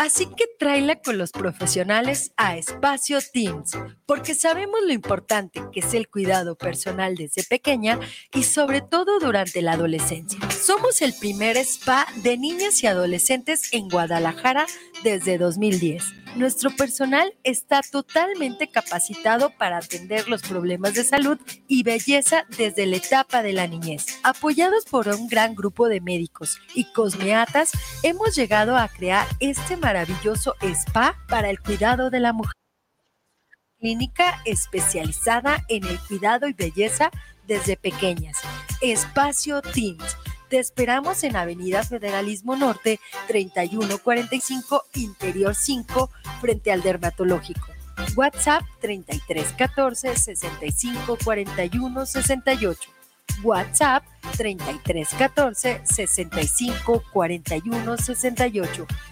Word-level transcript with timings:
Así 0.00 0.24
que 0.34 0.46
tráela 0.58 1.02
con 1.02 1.18
los 1.18 1.30
profesionales 1.30 2.32
a 2.38 2.56
Espacio 2.56 3.18
Teams, 3.20 3.72
porque 4.06 4.34
sabemos 4.34 4.80
lo 4.86 4.94
importante 4.94 5.60
que 5.72 5.80
es 5.80 5.92
el 5.92 6.08
cuidado 6.08 6.56
personal 6.56 7.16
desde 7.16 7.44
pequeña 7.44 8.00
y 8.32 8.44
sobre 8.44 8.80
todo 8.80 9.20
durante 9.20 9.60
la 9.60 9.72
adolescencia. 9.72 10.40
Somos 10.60 11.00
el 11.00 11.14
primer 11.14 11.56
spa 11.56 12.06
de 12.16 12.36
niñas 12.36 12.82
y 12.82 12.86
adolescentes 12.86 13.72
en 13.72 13.88
Guadalajara 13.88 14.66
desde 15.02 15.38
2010. 15.38 16.04
Nuestro 16.36 16.70
personal 16.70 17.32
está 17.44 17.80
totalmente 17.80 18.68
capacitado 18.68 19.50
para 19.56 19.78
atender 19.78 20.28
los 20.28 20.42
problemas 20.42 20.92
de 20.92 21.04
salud 21.04 21.38
y 21.66 21.82
belleza 21.82 22.44
desde 22.58 22.84
la 22.84 22.96
etapa 22.96 23.42
de 23.42 23.54
la 23.54 23.66
niñez. 23.68 24.18
Apoyados 24.22 24.84
por 24.84 25.08
un 25.08 25.28
gran 25.28 25.54
grupo 25.54 25.88
de 25.88 26.02
médicos 26.02 26.58
y 26.74 26.84
cosmeatas, 26.92 27.72
hemos 28.02 28.36
llegado 28.36 28.76
a 28.76 28.88
crear 28.88 29.26
este 29.40 29.78
maravilloso 29.78 30.56
spa 30.60 31.16
para 31.26 31.48
el 31.48 31.58
cuidado 31.58 32.10
de 32.10 32.20
la 32.20 32.34
mujer. 32.34 32.52
Clínica 33.78 34.42
especializada 34.44 35.64
en 35.68 35.84
el 35.86 35.98
cuidado 36.00 36.48
y 36.48 36.52
belleza 36.52 37.10
desde 37.46 37.78
pequeñas. 37.78 38.36
Espacio 38.82 39.62
Teams 39.62 40.16
te 40.50 40.58
esperamos 40.58 41.22
en 41.22 41.36
Avenida 41.36 41.84
Federalismo 41.84 42.56
Norte 42.56 42.98
3145 43.28 44.82
Interior 44.94 45.54
5 45.54 46.10
frente 46.40 46.72
al 46.72 46.82
dermatológico. 46.82 47.68
WhatsApp 48.16 48.64
3314 48.80 50.16
65 50.16 51.18
41 51.24 52.04
68. 52.04 52.90
WhatsApp 53.44 54.04
3314 54.36 55.82
65 55.84 57.02
41 57.12 57.96
68. 57.96 58.86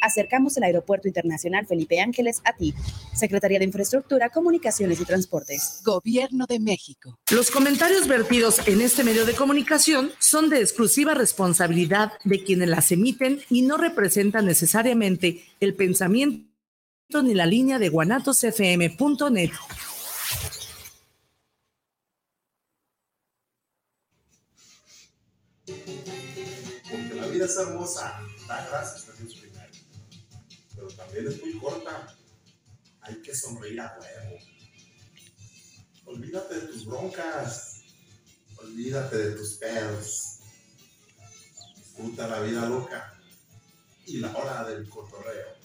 acercamos 0.00 0.56
el 0.56 0.64
Aeropuerto 0.64 1.08
Internacional 1.08 1.66
Felipe 1.66 2.00
Ángeles 2.00 2.40
a 2.44 2.54
ti. 2.54 2.74
Secretaría 3.14 3.58
de 3.58 3.64
Infraestructura, 3.64 4.30
Comunicaciones 4.30 5.00
y 5.00 5.04
Transportes. 5.04 5.80
Gobierno 5.84 6.46
de 6.46 6.60
México. 6.60 7.18
Los 7.30 7.50
comentarios 7.50 8.06
vertidos 8.06 8.66
en 8.66 8.80
este 8.80 9.04
medio 9.04 9.26
de 9.26 9.34
comunicación 9.34 10.10
son 10.18 10.50
de 10.50 10.60
exclusiva 10.60 11.14
responsabilidad 11.14 12.12
de 12.24 12.42
quienes 12.42 12.68
las 12.68 12.92
emiten 12.92 13.40
y 13.50 13.62
no 13.62 13.76
representan 13.76 14.46
necesariamente 14.46 15.44
el 15.60 15.74
pensamiento 15.74 16.48
ni 17.22 17.34
la 17.34 17.46
línea 17.46 17.78
de 17.78 17.88
guanatosfm.net. 17.88 19.50
Porque 26.90 27.14
la 27.14 27.26
vida 27.26 27.44
es 27.44 27.56
hermosa. 27.56 28.20
Da 28.46 28.66
gracias 28.70 29.07
a 31.08 31.20
Dios 31.20 31.24
pero 31.24 31.26
también 31.26 31.26
es 31.26 31.42
muy 31.42 31.58
corta. 31.58 32.16
Hay 33.00 33.22
que 33.22 33.34
sonreír 33.34 33.80
a 33.80 33.98
huevo. 33.98 34.38
Olvídate 36.04 36.54
de 36.60 36.66
tus 36.68 36.86
broncas. 36.86 37.82
Olvídate 38.58 39.16
de 39.16 39.36
tus 39.36 39.54
pedos. 39.54 40.40
Disfruta 41.76 42.28
la 42.28 42.40
vida 42.40 42.68
loca 42.68 43.20
y 44.06 44.18
la 44.18 44.36
hora 44.36 44.64
del 44.68 44.88
cotorreo. 44.88 45.56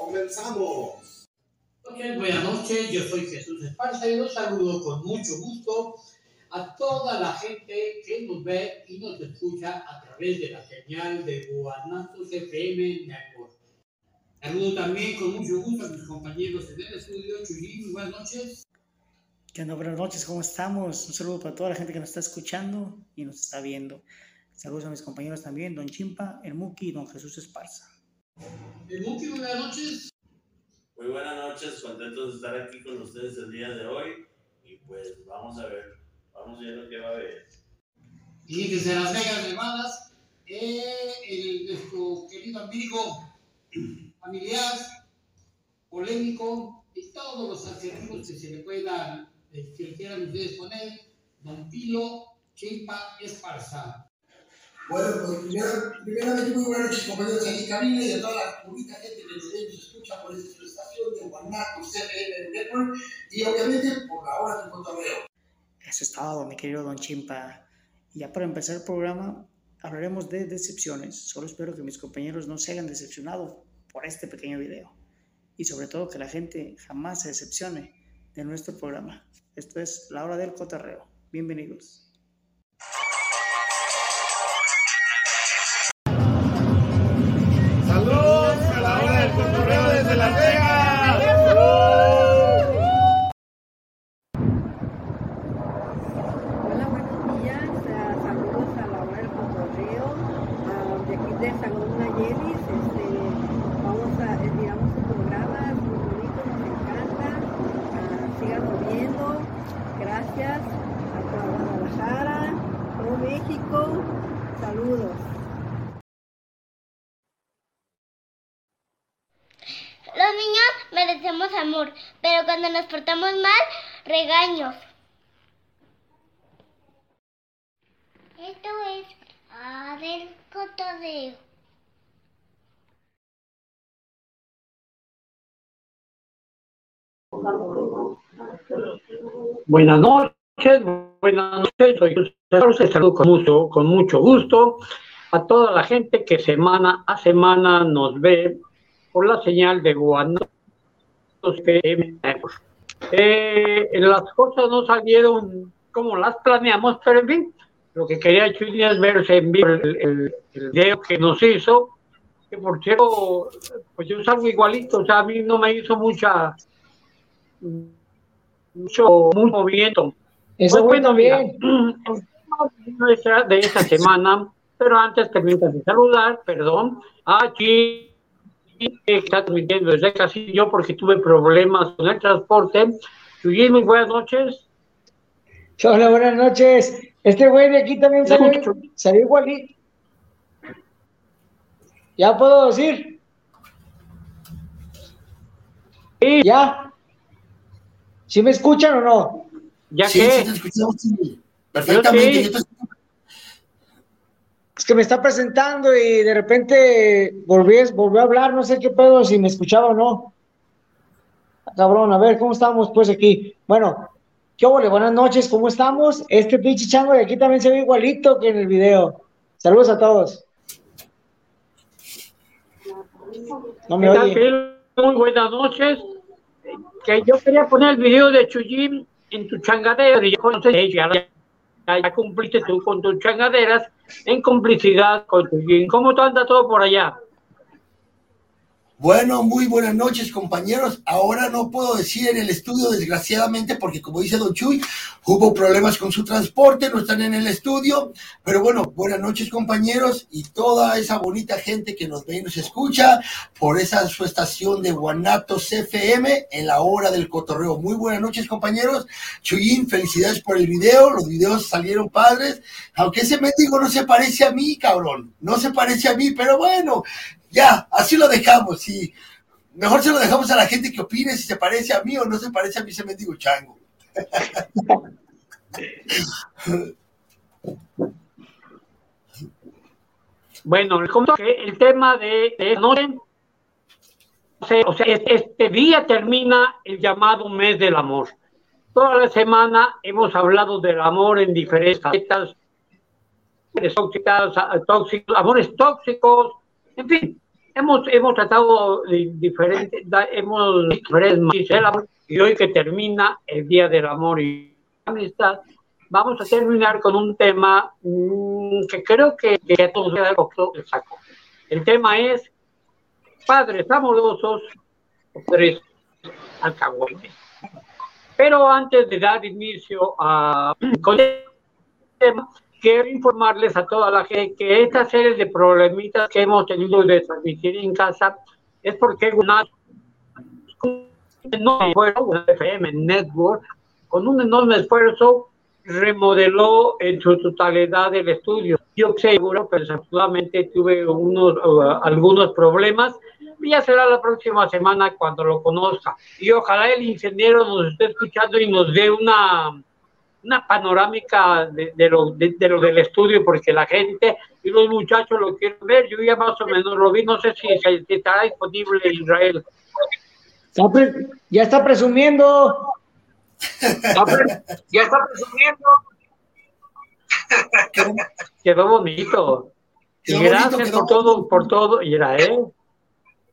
¡Comenzamos! 0.00 1.28
Ok, 1.84 1.96
buenas 2.16 2.44
noches, 2.44 2.90
yo 2.90 3.02
soy 3.08 3.26
Jesús 3.26 3.64
Esparza 3.64 4.06
y 4.06 4.16
los 4.16 4.34
saludo 4.34 4.84
con 4.84 5.02
mucho 5.04 5.38
gusto 5.38 5.94
a 6.50 6.76
toda 6.76 7.18
la 7.18 7.32
gente 7.32 8.02
que 8.04 8.26
nos 8.26 8.44
ve 8.44 8.84
y 8.88 8.98
nos 8.98 9.20
escucha 9.20 9.84
a 9.88 10.02
través 10.02 10.38
de 10.40 10.50
la 10.50 10.66
señal 10.66 11.24
de 11.24 11.46
Guanatos 11.52 12.30
FM 12.30 13.06
Network. 13.06 13.57
Saludo 14.40 14.74
también 14.74 15.18
con 15.18 15.32
mucho 15.32 15.60
gusto 15.60 15.86
a 15.86 15.88
mis 15.88 16.04
compañeros 16.04 16.70
en 16.70 16.80
el 16.80 16.94
estudio. 16.94 17.44
Chuyín, 17.44 17.92
buenas 17.92 18.12
noches. 18.12 18.68
¿Qué 19.52 19.62
onda? 19.62 19.74
Buenas 19.74 19.98
noches, 19.98 20.24
¿cómo 20.24 20.40
estamos? 20.40 21.08
Un 21.08 21.12
saludo 21.12 21.40
para 21.40 21.54
toda 21.56 21.70
la 21.70 21.74
gente 21.74 21.92
que 21.92 21.98
nos 21.98 22.10
está 22.10 22.20
escuchando 22.20 23.04
y 23.16 23.24
nos 23.24 23.40
está 23.40 23.60
viendo. 23.60 24.04
Saludos 24.52 24.84
a 24.84 24.90
mis 24.90 25.02
compañeros 25.02 25.42
también, 25.42 25.74
Don 25.74 25.88
Chimpa, 25.88 26.40
el 26.44 26.54
Muki 26.54 26.90
y 26.90 26.92
Don 26.92 27.08
Jesús 27.08 27.36
Esparza. 27.36 27.90
El 28.88 29.02
Muki, 29.02 29.28
buenas 29.30 29.56
noches. 29.58 30.10
Muy 30.96 31.08
buenas 31.08 31.36
noches, 31.36 31.80
contentos 31.82 32.30
de 32.30 32.36
estar 32.36 32.60
aquí 32.60 32.80
con 32.82 33.02
ustedes 33.02 33.36
el 33.38 33.50
día 33.50 33.70
de 33.70 33.86
hoy. 33.86 34.26
Y 34.64 34.76
pues 34.86 35.16
vamos 35.26 35.58
a 35.58 35.66
ver, 35.66 35.98
vamos 36.32 36.58
a 36.58 36.62
ver 36.62 36.76
lo 36.76 36.88
que 36.88 36.98
va 36.98 37.08
a 37.08 37.10
haber. 37.10 37.48
Y 38.46 38.68
desde 38.68 38.94
Las 38.94 39.12
Vegas, 39.12 40.12
eh, 40.46 40.82
el, 41.28 41.66
nuestro 41.66 42.26
querido 42.30 42.60
amigo 42.60 43.34
familiar, 44.28 44.78
polémico 45.88 46.84
y 46.94 47.10
todos 47.12 47.48
los 47.48 47.66
adjetivos 47.72 48.28
que 48.28 48.38
se 48.38 48.50
le 48.50 48.58
puedan, 48.58 49.26
eh, 49.52 49.72
que 49.74 49.94
quieran 49.94 50.24
ustedes 50.24 50.58
poner, 50.58 51.00
Don 51.40 51.68
Pilo 51.70 52.26
Chimpa 52.54 53.16
Esparza. 53.22 54.04
Bueno, 54.90 55.08
pues 55.24 55.38
primero, 55.40 55.92
primeramente 56.04 56.50
muy 56.54 56.64
buenas 56.64 56.90
noches 56.90 57.08
compañeros 57.08 57.46
aquí 57.46 57.64
en 57.64 57.68
cabina 57.68 58.02
y 58.02 58.12
a 58.12 58.20
toda 58.20 58.34
la 58.34 58.62
bonita 58.66 58.94
gente 58.96 59.16
que 59.16 59.34
nos 59.34 59.52
ve 59.52 59.60
y 59.60 59.64
nos 59.64 59.86
escucha 59.86 60.22
por 60.22 60.34
esta 60.34 60.64
estación 60.64 61.14
de 61.14 61.28
Guanaco 61.28 61.80
CPN 61.82 62.52
Network 62.52 62.98
y 63.30 63.44
obviamente 63.44 64.06
por 64.08 64.24
la 64.26 64.40
hora 64.40 64.62
del 64.62 64.70
cotorreo. 64.70 65.26
Eso 65.80 66.04
es 66.04 66.12
todo, 66.12 66.46
mi 66.46 66.56
querido 66.56 66.82
Don 66.82 66.96
Chimpa. 66.96 67.66
Y 68.12 68.20
ya 68.20 68.32
para 68.32 68.44
empezar 68.44 68.76
el 68.76 68.82
programa, 68.82 69.48
hablaremos 69.82 70.28
de 70.28 70.44
decepciones. 70.44 71.28
Solo 71.28 71.46
espero 71.46 71.74
que 71.74 71.82
mis 71.82 71.96
compañeros 71.96 72.46
no 72.46 72.58
se 72.58 72.72
hayan 72.72 72.86
decepcionado 72.86 73.67
por 73.98 74.06
este 74.06 74.28
pequeño 74.28 74.60
video. 74.60 74.92
Y 75.56 75.64
sobre 75.64 75.88
todo 75.88 76.08
que 76.08 76.20
la 76.20 76.28
gente 76.28 76.76
jamás 76.86 77.22
se 77.22 77.30
decepcione 77.30 77.92
de 78.32 78.44
nuestro 78.44 78.78
programa. 78.78 79.28
Esto 79.56 79.80
es 79.80 80.06
La 80.10 80.24
Hora 80.24 80.36
del 80.36 80.54
Cotarreo. 80.54 81.08
Bienvenidos. 81.32 82.07
Gracias 110.38 110.62
Guadalajara, 111.32 112.52
todo 112.96 113.16
México. 113.18 114.04
Saludos. 114.60 115.16
Los 120.14 120.32
niños 120.36 120.72
merecemos 120.92 121.52
amor, 121.54 121.92
pero 122.22 122.44
cuando 122.44 122.70
nos 122.70 122.86
portamos 122.86 123.32
mal, 123.32 123.62
regaños. 124.04 124.76
Esto 128.38 128.68
es 128.90 129.06
A 129.50 129.96
del 129.98 130.36
Cotorreo. 130.52 131.48
Buenas 139.66 140.00
noches, 140.00 140.37
buenas 141.20 141.60
noches, 141.60 141.96
soy 141.98 142.34
José 142.50 142.88
saludo 142.88 143.14
con 143.14 143.28
mucho, 143.28 143.68
con 143.68 143.86
mucho 143.86 144.18
gusto 144.20 144.78
a 145.30 145.46
toda 145.46 145.72
la 145.72 145.84
gente 145.84 146.24
que 146.24 146.38
semana 146.38 147.04
a 147.06 147.16
semana 147.18 147.84
nos 147.84 148.20
ve 148.20 148.58
por 149.12 149.26
la 149.26 149.40
señal 149.42 149.82
de 149.82 149.94
Guanatos 149.94 150.48
FM. 151.42 152.16
Eh, 153.12 153.88
las 154.00 154.22
cosas 154.34 154.68
no 154.68 154.84
salieron 154.84 155.72
como 155.92 156.16
las 156.16 156.36
planeamos, 156.42 156.98
pero 157.04 157.20
en 157.20 157.28
fin, 157.28 157.54
lo 157.94 158.06
que 158.06 158.18
quería 158.18 158.52
Chuy 158.52 158.82
es 158.82 158.98
verse 159.00 159.36
en 159.36 159.52
vivo 159.52 159.68
el, 159.68 159.96
el- 159.96 160.34
el 160.54 160.70
video 160.70 161.00
que 161.00 161.18
nos 161.18 161.40
hizo, 161.42 161.90
que 162.50 162.58
por 162.58 162.82
cierto, 162.82 163.50
pues 163.94 164.08
yo 164.08 164.22
salgo 164.24 164.48
igualito, 164.48 164.98
o 164.98 165.04
sea, 165.06 165.20
a 165.20 165.24
mí 165.24 165.40
no 165.42 165.58
me 165.58 165.72
hizo 165.74 165.96
mucha 165.96 166.54
mucho, 167.60 169.30
mucho 169.34 169.50
movimiento. 169.50 170.14
Eso 170.58 170.84
pues, 170.84 171.00
bueno, 171.00 171.14
bien. 171.14 171.56
de 173.48 173.58
esta 173.58 173.82
semana, 173.84 174.48
pero 174.76 174.98
antes 174.98 175.28
permítanme 175.28 175.82
saludar, 175.82 176.40
perdón, 176.44 177.00
a 177.24 177.52
Chi, 177.52 178.10
que 178.78 178.98
está 179.06 179.44
transmitiendo 179.44 179.92
desde 179.92 180.12
casi 180.12 180.52
yo 180.52 180.68
porque 180.70 180.94
tuve 180.94 181.18
problemas 181.18 181.90
con 181.90 182.08
el 182.08 182.18
transporte. 182.18 182.98
Chuyín, 183.42 183.72
muy 183.72 183.82
buenas 183.82 184.08
noches. 184.08 184.66
Hola, 185.84 186.10
buenas 186.10 186.34
noches. 186.34 187.00
Este 187.22 187.48
güey 187.48 187.70
de 187.70 187.78
aquí 187.78 188.00
también 188.00 188.26
salió, 188.26 188.74
salió 188.94 189.20
igualito. 189.20 189.74
¿Ya 192.16 192.36
puedo 192.36 192.66
decir? 192.66 193.20
Sí. 196.20 196.42
¿Ya? 196.42 196.92
¿Sí 198.26 198.42
me 198.42 198.50
escuchan 198.50 198.98
o 198.98 199.00
no? 199.00 199.47
¿Ya 199.90 200.08
sí, 200.08 200.20
que? 200.20 200.44
Sí, 200.70 201.40
Perfectamente. 201.72 202.58
Es 204.76 204.84
que 204.84 204.94
me 204.94 205.02
está 205.02 205.20
presentando 205.20 205.94
y 205.94 206.22
de 206.22 206.34
repente 206.34 207.34
volví, 207.46 207.76
volvió 207.94 208.20
a 208.20 208.24
hablar, 208.24 208.54
no 208.54 208.62
sé 208.62 208.78
qué 208.78 208.90
pedo, 208.90 209.24
si 209.24 209.38
me 209.38 209.48
escuchaba 209.48 209.88
o 209.88 209.94
no. 209.94 210.32
Cabrón, 211.76 212.12
a 212.12 212.18
ver, 212.18 212.38
¿cómo 212.38 212.52
estamos 212.52 212.90
pues 212.94 213.08
aquí? 213.08 213.54
Bueno, 213.66 214.08
¿qué 214.56 214.66
ole? 214.66 214.88
Buenas 214.88 215.12
noches, 215.12 215.48
¿cómo 215.48 215.68
estamos? 215.68 216.24
Este 216.28 216.58
pinche 216.58 216.86
chango 216.86 217.12
de 217.12 217.22
aquí 217.22 217.36
también 217.36 217.60
se 217.60 217.70
ve 217.70 217.80
igualito 217.80 218.38
que 218.38 218.48
en 218.48 218.58
el 218.58 218.66
video. 218.66 219.22
Saludos 219.56 219.88
a 219.88 219.98
todos. 219.98 220.44
No 223.88 223.98
me 223.98 224.10
oye. 224.10 224.74
Muy 224.96 225.14
buenas 225.14 225.50
noches. 225.50 225.98
Que 227.04 227.22
yo 227.26 227.38
quería 227.38 227.66
poner 227.66 227.90
el 227.90 227.96
video 227.96 228.30
de 228.30 228.46
Chuyim 228.48 229.06
en 229.30 229.48
tu 229.48 229.58
changadera. 229.58 230.24
Y 230.26 230.32
yo 230.32 230.50
no 230.50 230.62
sé, 230.62 230.90
ya, 230.90 231.10
ya, 231.86 232.14
cumpliste 232.14 232.60
tú 232.66 232.82
con 232.82 233.00
tus 233.00 233.18
changaderas 233.18 233.84
en 234.24 234.42
complicidad 234.42 235.26
con 235.26 235.48
Chuyim. 235.48 235.86
¿Cómo 235.88 236.14
te 236.14 236.22
anda 236.22 236.46
todo 236.46 236.68
por 236.68 236.82
allá? 236.82 237.16
Bueno, 239.00 239.44
muy 239.44 239.66
buenas 239.68 239.94
noches, 239.94 240.32
compañeros. 240.32 241.02
Ahora 241.06 241.48
no 241.50 241.70
puedo 241.70 241.94
decir 241.94 242.30
en 242.30 242.36
el 242.36 242.50
estudio, 242.50 242.90
desgraciadamente, 242.90 243.76
porque 243.76 244.02
como 244.02 244.20
dice 244.20 244.38
Don 244.38 244.52
Chuy, 244.52 244.82
hubo 245.24 245.54
problemas 245.54 245.96
con 245.96 246.10
su 246.10 246.24
transporte, 246.24 246.90
no 246.90 246.98
están 246.98 247.22
en 247.22 247.32
el 247.32 247.46
estudio. 247.46 248.12
Pero 248.42 248.60
bueno, 248.60 248.82
buenas 248.96 249.20
noches, 249.20 249.50
compañeros, 249.50 250.26
y 250.32 250.42
toda 250.42 250.98
esa 250.98 251.18
bonita 251.18 251.58
gente 251.58 251.94
que 251.94 252.08
nos 252.08 252.26
ve 252.26 252.38
y 252.38 252.42
nos 252.42 252.56
escucha 252.56 253.20
por 253.56 253.78
esa 253.78 254.08
su 254.08 254.24
estación 254.24 254.82
de 254.82 254.90
Guanatos 254.90 255.72
FM 255.72 256.48
en 256.50 256.66
la 256.66 256.80
hora 256.80 257.12
del 257.12 257.28
cotorreo. 257.28 257.78
Muy 257.78 257.94
buenas 257.94 258.20
noches, 258.20 258.48
compañeros. 258.48 259.06
Chuyín, 259.42 259.88
felicidades 259.88 260.40
por 260.40 260.58
el 260.58 260.66
video. 260.66 261.10
Los 261.10 261.28
videos 261.28 261.68
salieron 261.68 262.08
padres. 262.08 262.62
Aunque 262.96 263.20
ese 263.20 263.40
mendigo 263.40 263.80
no 263.80 263.88
se 263.88 264.02
parece 264.02 264.44
a 264.44 264.50
mí, 264.50 264.76
cabrón. 264.76 265.34
No 265.40 265.56
se 265.56 265.70
parece 265.70 266.08
a 266.08 266.16
mí, 266.16 266.32
pero 266.32 266.58
bueno, 266.58 267.04
ya, 267.50 267.88
así 267.90 268.16
lo 268.16 268.28
dejamos, 268.28 268.80
sí. 268.80 269.12
Mejor 269.74 270.02
se 270.02 270.10
lo 270.10 270.18
dejamos 270.18 270.50
a 270.50 270.56
la 270.56 270.66
gente 270.66 270.92
que 270.92 271.00
opine 271.00 271.36
si 271.36 271.44
se 271.44 271.56
parece 271.56 271.94
a 271.94 272.02
mí 272.02 272.16
o 272.16 272.24
no 272.24 272.38
se 272.38 272.50
parece 272.50 272.80
a 272.80 272.84
mí 272.84 272.90
ese 272.90 273.04
mendigo 273.04 273.36
chango. 273.36 273.78
Bueno, 280.64 281.00
el 281.38 281.78
tema 281.78 282.16
de, 282.16 282.54
de 282.58 282.74
noche, 282.76 283.16
o 284.84 284.92
sea, 284.92 285.06
este 285.06 285.68
día 285.70 286.04
termina 286.06 286.76
el 286.84 286.98
llamado 286.98 287.48
mes 287.48 287.78
del 287.78 287.96
amor. 287.96 288.28
Toda 288.92 289.14
la 289.14 289.28
semana 289.28 289.96
hemos 290.02 290.34
hablado 290.34 290.80
del 290.80 291.00
amor 291.00 291.38
en 291.38 291.54
diferentes 291.54 292.02
facetas, 292.02 292.56
tóxicos, 294.86 295.36
amores 295.36 295.74
tóxicos, 295.76 296.57
en 296.98 297.08
fin, 297.08 297.40
hemos, 297.74 298.06
hemos 298.08 298.34
tratado 298.34 299.02
diferentes, 299.04 300.04
hemos 300.32 300.88
diferentes 300.88 302.08
y 302.26 302.40
hoy 302.40 302.56
que 302.56 302.68
termina 302.68 303.38
el 303.46 303.68
Día 303.68 303.88
del 303.88 304.06
Amor 304.06 304.40
y 304.40 304.76
Amistad, 305.04 305.60
vamos 306.10 306.40
a 306.40 306.44
terminar 306.44 306.98
con 307.00 307.14
un 307.14 307.36
tema 307.36 307.94
mm, 308.02 308.86
que 308.90 309.02
creo 309.04 309.36
que, 309.36 309.58
que 309.58 309.82
a 309.82 309.92
todos 309.92 310.12
les 310.74 310.88
saco. 310.88 311.18
El 311.70 311.84
tema 311.84 312.18
es 312.18 312.50
padres 313.46 313.88
amorosos, 313.90 314.62
padres 315.32 315.80
alcahuetes. 316.60 317.32
Pero 318.36 318.68
antes 318.68 319.08
de 319.08 319.18
dar 319.20 319.44
inicio 319.44 320.16
a, 320.18 320.74
con 321.00 321.20
el 321.20 321.44
tema, 322.18 322.48
quiero 322.80 323.08
informarles 323.08 323.76
a 323.76 323.86
toda 323.86 324.10
la 324.10 324.24
gente 324.24 324.54
que 324.56 324.82
esta 324.82 325.04
serie 325.04 325.34
de 325.34 325.46
problemitas 325.46 326.28
que 326.28 326.42
hemos 326.42 326.66
tenido 326.66 327.02
de 327.02 327.20
transmitir 327.20 327.76
en 327.76 327.94
casa 327.94 328.36
es 328.82 328.96
porque 328.96 329.32
una 329.34 329.64
FM 332.46 332.92
Network 332.92 333.62
con 334.08 334.26
un 334.26 334.40
enorme 334.40 334.76
esfuerzo 334.76 335.48
remodeló 335.84 336.96
en 337.00 337.20
su 337.20 337.38
totalidad 337.38 338.14
el 338.14 338.28
estudio. 338.28 338.78
Yo 338.94 339.14
seguro, 339.16 339.68
pero 339.70 339.80
desafortunadamente 339.80 340.70
tuve 340.74 341.06
unos, 341.06 341.54
uh, 341.64 342.00
algunos 342.02 342.52
problemas. 342.52 343.18
Ya 343.60 343.80
será 343.80 344.06
la 344.06 344.20
próxima 344.20 344.68
semana 344.68 345.14
cuando 345.16 345.44
lo 345.44 345.62
conozca. 345.62 346.16
Y 346.38 346.50
ojalá 346.50 346.90
el 346.90 347.02
ingeniero 347.02 347.64
nos 347.64 347.92
esté 347.92 348.06
escuchando 348.06 348.58
y 348.60 348.70
nos 348.70 348.92
dé 348.92 349.10
una, 349.10 349.82
una 350.44 350.66
panorámica 350.66 351.66
de, 351.66 352.08
lo, 352.08 352.30
de, 352.30 352.56
lo 352.68 352.80
del 352.80 352.98
estudio, 352.98 353.44
porque 353.44 353.72
la 353.72 353.86
gente 353.86 354.38
y 354.62 354.70
los 354.70 354.88
muchachos 354.88 355.38
lo 355.40 355.56
quieren 355.56 355.78
ver. 355.82 356.08
Yo 356.08 356.18
ya 356.22 356.36
más 356.36 356.60
o 356.60 356.66
menos 356.66 356.96
lo 356.96 357.10
vi, 357.10 357.24
no 357.24 357.40
sé 357.40 357.54
si, 357.54 357.68
estará 358.08 358.42
disponible 358.44 359.00
en 359.04 359.14
Israel. 359.14 359.64
Ya 361.50 361.62
está 361.62 361.82
presumiendo. 361.82 362.92
Ya 364.90 365.02
está 365.02 365.18
presumiendo. 365.26 365.88
Quedó 368.62 368.88
bonito. 368.88 369.72
y 370.24 370.38
gracias 370.38 370.90
por 370.90 371.06
todo, 371.06 371.48
por 371.48 371.66
todo, 371.66 372.02
Israel. 372.02 372.66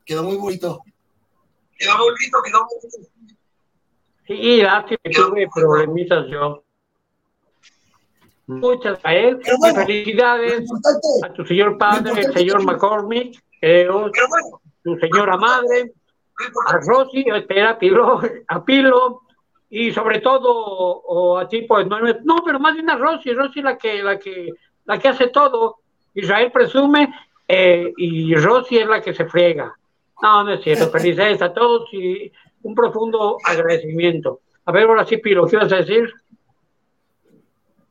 Quedó 0.05 0.23
muy 0.23 0.37
bonito. 0.37 0.81
Quedó 1.77 1.97
bonito, 1.97 2.37
quedó 2.43 2.59
bonito. 2.59 3.09
Sí, 4.27 4.57
gracias, 4.57 4.99
tuve 5.13 5.47
problemitas 5.53 6.27
yo. 6.29 6.64
Muchas 8.47 8.99
a 9.03 9.15
él. 9.15 9.39
felicidades 9.73 10.69
a 11.23 11.33
tu 11.33 11.45
señor 11.45 11.77
padre, 11.77 12.21
el 12.21 12.33
señor 12.33 12.63
McCormick, 12.63 13.43
tu 14.83 14.97
señora 14.99 15.37
madre, 15.37 15.93
a 16.67 16.77
Rosy, 16.77 17.25
a 17.29 17.77
Pilo, 17.77 18.21
a 18.47 18.63
Pilo, 18.63 19.21
y 19.69 19.91
sobre 19.91 20.19
todo 20.19 20.51
o 20.53 21.37
a 21.37 21.47
ti, 21.47 21.63
pues 21.63 21.87
no, 21.87 21.99
no, 21.99 22.43
pero 22.45 22.59
más 22.59 22.75
bien 22.75 22.89
a 22.89 22.97
Rosy, 22.97 23.33
Rosy 23.33 23.61
la 23.61 23.77
que, 23.77 24.03
la 24.03 24.19
que, 24.19 24.53
la 24.85 24.99
que 24.99 25.07
hace 25.07 25.27
todo. 25.27 25.77
Israel 26.13 26.51
presume 26.51 27.13
eh, 27.47 27.91
y 27.97 28.35
Rosy 28.35 28.77
es 28.77 28.87
la 28.87 29.01
que 29.01 29.13
se 29.13 29.25
friega. 29.25 29.75
No, 30.21 30.43
no 30.43 30.53
es 30.53 30.63
cierto. 30.63 30.89
Felicidades 30.89 31.41
a 31.41 31.53
todos 31.53 31.91
y 31.93 32.31
un 32.61 32.73
profundo 32.73 33.37
agradecimiento. 33.43 34.41
A 34.65 34.71
ver, 34.71 34.83
ahora 34.87 35.05
sí, 35.05 35.17
Pilo, 35.17 35.45
¿qué 35.45 35.57
vas 35.57 35.71
a 35.71 35.77
decir? 35.77 36.11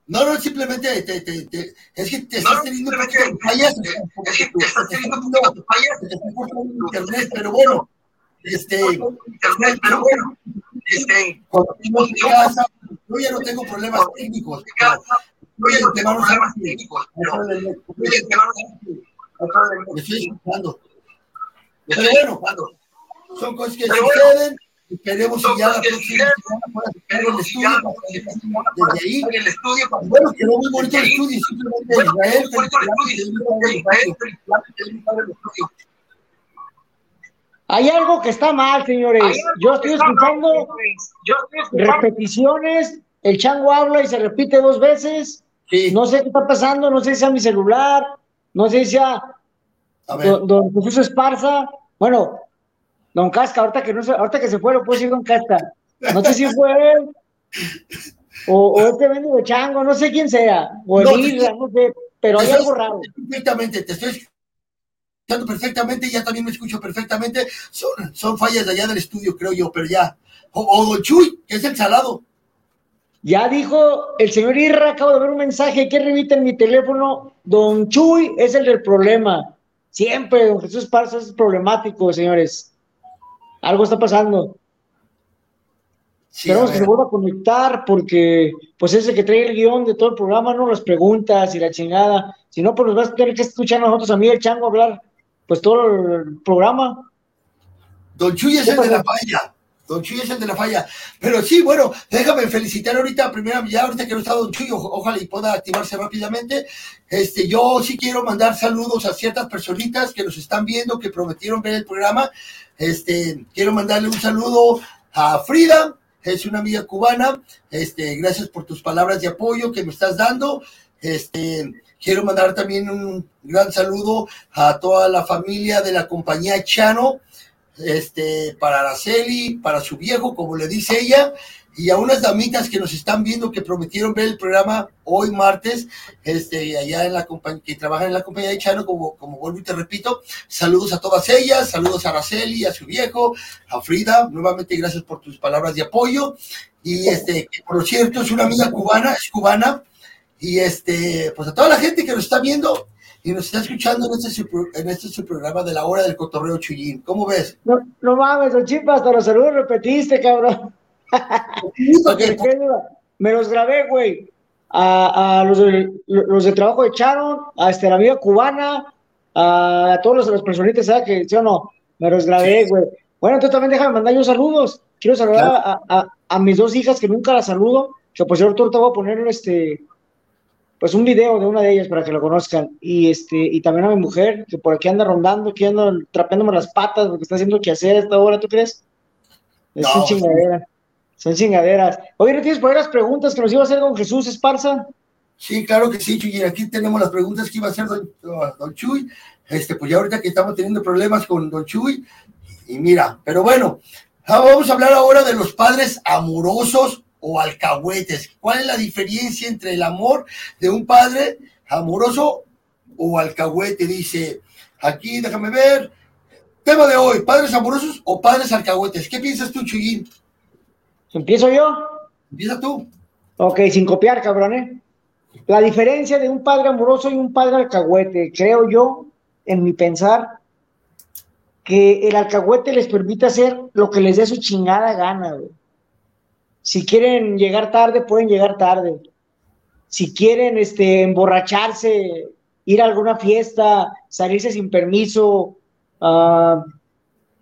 No, 0.06 0.24
no, 0.24 0.38
simplemente 0.38 1.02
te, 1.02 1.20
te, 1.22 1.46
te, 1.46 1.74
es 1.94 2.10
que 2.10 2.18
te 2.20 2.38
estás 2.38 2.62
teniendo 2.62 2.90
un 2.90 2.98
poquito 2.98 3.24
de 3.24 3.38
fallas. 3.38 3.74
Es 4.24 4.38
que 4.38 4.46
te 4.46 4.64
estás 4.64 4.88
teniendo 4.88 5.16
un 5.18 5.32
poquito 5.32 5.52
de 5.52 5.62
fallas. 5.62 6.00
Te 6.00 6.06
estás 6.08 6.32
internet, 6.74 7.30
pero 7.32 7.52
bueno. 7.52 7.88
Este, 8.42 8.80
internet, 8.80 9.78
pero 9.82 10.00
bueno. 10.02 10.36
Este, 10.86 11.42
cuando 11.48 11.76
tengo 11.82 12.06
en 12.06 12.14
casa, 12.14 12.66
yo 13.08 13.18
ya 13.18 13.30
no 13.30 13.38
tengo 13.38 13.62
problemas 13.62 14.06
técnicos. 14.14 14.64
Yo 14.76 15.68
ya 15.70 15.80
no 15.80 15.92
tengo 15.92 16.16
problemas 16.16 16.54
técnicos. 16.62 17.08
Me 17.96 18.08
estoy 20.00 20.26
escuchando. 20.26 20.80
Pero 21.86 22.38
bueno, 22.38 22.70
son 23.40 23.56
cosas 23.56 23.76
que 23.76 23.86
suceden. 23.86 24.56
Esperemos 24.94 25.42
que 25.42 25.58
ya 25.58 25.68
la 25.68 25.80
próxima 25.80 26.24
semana 26.46 26.62
pueda 26.72 26.90
el 26.90 27.40
estudio 27.40 27.68
desde 28.76 29.08
ahí. 29.08 29.22
El 29.32 29.46
estudio 29.46 29.88
bueno, 30.04 30.32
quedó 30.32 30.58
muy 30.58 30.70
bonito 30.70 30.98
el 30.98 31.04
estudio. 31.04 31.40
Simplemente 31.48 31.94
Israel, 31.94 32.50
Hay 37.66 37.88
algo 37.88 38.20
que 38.20 38.28
está 38.28 38.52
mal, 38.52 38.86
señores. 38.86 39.36
Yo 39.60 39.74
estoy 39.74 39.94
escuchando 39.94 40.68
repeticiones. 41.72 43.00
El 43.22 43.38
chango 43.38 43.72
habla 43.72 44.02
y 44.02 44.06
se 44.06 44.18
repite 44.18 44.60
dos 44.60 44.78
veces. 44.78 45.42
No 45.92 46.06
sé 46.06 46.20
qué 46.20 46.28
está 46.28 46.46
pasando. 46.46 46.88
No 46.90 47.00
sé 47.00 47.14
si 47.14 47.20
sea 47.20 47.30
mi 47.30 47.40
celular. 47.40 48.06
No 48.52 48.68
sé 48.68 48.84
si 48.84 48.92
sea 48.92 49.22
don 50.06 50.72
Jesús 50.74 50.98
Esparza. 50.98 51.68
Bueno, 51.98 52.38
Don 53.14 53.30
Casca, 53.30 53.60
ahorita 53.62 53.82
que, 53.82 53.94
no 53.94 54.02
se, 54.02 54.12
ahorita 54.12 54.40
que 54.40 54.48
se 54.48 54.58
fue, 54.58 54.74
lo 54.74 54.84
puedo 54.84 54.98
decir 54.98 55.10
Don 55.10 55.22
Casca. 55.22 55.56
No 56.12 56.22
sé 56.22 56.34
si 56.34 56.46
fue 56.52 56.70
él. 56.92 57.08
o, 58.48 58.72
o 58.72 58.80
este 58.88 59.08
mendigo 59.08 59.40
chango, 59.42 59.82
no 59.84 59.94
sé 59.94 60.10
quién 60.10 60.28
sea, 60.28 60.70
o 60.86 61.00
No, 61.00 61.10
el 61.10 61.20
Isra, 61.20 61.54
no 61.54 61.68
sé, 61.68 61.94
pero 62.20 62.40
hay 62.40 62.50
algo 62.50 62.74
raro. 62.74 63.00
Perfectamente, 63.14 63.82
te 63.82 63.92
estoy 63.92 64.08
escuchando 64.10 65.46
perfectamente, 65.46 66.10
ya 66.10 66.24
también 66.24 66.44
me 66.44 66.50
escucho 66.50 66.80
perfectamente. 66.80 67.46
Son, 67.70 68.12
son 68.12 68.36
fallas 68.36 68.66
de 68.66 68.72
allá 68.72 68.88
del 68.88 68.98
estudio, 68.98 69.36
creo 69.36 69.52
yo, 69.52 69.70
pero 69.70 69.86
ya. 69.86 70.16
O, 70.50 70.62
o 70.62 70.84
Don 70.86 71.02
Chuy, 71.02 71.40
que 71.46 71.56
es 71.56 71.64
el 71.64 71.76
salado. 71.76 72.22
Ya 73.22 73.48
dijo 73.48 74.18
el 74.18 74.30
señor 74.30 74.58
Irra, 74.58 74.90
acabo 74.90 75.12
de 75.12 75.20
ver 75.20 75.30
un 75.30 75.38
mensaje 75.38 75.88
que 75.88 75.98
revita 75.98 76.34
en 76.34 76.44
mi 76.44 76.56
teléfono. 76.56 77.32
Don 77.44 77.88
Chuy 77.88 78.34
es 78.36 78.54
el 78.54 78.66
del 78.66 78.82
problema. 78.82 79.56
Siempre, 79.88 80.48
don 80.48 80.60
Jesús 80.60 80.86
Parza 80.86 81.18
es 81.18 81.32
problemático, 81.32 82.12
señores. 82.12 82.73
Algo 83.64 83.84
está 83.84 83.98
pasando. 83.98 84.56
Sí, 86.28 86.50
Esperemos 86.50 86.70
a 86.70 86.72
que 86.72 86.78
se 86.80 86.84
vuelva 86.84 87.04
a 87.04 87.08
conectar 87.08 87.84
porque, 87.86 88.52
pues, 88.76 88.92
es 88.94 89.06
el 89.06 89.14
que 89.14 89.22
trae 89.22 89.46
el 89.46 89.54
guion 89.54 89.84
de 89.84 89.94
todo 89.94 90.10
el 90.10 90.14
programa, 90.16 90.52
¿no? 90.52 90.68
Las 90.68 90.80
preguntas 90.80 91.54
y 91.54 91.60
la 91.60 91.70
chingada. 91.70 92.36
Si 92.50 92.60
no, 92.60 92.74
pues 92.74 92.88
nos 92.88 92.96
vas 92.96 93.08
a 93.08 93.14
tener 93.14 93.34
que 93.34 93.42
escuchar 93.42 93.78
a 93.78 93.86
nosotros, 93.86 94.10
a 94.10 94.16
mí, 94.16 94.28
el 94.28 94.40
chango, 94.40 94.66
hablar, 94.66 95.00
pues, 95.46 95.60
todo 95.60 95.86
el 95.86 96.42
programa. 96.44 97.08
Don 98.16 98.34
Chuy 98.34 98.56
es 98.56 98.68
el 98.68 98.76
de 98.76 98.88
la 98.88 99.04
falla. 99.04 99.54
Don 99.86 100.02
Chuy 100.02 100.20
es 100.20 100.30
el 100.30 100.40
de 100.40 100.46
la 100.46 100.56
falla. 100.56 100.86
Pero 101.20 101.42
sí, 101.42 101.62
bueno, 101.62 101.92
déjame 102.10 102.48
felicitar 102.48 102.96
ahorita, 102.96 103.30
primero, 103.30 103.64
ya 103.66 103.82
ahorita 103.84 104.06
que 104.06 104.14
no 104.14 104.20
está 104.20 104.34
Don 104.34 104.50
Chuy, 104.50 104.68
ojalá 104.72 105.18
y 105.18 105.26
pueda 105.26 105.52
activarse 105.52 105.96
rápidamente. 105.96 106.66
Este, 107.08 107.46
yo 107.46 107.80
sí 107.82 107.96
quiero 107.96 108.24
mandar 108.24 108.56
saludos 108.56 109.04
a 109.04 109.12
ciertas 109.12 109.46
personitas 109.46 110.12
que 110.12 110.24
nos 110.24 110.36
están 110.38 110.64
viendo, 110.64 110.98
que 110.98 111.10
prometieron 111.10 111.60
ver 111.60 111.74
el 111.74 111.84
programa. 111.84 112.30
Este, 112.78 113.44
quiero 113.54 113.72
mandarle 113.72 114.08
un 114.08 114.20
saludo 114.20 114.80
a 115.12 115.38
Frida, 115.44 115.96
es 116.22 116.46
una 116.46 116.58
amiga 116.60 116.84
cubana. 116.84 117.42
Este, 117.70 118.16
gracias 118.16 118.48
por 118.48 118.64
tus 118.64 118.82
palabras 118.82 119.20
de 119.20 119.28
apoyo 119.28 119.72
que 119.72 119.84
me 119.84 119.92
estás 119.92 120.16
dando. 120.16 120.62
Este, 121.00 121.70
quiero 122.02 122.24
mandar 122.24 122.54
también 122.54 122.88
un 122.88 123.28
gran 123.42 123.70
saludo 123.72 124.28
a 124.52 124.78
toda 124.80 125.08
la 125.08 125.24
familia 125.24 125.82
de 125.82 125.92
la 125.92 126.08
compañía 126.08 126.64
Chano 126.64 127.20
este, 127.78 128.56
para 128.58 128.80
Araceli, 128.80 129.56
para 129.56 129.80
su 129.80 129.96
viejo, 129.96 130.34
como 130.34 130.56
le 130.56 130.68
dice 130.68 130.98
ella, 131.00 131.32
y 131.76 131.90
a 131.90 131.96
unas 131.96 132.22
damitas 132.22 132.68
que 132.68 132.78
nos 132.78 132.92
están 132.92 133.24
viendo 133.24 133.50
que 133.50 133.62
prometieron 133.62 134.14
ver 134.14 134.26
el 134.26 134.38
programa 134.38 134.88
hoy 135.04 135.30
martes, 135.30 135.88
este, 136.22 136.78
allá 136.78 137.06
en 137.06 137.12
la 137.12 137.26
que 137.64 137.74
trabajan 137.74 138.08
en 138.08 138.14
la 138.14 138.22
compañía 138.22 138.50
de 138.50 138.58
Chano, 138.58 138.86
como, 138.86 139.16
como 139.16 139.38
vuelvo 139.38 139.58
y 139.58 139.62
te 139.62 139.72
repito, 139.72 140.22
saludos 140.46 140.92
a 140.92 141.00
todas 141.00 141.28
ellas, 141.28 141.70
saludos 141.70 142.06
a 142.06 142.10
Araceli, 142.10 142.64
a 142.64 142.72
su 142.72 142.86
viejo, 142.86 143.34
a 143.68 143.80
Frida, 143.80 144.28
nuevamente 144.30 144.76
gracias 144.76 145.02
por 145.02 145.20
tus 145.20 145.38
palabras 145.38 145.74
de 145.74 145.82
apoyo, 145.82 146.36
y 146.82 147.08
este, 147.08 147.48
que 147.50 147.62
por 147.62 147.84
cierto 147.86 148.22
es 148.22 148.30
una 148.30 148.44
amiga 148.44 148.70
cubana, 148.70 149.14
es 149.14 149.30
cubana, 149.30 149.82
y 150.38 150.58
este, 150.58 151.32
pues 151.34 151.48
a 151.48 151.54
toda 151.54 151.68
la 151.68 151.76
gente 151.76 152.04
que 152.04 152.12
nos 152.12 152.24
está 152.24 152.40
viendo 152.40 152.88
y 153.22 153.32
nos 153.32 153.46
está 153.46 153.60
escuchando 153.60 154.06
en 154.06 154.26
este, 154.26 154.44
en 154.74 154.88
este 154.90 155.08
su 155.08 155.24
programa 155.24 155.62
de 155.62 155.72
la 155.72 155.86
hora 155.86 156.02
del 156.02 156.14
cotorreo 156.14 156.58
Chuyín. 156.58 157.00
¿Cómo 157.00 157.26
ves? 157.26 157.56
No, 157.64 157.80
no 158.02 158.16
mames, 158.16 158.52
don 158.52 158.66
Chipa, 158.66 158.96
hasta 158.96 159.10
los 159.10 159.24
saludos 159.24 159.54
repetiste, 159.54 160.20
cabrón. 160.20 160.74
Porque 162.04 162.36
me 163.18 163.32
los 163.32 163.48
grabé, 163.48 163.88
güey. 163.88 164.28
A, 164.76 165.40
a 165.40 165.44
los, 165.44 165.58
de, 165.58 165.92
los 166.08 166.44
de 166.44 166.52
trabajo 166.52 166.82
de 166.82 166.90
Charon, 166.90 167.38
a 167.56 167.70
este, 167.70 167.88
la 167.88 167.94
amiga 167.94 168.16
cubana, 168.16 168.92
a, 169.34 170.00
todos 170.02 170.16
los, 170.16 170.26
las 170.28 170.42
personitas, 170.42 170.86
¿sabes? 170.86 171.04
Que 171.04 171.28
sí 171.28 171.36
o 171.36 171.42
no, 171.42 171.70
me 172.00 172.10
los 172.10 172.26
grabé, 172.26 172.66
güey. 172.66 172.82
Bueno, 173.20 173.36
entonces 173.36 173.52
también 173.52 173.70
déjame 173.70 173.94
mandar 173.94 174.14
yo 174.14 174.24
saludos. 174.24 174.80
Quiero 175.00 175.16
saludar 175.16 175.44
a, 175.64 175.80
a- 175.88 176.08
a 176.28 176.38
mis 176.40 176.56
dos 176.56 176.74
hijas 176.74 176.98
que 176.98 177.06
nunca 177.06 177.32
las 177.34 177.46
saludo, 177.46 177.90
que 178.12 178.24
por 178.24 178.36
cierto 178.36 178.64
ahorita 178.64 178.78
voy 178.78 178.90
a 178.90 178.92
poner 178.92 179.18
este, 179.28 179.84
pues 180.80 180.92
un 180.94 181.04
video 181.04 181.38
de 181.38 181.46
una 181.46 181.60
de 181.60 181.70
ellas 181.72 181.86
para 181.88 182.02
que 182.02 182.10
lo 182.10 182.20
conozcan. 182.20 182.70
Y 182.80 183.10
este, 183.10 183.36
y 183.36 183.60
también 183.60 183.84
a 183.86 183.90
mi 183.90 183.96
mujer, 183.96 184.44
que 184.48 184.58
por 184.58 184.74
aquí 184.74 184.88
anda 184.88 185.04
rondando, 185.04 185.54
que 185.54 185.66
anda 185.68 185.92
trapeándome 186.10 186.50
las 186.52 186.72
patas 186.72 187.06
porque 187.08 187.22
está 187.22 187.36
haciendo 187.36 187.60
que 187.60 187.70
hacer 187.70 187.94
a 187.94 187.98
esta 188.00 188.18
hora, 188.18 188.40
¿tú 188.40 188.48
crees? 188.48 188.82
Es 189.76 189.86
No, 189.86 190.00
un 190.00 190.04
chingadera. 190.06 190.66
Son 191.24 191.34
chingaderas. 191.34 191.98
Oye, 192.18 192.34
¿no 192.34 192.42
tienes 192.42 192.60
por 192.60 192.70
ahí 192.70 192.76
las 192.76 192.88
preguntas 192.88 193.34
que 193.34 193.40
nos 193.40 193.50
iba 193.50 193.62
a 193.62 193.64
hacer 193.64 193.80
don 193.80 193.96
Jesús 193.96 194.26
Esparza? 194.26 194.86
Sí, 195.38 195.64
claro 195.64 195.90
que 195.90 195.98
sí, 195.98 196.18
Chuy. 196.18 196.42
Aquí 196.42 196.68
tenemos 196.68 197.00
las 197.00 197.08
preguntas 197.08 197.50
que 197.50 197.56
iba 197.56 197.68
a 197.68 197.70
hacer 197.70 197.86
don, 198.20 198.74
Chuy. 198.74 199.08
Este, 199.48 199.76
pues 199.76 199.90
ya 199.90 199.96
ahorita 199.96 200.20
que 200.20 200.28
estamos 200.28 200.54
teniendo 200.54 200.82
problemas 200.82 201.26
con 201.26 201.48
don 201.48 201.64
Chuy. 201.64 202.04
Y 202.68 202.78
mira, 202.78 203.18
pero 203.24 203.42
bueno, 203.42 203.80
ah, 204.26 204.40
vamos 204.40 204.68
a 204.68 204.74
hablar 204.74 204.92
ahora 204.92 205.22
de 205.22 205.32
los 205.32 205.54
padres 205.54 205.98
amorosos 206.04 207.02
o 207.20 207.40
alcahuetes. 207.40 208.32
¿Cuál 208.38 208.60
es 208.60 208.66
la 208.66 208.76
diferencia 208.76 209.48
entre 209.48 209.72
el 209.72 209.82
amor 209.82 210.26
de 210.60 210.68
un 210.68 210.84
padre 210.84 211.38
amoroso 211.70 212.44
o 212.98 213.18
alcahuete? 213.18 213.86
Dice, 213.86 214.42
aquí 214.78 215.22
déjame 215.22 215.48
ver. 215.48 215.90
Tema 216.62 216.86
de 216.86 216.96
hoy, 216.96 217.22
padres 217.22 217.54
amorosos 217.54 218.02
o 218.04 218.20
padres 218.20 218.52
alcahuetes. 218.52 219.08
¿Qué 219.08 219.20
piensas 219.20 219.50
tú, 219.50 219.64
Chuyín? 219.64 220.06
¿Empiezo 221.14 221.50
yo? 221.50 221.74
Empieza 222.30 222.60
tú. 222.60 222.86
Ok, 223.36 223.60
sin 223.70 223.86
copiar, 223.86 224.20
cabrón, 224.20 224.52
¿eh? 224.52 224.80
La 225.46 225.60
diferencia 225.60 226.18
de 226.18 226.28
un 226.28 226.42
padre 226.42 226.68
amoroso 226.68 227.10
y 227.10 227.14
un 227.14 227.32
padre 227.32 227.56
alcahuete, 227.56 228.32
creo 228.34 228.68
yo, 228.68 229.06
en 229.44 229.62
mi 229.62 229.72
pensar, 229.72 230.38
que 231.62 232.06
el 232.08 232.16
alcahuete 232.16 232.72
les 232.72 232.88
permite 232.88 233.26
hacer 233.26 233.58
lo 233.72 233.90
que 233.90 234.00
les 234.00 234.16
dé 234.16 234.26
su 234.26 234.36
chingada 234.36 234.94
gana, 234.94 235.32
güey. 235.32 235.50
Si 236.62 236.84
quieren 236.84 237.36
llegar 237.36 237.70
tarde, 237.70 238.02
pueden 238.02 238.28
llegar 238.28 238.56
tarde. 238.56 239.00
Si 239.88 240.14
quieren 240.14 240.58
este, 240.58 241.02
emborracharse, 241.02 242.28
ir 242.64 242.82
a 242.82 242.86
alguna 242.86 243.16
fiesta, 243.16 243.92
salirse 244.08 244.50
sin 244.50 244.70
permiso, 244.70 245.56
ah, 246.00 246.64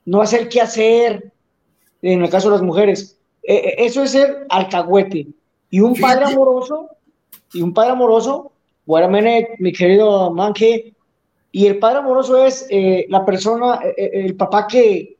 no 0.04 0.20
hacer 0.20 0.48
qué 0.48 0.60
hacer, 0.60 1.32
en 2.02 2.22
el 2.22 2.30
caso 2.30 2.48
de 2.48 2.56
las 2.56 2.62
mujeres. 2.62 3.16
Eh, 3.42 3.54
eh, 3.54 3.74
eso 3.78 4.02
es 4.02 4.12
ser 4.12 4.46
alcahuete. 4.48 5.26
Y 5.70 5.80
un 5.80 5.94
padre 5.94 6.26
amoroso, 6.26 6.90
y 7.52 7.62
un 7.62 7.72
padre 7.72 7.92
amoroso, 7.92 8.52
bueno, 8.84 9.08
mi 9.58 9.72
querido 9.72 10.30
Manque, 10.32 10.94
y 11.50 11.66
el 11.66 11.78
padre 11.78 11.98
amoroso 11.98 12.44
es 12.44 12.66
eh, 12.70 13.06
la 13.08 13.24
persona, 13.24 13.80
eh, 13.96 14.10
el 14.12 14.36
papá 14.36 14.66
que, 14.66 15.16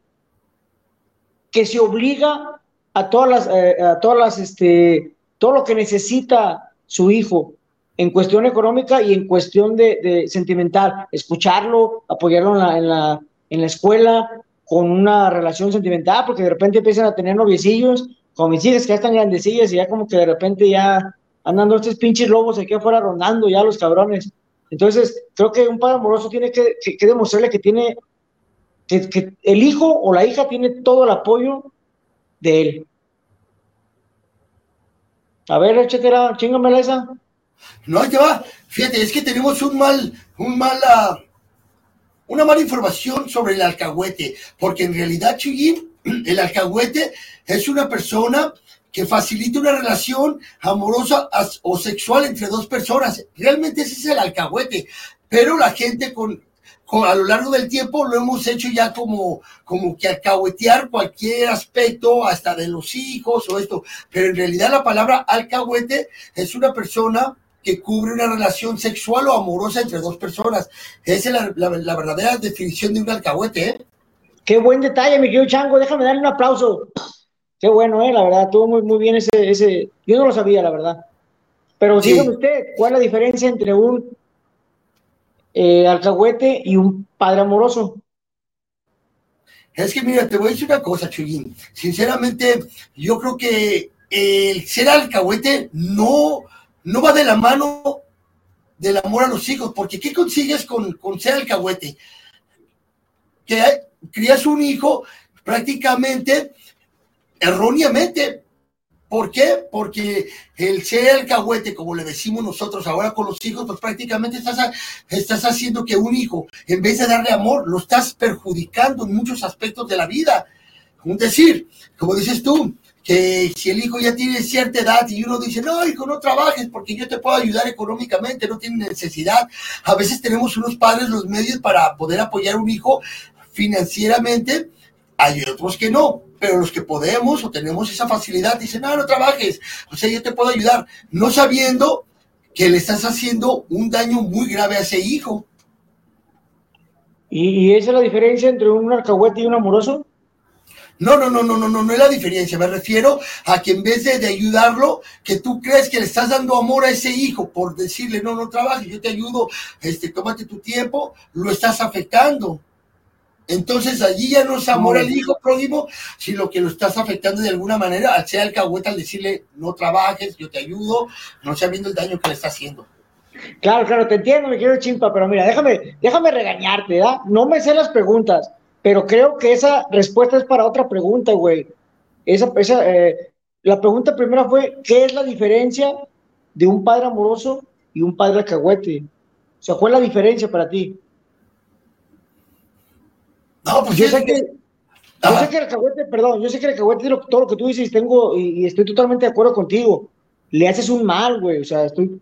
que 1.51 1.67
se 1.67 1.79
obliga 1.79 2.61
a 2.95 3.11
todas 3.11 3.29
las, 3.29 3.49
a 3.49 4.01
todas 4.01 4.19
las, 4.19 4.39
este, 4.39 5.15
todo 5.39 5.53
lo 5.53 5.65
que 5.65 5.75
necesita 5.75 6.71
su 6.87 7.11
hijo 7.11 7.55
en 7.97 8.11
cuestión 8.11 8.45
económica 8.47 9.03
y 9.03 9.15
en 9.15 9.27
cuestión 9.27 9.77
de, 9.77 9.99
de 10.03 10.29
sentimental, 10.29 11.07
escucharlo, 11.13 12.05
apoyarlo 12.09 12.53
en 12.55 12.59
la, 12.59 12.79
en 12.79 12.89
la, 12.89 13.21
en 13.51 13.61
la 13.61 13.67
escuela, 13.67 14.31
con 14.73 14.91
una 14.91 15.29
relación 15.29 15.71
sentimental, 15.71 16.25
porque 16.27 16.45
de 16.45 16.49
repente 16.49 16.79
empiezan 16.79 17.05
a 17.05 17.15
tener 17.15 17.37
noviecillos, 17.37 18.09
con 18.33 18.51
mis 18.51 18.65
hijas 18.65 18.85
que 18.85 18.89
ya 18.89 18.95
están 18.95 19.13
grandecillas 19.13 19.71
y 19.71 19.77
ya 19.77 19.87
como 19.87 20.09
que 20.09 20.17
de 20.17 20.25
repente 20.25 20.67
ya 20.67 21.15
andan 21.45 21.69
dos 21.69 21.83
estos 21.83 21.99
pinches 21.99 22.27
lobos 22.27 22.59
aquí 22.59 22.73
afuera 22.73 22.99
rondando 22.99 23.51
ya 23.51 23.63
los 23.63 23.77
cabrones. 23.77 24.33
Entonces, 24.71 25.25
creo 25.35 25.53
que 25.53 25.69
un 25.69 25.79
padre 25.79 25.97
amoroso 25.97 26.31
tiene 26.31 26.51
que, 26.51 26.79
demostrarle 27.03 27.51
que 27.51 27.59
tiene, 27.59 27.99
que, 28.87 29.35
el 29.43 29.63
hijo 29.63 29.93
o 29.93 30.15
la 30.15 30.25
hija 30.25 30.49
tiene 30.49 30.71
todo 30.71 31.05
el 31.05 31.11
apoyo 31.11 31.65
de 32.41 32.63
él. 32.63 32.87
A 35.51 35.59
ver, 35.59 35.77
échatela, 35.77 36.35
chingamela 36.39 36.81
esa. 36.81 37.09
No, 37.85 38.01
va. 38.01 38.43
Fíjate, 38.69 39.03
es 39.03 39.13
que 39.13 39.21
tenemos 39.21 39.61
un 39.61 39.77
mal, 39.77 40.15
un 40.39 40.57
mala, 40.57 41.23
una 42.33 42.47
mala 42.47 42.63
información 42.63 43.29
sobre 43.29 43.55
el 43.55 43.61
alcahuete, 43.63 44.35
porque 44.59 44.85
en 44.85 44.95
realidad, 44.95 45.37
Chuyín, 45.37 45.91
el 46.05 46.39
alcahuete 46.41 47.13
es 47.47 47.69
una 47.69 47.91
persona 47.91 48.55
que 48.91 49.05
facilita 49.05 49.61
una 49.61 49.73
relación 49.73 50.41
amorosa 50.63 51.29
o 51.61 51.79
sexual 51.79 52.25
entre 52.25 52.47
dos 52.47 52.67
personas. 52.67 53.23
Realmente 53.37 53.83
ese 53.83 53.93
es 53.95 54.07
el 54.07 54.19
alcahuete, 54.19 54.87
pero 55.29 55.59
la 55.59 55.73
gente 55.73 56.15
con, 56.15 56.43
con- 56.87 57.07
a 57.07 57.15
lo 57.15 57.25
largo 57.25 57.51
del 57.51 57.69
tiempo 57.69 58.07
lo 58.07 58.17
hemos 58.17 58.47
hecho 58.47 58.69
ya 58.73 58.95
como, 58.95 59.43
como 59.65 59.95
que 59.99 60.09
alcahuetear 60.09 60.89
cualquier 60.89 61.51
aspecto, 61.51 62.25
hasta 62.25 62.55
de 62.55 62.69
los 62.69 62.95
hijos 62.95 63.47
o 63.51 63.59
esto, 63.59 63.85
pero 64.11 64.29
en 64.29 64.37
realidad 64.37 64.71
la 64.71 64.83
palabra 64.83 65.19
alcahuete 65.19 66.09
es 66.35 66.55
una 66.55 66.73
persona 66.73 67.37
que 67.63 67.81
cubre 67.81 68.13
una 68.13 68.27
relación 68.27 68.79
sexual 68.79 69.29
o 69.29 69.33
amorosa 69.35 69.81
entre 69.83 69.99
dos 70.01 70.17
personas. 70.17 70.69
Esa 71.05 71.29
es 71.29 71.35
la, 71.35 71.53
la- 71.57 71.79
la 71.79 71.97
verdadera 71.97 72.37
definición 72.37 72.95
de 72.95 73.03
un 73.03 73.11
alcahuete, 73.11 73.69
¿eh? 73.69 73.81
Qué 74.45 74.59
buen 74.59 74.81
detalle, 74.81 75.19
mi 75.19 75.29
querido 75.29 75.47
Chango. 75.47 75.79
Déjame 75.79 76.05
darle 76.05 76.21
un 76.21 76.27
aplauso. 76.27 76.89
Qué 77.61 77.69
bueno, 77.69 78.03
eh, 78.03 78.13
la 78.13 78.25
verdad, 78.25 78.43
estuvo 78.45 78.67
muy, 78.67 78.83
muy 78.83 78.99
bien 78.99 79.15
ese, 79.17 79.31
ese. 79.35 79.91
Yo 80.07 80.17
no 80.19 80.27
lo 80.27 80.33
sabía, 80.33 80.63
la 80.63 80.71
verdad. 80.71 81.07
Pero 81.79 82.03
Sí. 82.03 82.11
dígame 82.11 82.31
usted, 82.31 82.67
¿cuál 82.77 82.93
es 82.93 82.99
la 82.99 83.03
diferencia 83.05 83.49
entre 83.49 83.73
un 83.73 84.17
eh, 85.55 85.87
alcahuete 85.87 86.63
y 86.65 86.77
un 86.77 87.07
padre 87.17 87.43
amoroso? 87.43 87.97
Es 89.75 89.95
que 89.95 90.03
mira, 90.03 90.29
te 90.29 90.37
voy 90.37 90.49
a 90.49 90.51
decir 90.51 90.67
una 90.67 90.83
cosa, 90.83 91.09
Chuyín. 91.09 91.55
Sinceramente, 91.73 92.65
yo 92.95 93.19
creo 93.19 93.37
que 93.37 93.91
el 94.11 94.67
ser 94.67 94.89
alcahuete 94.89 95.71
no, 95.73 96.43
no 96.85 97.03
va 97.03 97.13
de 97.13 97.25
la 97.25 97.37
mano 97.37 98.03
del 98.79 98.97
amor 98.99 99.25
a 99.25 99.29
los 99.29 99.49
hijos, 99.49 99.73
porque 99.75 100.01
¿qué 100.01 100.13
consigues 100.13 100.65
con, 100.65 100.93
con 100.95 101.21
ser 101.21 101.35
alcahuete? 101.35 101.97
Que 103.47 103.63
crías 104.11 104.45
un 104.47 104.63
hijo 104.63 105.05
prácticamente 105.45 106.53
erróneamente. 107.39 108.43
¿Por 109.09 109.31
qué? 109.31 109.67
Porque 109.71 110.31
el 110.57 110.83
ser 110.85 111.11
alcahuete, 111.11 111.75
como 111.75 111.95
le 111.95 112.03
decimos 112.03 112.43
nosotros 112.43 112.87
ahora 112.87 113.13
con 113.13 113.27
los 113.27 113.45
hijos, 113.45 113.67
pues 113.67 113.79
prácticamente 113.79 114.39
estás, 114.39 114.73
estás 115.09 115.45
haciendo 115.45 115.85
que 115.85 115.97
un 115.97 116.15
hijo, 116.15 116.47
en 116.67 116.81
vez 116.81 116.99
de 116.99 117.07
darle 117.07 117.31
amor, 117.31 117.69
lo 117.69 117.79
estás 117.79 118.15
perjudicando 118.15 119.05
en 119.05 119.15
muchos 119.15 119.45
aspectos 119.45 119.87
de 119.87 119.97
la 119.99 120.07
vida. 120.07 120.47
Es 121.05 121.19
decir, 121.19 121.69
como 121.99 122.15
dices 122.15 122.43
tú, 122.43 122.75
que 123.03 123.53
si 123.57 123.71
el 123.71 123.79
hijo 123.79 123.99
ya 123.99 124.15
tiene 124.15 124.43
cierta 124.43 124.81
edad 124.81 125.09
y 125.09 125.25
uno 125.25 125.39
dice, 125.39 125.61
no, 125.61 125.85
hijo, 125.87 126.07
no 126.07 126.21
trabajes 126.21 126.69
porque 126.69 126.95
yo 126.95 127.09
te 127.09 127.19
puedo 127.19 127.37
ayudar 127.37 127.67
económicamente, 127.67 128.47
no 128.47 128.59
tiene 128.59 128.89
necesidad. 128.89 129.49
A 129.85 129.95
veces 129.95 130.21
tenemos 130.21 130.57
unos 130.57 130.77
padres 130.77 131.09
los 131.09 131.27
medios 131.27 131.59
para 131.59 131.97
poder 131.97 132.21
apoyar 132.21 132.55
a 132.55 132.59
un 132.59 132.69
hijo 132.69 133.01
financieramente, 133.51 134.71
hay 135.17 135.43
otros 135.43 135.77
que 135.77 135.91
no, 135.91 136.23
pero 136.39 136.59
los 136.59 136.73
que 136.73 136.83
podemos 136.83 137.45
o 137.45 137.51
tenemos 137.51 137.91
esa 137.91 138.09
facilidad 138.09 138.59
dicen, 138.59 138.83
no, 138.83 138.97
no 138.97 139.07
trabajes, 139.07 139.61
o 139.91 139.97
sea, 139.97 140.09
yo 140.09 140.23
te 140.23 140.33
puedo 140.33 140.51
ayudar, 140.51 140.87
no 141.11 141.31
sabiendo 141.31 142.07
que 142.55 142.69
le 142.69 142.79
estás 142.79 143.05
haciendo 143.05 143.67
un 143.69 143.91
daño 143.91 144.23
muy 144.23 144.49
grave 144.51 144.77
a 144.77 144.81
ese 144.81 144.99
hijo. 144.99 145.47
¿Y 147.31 147.73
esa 147.75 147.91
es 147.91 147.95
la 147.95 148.01
diferencia 148.01 148.49
entre 148.49 148.69
un 148.69 148.93
alcahuete 148.93 149.41
y 149.41 149.47
un 149.47 149.55
amoroso? 149.55 150.07
No, 151.03 151.17
no, 151.17 151.29
no, 151.29 151.43
no, 151.43 151.57
no, 151.57 151.69
no, 151.69 151.83
no 151.83 151.93
es 151.93 151.99
la 151.99 152.09
diferencia. 152.09 152.57
Me 152.57 152.69
refiero 152.69 153.19
a 153.47 153.61
que 153.61 153.73
en 153.73 153.83
vez 153.83 154.05
de, 154.05 154.21
de, 154.21 154.29
ayudarlo, 154.29 155.03
que 155.25 155.41
tú 155.41 155.61
crees 155.61 155.89
que 155.89 155.99
le 155.99 156.07
estás 156.07 156.31
dando 156.31 156.57
amor 156.57 156.85
a 156.85 156.91
ese 156.91 157.11
hijo 157.11 157.49
por 157.49 157.75
decirle, 157.75 158.23
no, 158.23 158.37
no 158.37 158.49
trabajes, 158.49 158.87
yo 158.87 159.01
te 159.01 159.09
ayudo, 159.09 159.49
este, 159.81 160.11
tómate 160.11 160.45
tu 160.45 160.61
tiempo, 160.61 161.15
lo 161.33 161.51
estás 161.51 161.81
afectando. 161.81 162.61
Entonces 163.49 164.01
allí 164.01 164.31
ya 164.31 164.45
no 164.45 164.59
es 164.59 164.69
amor 164.69 164.97
al 164.97 165.11
hijo 165.11 165.37
prójimo, 165.43 165.89
sino 166.19 166.49
que 166.49 166.61
lo 166.61 166.69
estás 166.69 166.97
afectando 166.97 167.43
de 167.43 167.49
alguna 167.49 167.79
manera 167.79 168.15
al 168.15 168.29
ser 168.29 168.43
alcahueta 168.43 168.91
al 168.91 168.97
decirle 168.97 169.47
no 169.57 169.75
trabajes, 169.75 170.37
yo 170.37 170.49
te 170.49 170.61
ayudo, 170.61 171.09
no 171.43 171.57
sabiendo 171.57 171.89
el 171.89 171.97
daño 171.97 172.21
que 172.21 172.29
le 172.29 172.35
está 172.35 172.47
haciendo. 172.47 172.87
Claro, 173.61 173.85
claro, 173.87 174.07
te 174.07 174.15
entiendo, 174.15 174.49
me 174.49 174.57
quiero 174.57 174.79
chimpa, 174.79 175.13
pero 175.13 175.27
mira, 175.27 175.45
déjame, 175.45 175.97
déjame 176.01 176.31
regañarte, 176.31 176.95
¿verdad? 176.95 177.17
No 177.27 177.47
me 177.47 177.61
sé 177.61 177.75
las 177.75 177.89
preguntas, 177.89 178.53
pero 178.83 179.07
creo 179.07 179.39
que 179.39 179.53
esa 179.53 179.87
respuesta 179.91 180.37
es 180.37 180.45
para 180.45 180.67
otra 180.67 180.89
pregunta, 180.89 181.33
güey. 181.33 181.69
Esa, 182.27 182.53
esa, 182.57 182.89
eh, 182.91 183.33
la 183.63 183.81
pregunta 183.81 184.17
primera 184.17 184.49
fue, 184.49 184.79
¿qué 184.83 185.05
es 185.05 185.15
la 185.15 185.23
diferencia 185.23 185.95
de 186.55 186.67
un 186.67 186.83
padre 186.83 187.07
amoroso 187.07 187.63
y 187.95 188.03
un 188.03 188.17
padre 188.17 188.41
alcahuete? 188.41 189.05
O 189.61 189.63
sea, 189.63 189.77
¿cuál 189.77 189.95
es 189.95 190.01
la 190.01 190.05
diferencia 190.05 190.51
para 190.51 190.69
ti? 190.69 190.99
No, 193.65 193.85
pues 193.85 193.97
yo 193.97 194.09
sé 194.09 194.25
que, 194.25 194.53
yo 195.23 195.39
sé 195.39 195.49
que 195.49 195.57
el 195.57 195.63
alcahuete, 195.63 196.05
perdón, 196.07 196.43
yo 196.43 196.49
sé 196.49 196.59
que 196.59 196.67
el 196.67 196.73
alcahuete, 196.73 197.09
todo 197.31 197.43
lo 197.43 197.47
que 197.47 197.57
tú 197.57 197.69
dices, 197.69 197.91
tengo, 197.93 198.37
y, 198.37 198.63
y, 198.63 198.67
estoy 198.67 198.85
totalmente 198.85 199.25
de 199.25 199.31
acuerdo 199.31 199.53
contigo. 199.53 200.09
Le 200.51 200.69
haces 200.69 200.89
un 200.89 201.05
mal, 201.05 201.41
güey, 201.41 201.61
o 201.61 201.65
sea, 201.65 201.85
estoy 201.85 202.21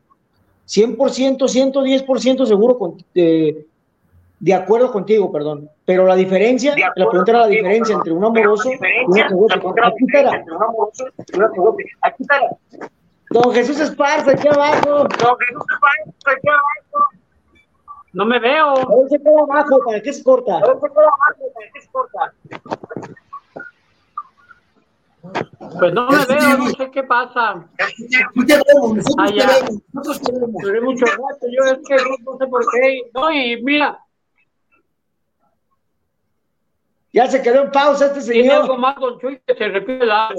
100%, 0.68 1.38
110% 1.38 2.46
seguro 2.46 2.78
con, 2.78 3.04
de, 3.14 3.66
de, 4.40 4.54
acuerdo 4.54 4.90
contigo, 4.90 5.30
perdón. 5.30 5.70
Pero 5.84 6.06
la 6.06 6.16
diferencia, 6.16 6.74
la 6.96 7.06
pregunta 7.06 7.30
era 7.32 7.40
la 7.40 7.46
diferencia 7.46 7.94
entre 7.94 8.12
un 8.12 8.24
amoroso 8.24 8.70
y 8.70 8.76
un. 9.06 9.52
Aquí 9.52 10.04
estará. 10.06 10.44
Aquí 12.02 12.22
estará. 12.22 12.48
Don 13.30 13.52
Jesús 13.52 13.78
Esparza, 13.78 14.32
aquí 14.32 14.48
abajo. 14.48 15.04
Don 15.04 15.36
Jesús 15.38 15.64
Esparza, 15.72 16.30
aquí 16.36 16.48
abajo. 16.48 17.06
No 18.12 18.24
me 18.24 18.38
veo. 18.40 18.74
¿Dónde 18.74 19.08
se 19.10 19.22
queda 19.22 19.40
abajo? 19.42 19.78
¿Para 19.84 20.00
qué 20.00 20.10
es 20.10 20.22
corta? 20.22 20.58
¿Dónde 20.60 20.80
se 20.80 20.88
queda 20.88 21.02
abajo? 21.02 21.52
¿Para 21.54 21.70
qué 21.72 21.78
es 21.78 21.88
corta? 21.88 22.32
Pues 25.78 25.92
no 25.92 26.08
me 26.08 26.24
veo, 26.26 26.58
no 26.58 26.70
sé 26.70 26.90
qué 26.90 27.02
pasa. 27.02 27.68
Allá. 29.18 29.48
Duré 29.92 30.80
mucho 30.80 31.04
rato, 31.04 31.46
yo 31.50 31.72
es 31.72 31.78
que 31.86 31.96
no 32.24 32.38
sé 32.38 32.46
por 32.46 32.64
qué. 32.72 33.00
No, 33.14 33.30
y 33.30 33.62
mira. 33.62 33.98
Ya 37.12 37.26
se 37.26 37.42
quedó 37.42 37.62
en 37.62 37.70
pausa 37.70 38.06
este 38.06 38.20
señor. 38.20 38.42
Tiene 38.42 38.54
algo 38.54 38.78
más, 38.78 38.96
don 38.96 39.18
Chuy, 39.18 39.40
que 39.46 39.54
se 39.54 39.68
repite 39.68 40.06
la. 40.06 40.32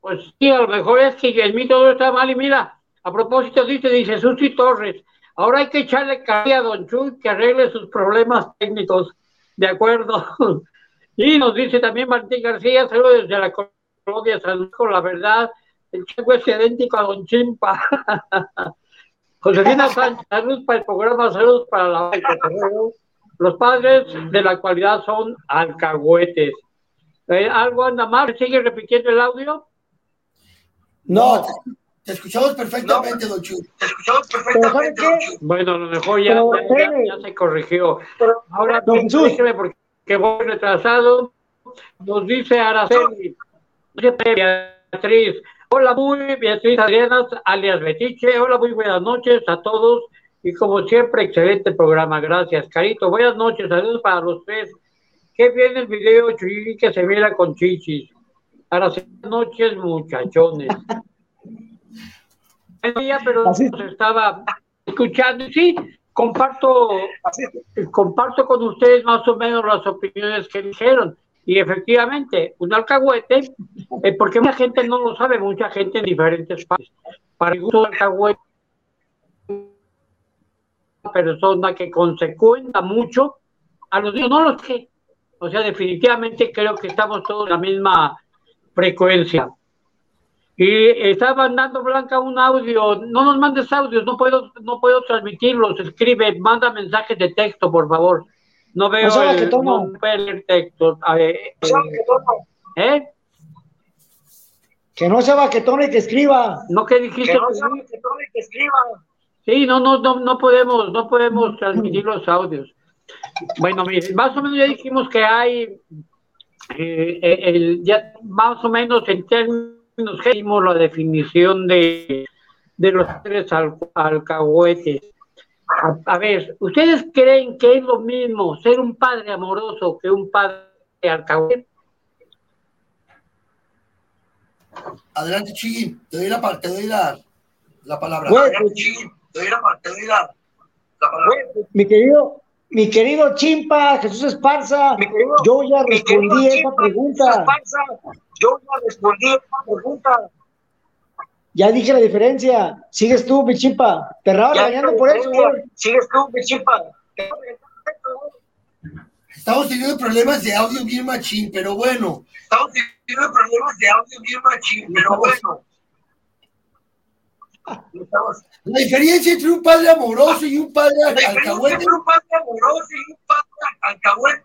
Pues 0.00 0.34
sí, 0.38 0.50
a 0.50 0.58
lo 0.58 0.68
mejor 0.68 1.00
es 1.00 1.14
que 1.16 1.28
en 1.42 1.54
mí 1.54 1.66
todo 1.66 1.90
está 1.90 2.12
mal. 2.12 2.28
Y 2.30 2.34
mira, 2.34 2.78
a 3.02 3.12
propósito, 3.12 3.64
dice, 3.64 3.88
dice 3.88 4.18
Susi 4.18 4.50
Torres. 4.50 5.02
Ahora 5.36 5.60
hay 5.60 5.68
que 5.70 5.80
echarle 5.80 6.22
café 6.22 6.54
a 6.54 6.62
Don 6.62 6.86
Chuy 6.86 7.18
que 7.18 7.28
arregle 7.28 7.70
sus 7.70 7.88
problemas 7.88 8.48
técnicos. 8.58 9.14
De 9.56 9.68
acuerdo. 9.68 10.26
Y 11.22 11.38
nos 11.38 11.54
dice 11.54 11.80
también 11.80 12.08
Martín 12.08 12.42
García, 12.42 12.88
saludos 12.88 13.28
desde 13.28 13.38
la 13.38 13.52
colonia 13.52 14.40
Salud 14.40 14.70
con 14.70 14.90
la 14.90 15.02
verdad. 15.02 15.50
El 15.92 16.06
chico 16.06 16.32
es 16.32 16.48
idéntico 16.48 16.96
a 16.96 17.02
Don 17.02 17.26
Chimpa. 17.26 17.78
Josefina 19.40 19.88
Sánchez, 19.88 20.26
saludos 20.30 20.64
para 20.64 20.78
el 20.78 20.84
programa, 20.86 21.30
saludos 21.30 21.68
para 21.70 21.88
la 21.88 22.10
Los 23.40 23.56
padres 23.56 24.06
de 24.30 24.42
la 24.42 24.50
actualidad 24.50 25.02
son 25.06 25.34
alcahuetes. 25.48 26.52
¿Eh? 27.26 27.48
¿Algo 27.50 27.84
anda 27.84 28.06
mal? 28.06 28.36
¿Sigue 28.36 28.60
repitiendo 28.60 29.08
el 29.08 29.18
audio? 29.18 29.66
No, 31.04 31.46
te 32.04 32.12
escuchamos 32.12 32.52
perfectamente, 32.52 33.24
no. 33.24 33.36
don 33.36 33.42
Chu. 33.42 33.56
Te 33.78 33.86
escuchamos 33.86 34.28
perfectamente, 34.28 35.02
don 35.02 35.18
Chu. 35.20 35.38
Bueno, 35.40 35.72
a 35.72 35.78
lo 35.78 35.86
mejor 35.86 36.22
ya, 36.22 36.34
ya, 36.34 36.90
ya, 36.90 37.16
ya 37.16 37.22
se 37.22 37.34
corrigió. 37.34 38.00
Ahora, 38.50 38.82
don 38.82 39.08
déjeme 39.08 39.54
porque 39.54 40.16
voy 40.18 40.44
retrasado. 40.44 41.32
Nos 42.00 42.26
dice 42.26 42.60
Araceli, 42.60 43.34
Beatriz. 43.94 45.36
Hola, 45.70 45.94
muy 45.94 46.36
Beatriz 46.36 46.78
Adriana, 46.78 47.26
alias 47.46 47.80
Betiche. 47.80 48.38
Hola, 48.38 48.58
muy 48.58 48.72
buenas 48.72 49.00
noches 49.00 49.42
a 49.46 49.62
todos. 49.62 50.04
Y 50.42 50.54
como 50.54 50.86
siempre, 50.86 51.24
excelente 51.24 51.72
programa. 51.72 52.20
Gracias, 52.20 52.68
Carito. 52.68 53.10
Buenas 53.10 53.36
noches, 53.36 53.68
saludos 53.68 54.00
para 54.02 54.20
los 54.20 54.44
tres. 54.44 54.70
Qué 55.34 55.50
bien 55.50 55.76
el 55.76 55.86
video, 55.86 56.32
Chuy, 56.32 56.76
que 56.76 56.92
se 56.92 57.06
viera 57.06 57.34
con 57.34 57.54
chichis. 57.54 58.10
Araceli, 58.70 59.06
buenas 59.20 59.30
noches, 59.30 59.76
muchachones. 59.76 60.68
pero 63.24 63.44
nos 63.44 63.60
estaba 63.60 64.44
escuchando. 64.86 65.46
Sí, 65.52 65.74
comparto, 66.12 66.90
comparto 67.90 68.46
con 68.46 68.62
ustedes 68.62 69.04
más 69.04 69.26
o 69.28 69.36
menos 69.36 69.64
las 69.64 69.86
opiniones 69.86 70.48
que 70.48 70.62
dijeron. 70.62 71.16
Y 71.44 71.58
efectivamente, 71.58 72.54
un 72.58 72.72
alcahuete, 72.72 73.52
eh, 74.04 74.16
porque 74.16 74.40
mucha 74.40 74.52
gente 74.52 74.86
no 74.86 74.98
lo 74.98 75.16
sabe, 75.16 75.38
mucha 75.38 75.68
gente 75.70 75.98
en 75.98 76.04
diferentes 76.04 76.64
países. 76.64 76.94
Para 77.36 77.54
el 77.54 77.62
gusto 77.62 77.82
del 77.82 77.92
alcahuete, 77.92 78.40
persona 81.12 81.74
que 81.74 81.90
consecuenta 81.90 82.80
mucho 82.80 83.36
a 83.90 84.00
los 84.00 84.14
niños, 84.14 84.30
no 84.30 84.42
los 84.42 84.62
que. 84.62 84.88
O 85.38 85.48
sea, 85.48 85.62
definitivamente 85.62 86.52
creo 86.52 86.74
que 86.76 86.88
estamos 86.88 87.22
todos 87.22 87.46
en 87.46 87.50
la 87.50 87.58
misma 87.58 88.16
frecuencia. 88.74 89.48
Y 90.56 90.90
está 91.08 91.34
mandando 91.34 91.82
Blanca 91.82 92.20
un 92.20 92.38
audio. 92.38 92.96
No 92.96 93.24
nos 93.24 93.38
mandes 93.38 93.72
audios, 93.72 94.04
no 94.04 94.18
puedo, 94.18 94.52
no 94.60 94.78
puedo 94.78 95.02
transmitirlos. 95.04 95.80
Escribe, 95.80 96.38
manda 96.38 96.70
mensajes 96.70 97.18
de 97.18 97.32
texto, 97.32 97.72
por 97.72 97.88
favor. 97.88 98.26
No 98.74 98.90
veo 98.90 99.08
el, 99.22 99.48
no 99.50 99.90
el 100.02 100.44
texto. 100.44 100.98
Eh, 101.16 101.54
¿Eh? 102.76 103.08
Que 104.94 105.08
no 105.08 105.22
sea 105.22 105.34
baquetón 105.34 105.82
y 105.82 105.88
que 105.88 105.96
escriba. 105.96 106.62
No, 106.68 106.84
que 106.84 107.00
dijiste? 107.00 107.32
Que 107.32 107.38
no 107.38 107.54
sea 107.54 107.68
baquetón 107.68 108.12
y 108.28 108.32
que 108.32 108.40
escriba. 108.40 109.02
Sí, 109.44 109.66
no, 109.66 109.80
no, 109.80 109.98
no, 109.98 110.20
no 110.20 110.38
podemos, 110.38 110.92
no 110.92 111.08
podemos 111.08 111.56
transmitir 111.58 112.04
los 112.04 112.26
audios. 112.28 112.72
Bueno, 113.58 113.84
mire, 113.84 114.12
más 114.14 114.36
o 114.36 114.42
menos 114.42 114.58
ya 114.58 114.64
dijimos 114.64 115.08
que 115.08 115.24
hay, 115.24 115.80
eh, 116.76 117.20
el, 117.22 117.82
ya 117.82 118.12
más 118.22 118.62
o 118.64 118.68
menos 118.68 119.08
en 119.08 119.26
términos 119.26 119.76
nos 119.96 120.20
dimos 120.24 120.64
la 120.64 120.74
definición 120.74 121.66
de, 121.66 122.26
de 122.76 122.92
los 122.92 123.06
tres 123.22 123.52
al, 123.52 123.76
alcahuetes. 123.94 125.02
A, 125.68 126.14
a, 126.14 126.18
ver, 126.18 126.56
¿ustedes 126.58 127.06
creen 127.12 127.56
que 127.58 127.78
es 127.78 127.82
lo 127.82 128.00
mismo 128.00 128.56
ser 128.60 128.80
un 128.80 128.96
padre 128.96 129.32
amoroso 129.32 129.98
que 130.00 130.10
un 130.10 130.30
padre 130.30 130.64
alcahuete? 131.02 131.66
Adelante, 135.14 135.52
Chiqui, 135.52 135.96
te 136.08 136.16
doy 136.18 136.28
la, 136.28 136.60
te 136.60 136.68
doy 136.68 136.86
la, 136.86 137.18
la 137.84 138.00
palabra. 138.00 138.30
Bueno, 138.30 138.46
Adelante, 138.46 139.10
doy 139.32 139.48
la, 139.48 139.60
te 139.82 139.90
doy 139.90 140.06
la, 140.06 140.34
la 141.00 141.10
palabra. 141.10 141.26
Bueno, 141.26 141.68
mi 141.72 141.86
querido, 141.86 142.42
mi 142.70 142.90
querido 142.90 143.34
Chimpa, 143.34 143.98
Jesús 143.98 144.24
Esparza, 144.24 144.96
yo 145.44 145.62
ya 145.62 145.82
respondí 145.88 146.46
esa 146.46 146.74
pregunta. 146.76 147.44
yo 148.40 148.60
ya 148.60 148.84
respondí 148.84 149.28
esa 149.28 149.64
pregunta. 149.64 150.30
Ya 151.52 151.72
dije 151.72 151.92
la 151.92 151.98
diferencia. 151.98 152.86
Sigues 152.90 153.26
tú, 153.26 153.44
mi 153.44 153.56
Chimpa. 153.56 154.16
Te 154.22 154.32
raro 154.32 154.54
regañando 154.54 154.96
por 154.96 155.08
eso, 155.08 155.30
güey. 155.30 155.62
Sigues 155.74 156.08
tú, 156.08 156.30
mi 156.32 156.42
Chimpa. 156.42 156.82
Estamos 159.36 159.68
teniendo 159.68 159.96
problemas 159.96 160.44
de 160.44 160.54
audio 160.54 160.84
bien 160.84 161.04
machín, 161.06 161.50
pero 161.52 161.74
bueno. 161.74 162.24
Estamos 162.42 162.72
teniendo 162.72 163.32
problemas 163.32 163.78
de 163.78 163.88
audio 163.88 164.20
bien 164.20 164.42
machín, 164.42 164.92
pero 164.94 165.16
bueno. 165.16 165.64
La 168.64 168.78
diferencia 168.80 169.32
entre 169.32 169.50
un 169.50 169.62
padre 169.62 169.90
amoroso 169.90 170.46
y 170.46 170.58
un 170.58 170.72
padre 170.72 170.96
alcahuete. 171.06 171.74
Entre 171.74 171.92
un 171.92 172.04
padre 172.04 172.26
amoroso 172.40 172.88
y 172.90 173.12
un 173.12 173.18
padre 173.26 173.50
alcahuete. 173.82 174.44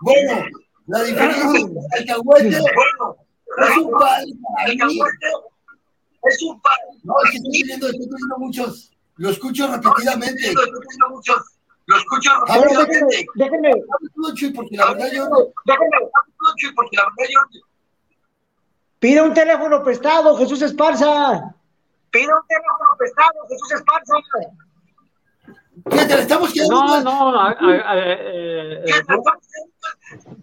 bueno, 0.00 0.44
la 0.86 1.02
diferencia 1.02 1.60
entre 1.60 1.98
alcahuete 1.98 2.58
bueno, 2.58 3.16
es 3.58 3.76
un 3.76 3.90
padre 3.90 4.32
alcahuete 4.66 5.26
es 6.22 6.42
un 6.42 6.60
padre. 6.60 6.84
No, 7.02 7.14
es 7.24 7.30
que 7.30 7.36
estoy 7.38 7.60
teniendo, 7.60 7.86
estoy 7.86 8.08
teniendo 8.08 8.38
muchos. 8.38 8.92
Lo 9.16 9.30
escucho 9.30 9.66
repetidamente. 9.68 10.48
Estoy 10.48 10.66
teniendo 10.66 11.08
muchos. 11.10 11.36
Lo 11.86 11.96
escucho 11.96 12.30
repetidamente. 12.46 13.26
Déjenme. 13.34 13.72
Porque 14.54 14.76
la 14.76 14.92
verdad 14.92 15.12
yo. 15.12 15.28
Déjenme. 15.64 15.98
Porque 16.74 16.96
la 16.96 17.04
verdad 17.16 17.32
yo. 17.32 17.60
Pide 19.00 19.22
un 19.22 19.32
teléfono 19.32 19.82
prestado, 19.82 20.36
Jesús 20.36 20.60
Esparza. 20.60 21.54
Pide 22.10 22.26
un 22.26 22.46
teléfono 22.46 22.90
prestado, 22.98 23.32
Jesús 23.48 23.72
Esparza. 23.72 24.14
¿Qué 25.90 26.04
te 26.04 26.20
estamos 26.20 26.54
No, 26.68 27.00
no, 27.00 27.50
eh, 27.50 28.84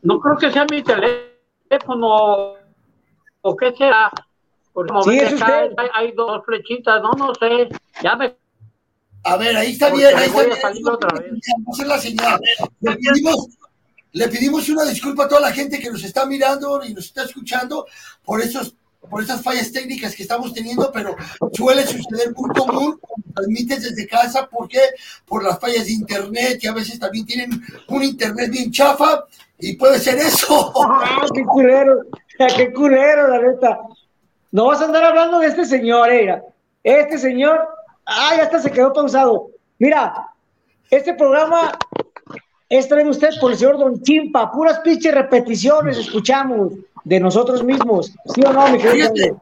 no 0.02 0.20
creo 0.20 0.38
que 0.38 0.52
sea 0.52 0.66
mi 0.70 0.84
teléfono 0.84 2.56
o 3.42 3.56
qué 3.56 3.76
sea. 3.78 4.12
Porque 4.74 4.90
como 4.90 5.04
sí, 5.04 5.20
hay, 5.20 5.90
hay, 5.94 6.12
dos 6.14 6.44
flechitas, 6.44 7.02
no, 7.02 7.12
no 7.12 7.36
sé. 7.36 7.70
Ya 8.02 8.16
me. 8.16 8.36
A 9.24 9.38
ver, 9.38 9.56
ahí 9.56 9.74
está 9.74 9.92
bien, 9.92 10.16
ahí 10.18 10.26
está 10.26 10.72
bien. 10.72 10.84
Vamos 11.58 11.80
a 11.80 11.86
la 11.86 11.98
señal. 12.00 12.40
Le 12.82 12.96
pedimos, 12.96 13.50
le 14.14 14.28
pedimos 14.28 14.70
una 14.70 14.86
disculpa 14.86 15.26
a 15.26 15.28
toda 15.28 15.42
la 15.42 15.52
gente 15.52 15.80
que 15.80 15.92
nos 15.92 16.04
está 16.04 16.26
mirando 16.26 16.84
y 16.84 16.94
nos 16.94 17.06
está 17.06 17.24
escuchando 17.24 17.86
por 18.24 18.42
esos 18.42 18.76
por 19.10 19.24
esas 19.24 19.42
fallas 19.42 19.72
técnicas 19.72 20.16
que 20.16 20.24
estamos 20.24 20.54
teniendo, 20.54 20.92
pero 20.92 21.16
suele 21.54 21.86
suceder 21.86 22.34
muy 22.36 22.50
común 22.50 22.98
cuando 23.00 23.34
transmites 23.34 23.84
desde 23.84 24.08
casa, 24.08 24.48
¿por 24.48 24.68
qué? 24.68 24.82
Por 25.26 25.44
las 25.44 25.60
fallas 25.60 25.86
de 25.86 25.94
internet, 25.94 26.60
y 26.62 26.68
a 26.68 26.74
veces 26.74 27.00
también 27.00 27.26
tienen 27.26 27.52
un 27.88 28.04
internet 28.04 28.52
bien 28.52 28.72
chafa, 28.72 29.24
y 29.60 29.76
puede 29.76 30.00
ser 30.00 30.18
eso. 30.18 30.74
¡Ah, 30.76 31.26
qué 31.34 31.44
culero! 31.44 32.02
¡Qué 32.56 32.74
culero, 32.74 33.28
la 33.28 33.40
neta! 33.40 33.80
No 34.52 34.66
vas 34.66 34.82
a 34.82 34.86
andar 34.86 35.04
hablando 35.04 35.40
de 35.40 35.48
este 35.48 35.66
señor. 35.66 36.12
Eh, 36.12 36.42
este 36.84 37.18
señor, 37.18 37.68
ah, 38.06 38.34
ya 38.36 38.44
hasta 38.44 38.60
se 38.60 38.72
quedó 38.72 38.94
pausado. 38.94 39.50
Mira, 39.80 40.28
este 40.90 41.14
programa 41.14 41.78
es 42.70 42.88
traído 42.88 43.12
usted 43.12 43.30
por 43.40 43.52
el 43.52 43.58
señor 43.58 43.78
Don 43.78 44.02
Chimpa, 44.02 44.52
puras 44.52 44.80
pinches 44.80 45.14
repeticiones 45.14 45.98
escuchamos 45.98 46.74
de 47.04 47.20
nosotros 47.20 47.64
mismos. 47.64 48.14
¿Sí 48.34 48.42
o 48.46 48.52
no, 48.52 48.68
mi 48.68 48.78
querido? 48.78 49.10
Fíjate, 49.14 49.36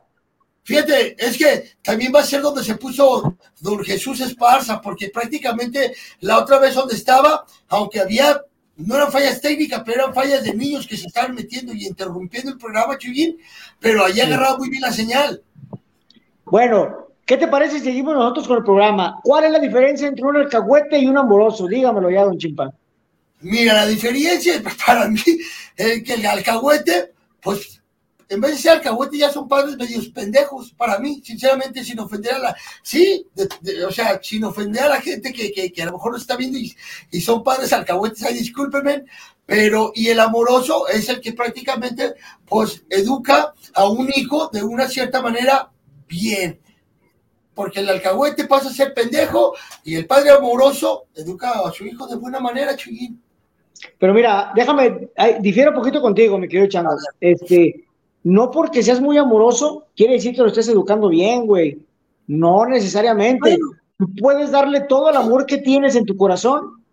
fíjate, 0.64 1.26
es 1.26 1.38
que 1.38 1.64
también 1.82 2.12
va 2.14 2.20
a 2.20 2.26
ser 2.26 2.42
donde 2.42 2.64
se 2.64 2.76
puso 2.76 3.36
Don 3.60 3.84
Jesús 3.84 4.22
Esparza, 4.22 4.80
porque 4.80 5.10
prácticamente 5.10 5.96
la 6.20 6.40
otra 6.40 6.60
vez 6.60 6.76
donde 6.76 6.94
estaba, 6.94 7.46
aunque 7.70 8.00
había, 8.00 8.42
no 8.78 8.96
eran 8.96 9.12
fallas 9.12 9.42
técnicas, 9.42 9.82
pero 9.84 10.04
eran 10.04 10.14
fallas 10.14 10.44
de 10.44 10.54
niños 10.54 10.86
que 10.86 10.98
se 10.98 11.08
estaban 11.08 11.34
metiendo 11.34 11.74
y 11.74 11.88
interrumpiendo 11.88 12.52
el 12.52 12.58
programa, 12.58 12.98
Chuyín, 12.98 13.38
pero 13.80 14.06
allí 14.06 14.22
agarraba 14.22 14.58
muy 14.58 14.70
bien 14.70 14.82
la 14.82 14.92
señal. 14.92 15.42
Bueno, 16.46 17.08
¿qué 17.26 17.38
te 17.38 17.48
parece 17.48 17.80
si 17.80 17.86
seguimos 17.86 18.14
nosotros 18.14 18.48
con 18.48 18.58
el 18.58 18.64
programa? 18.64 19.20
¿Cuál 19.24 19.46
es 19.46 19.52
la 19.52 19.60
diferencia 19.60 20.08
entre 20.08 20.26
un 20.26 20.38
alcahuete 20.38 21.00
y 21.00 21.08
un 21.08 21.18
amoroso? 21.18 21.66
Dígamelo 21.66 22.12
ya, 22.12 22.26
don 22.26 22.38
Chimpa. 22.38 22.72
Mira, 23.42 23.74
la 23.74 23.88
diferencia 23.88 24.62
para 24.86 25.08
mí 25.08 25.22
es 25.76 26.04
que 26.04 26.14
el 26.14 26.26
alcahuete, 26.26 27.14
pues 27.42 27.82
en 28.28 28.42
vez 28.42 28.52
de 28.52 28.58
ser 28.58 28.72
alcahuete 28.74 29.18
ya 29.18 29.32
son 29.32 29.48
padres 29.48 29.78
medios 29.78 30.08
pendejos 30.08 30.72
para 30.74 30.98
mí, 31.00 31.22
sinceramente, 31.24 31.84
sin 31.84 32.00
ofender 32.00 32.34
a 32.34 32.40
la, 32.40 32.58
sí, 32.82 33.28
o 33.88 33.92
sea, 33.92 34.20
sin 34.22 34.44
ofender 34.44 34.84
a 34.84 34.90
la 34.90 35.02
gente 35.02 35.32
que, 35.32 35.52
que, 35.52 35.82
a 35.82 35.86
lo 35.86 35.94
mejor 35.94 36.14
no 36.14 36.18
está 36.18 36.36
viendo 36.36 36.58
y, 36.58 36.76
y 37.12 37.22
son 37.22 37.44
padres 37.44 37.72
alcahuetes, 37.72 38.24
ay, 38.24 38.34
discúlpenme, 38.36 39.06
pero, 39.46 39.92
y 39.94 40.08
el 40.08 40.20
amoroso 40.20 40.88
es 40.88 41.08
el 41.10 41.22
que 41.22 41.34
prácticamente, 41.34 42.16
pues, 42.48 42.84
educa 42.90 43.54
a 43.74 43.88
un 43.88 44.10
hijo 44.16 44.50
de 44.52 44.64
una 44.64 44.88
cierta 44.88 45.22
manera 45.22 45.72
bien, 46.08 46.60
porque 47.54 47.82
el 47.82 47.90
alcahuete 47.90 48.46
pasa 48.46 48.70
a 48.70 48.74
ser 48.74 48.94
pendejo 48.94 49.54
y 49.84 49.96
el 49.96 50.08
padre 50.08 50.32
amoroso 50.32 51.06
educa 51.16 51.62
a 51.66 51.72
su 51.72 51.86
hijo 51.86 52.08
de 52.08 52.16
buena 52.16 52.40
manera, 52.40 52.76
Chuyín. 52.76 53.22
Pero 54.00 54.14
mira, 54.14 54.52
déjame, 54.56 55.10
difiero 55.42 55.72
un 55.72 55.78
poquito 55.78 56.02
contigo, 56.02 56.38
mi 56.38 56.48
querido 56.48 56.68
Chango. 56.68 56.92
Este, 57.20 57.86
no 58.24 58.52
porque 58.52 58.84
seas 58.84 59.02
muy 59.02 59.18
amoroso, 59.18 59.86
quiere 59.96 60.14
decir 60.14 60.36
que 60.36 60.42
lo 60.42 60.48
estés 60.48 60.68
educando 60.68 61.10
bien, 61.10 61.46
güey. 61.46 61.80
No 62.28 62.66
necesariamente. 62.66 63.58
Tú 63.98 64.10
puedes 64.20 64.52
darle 64.52 64.82
todo 64.82 65.10
el 65.10 65.16
amor 65.16 65.46
que 65.46 65.60
tienes 65.60 65.96
en 65.96 66.06
tu 66.06 66.18
corazón, 66.18 66.84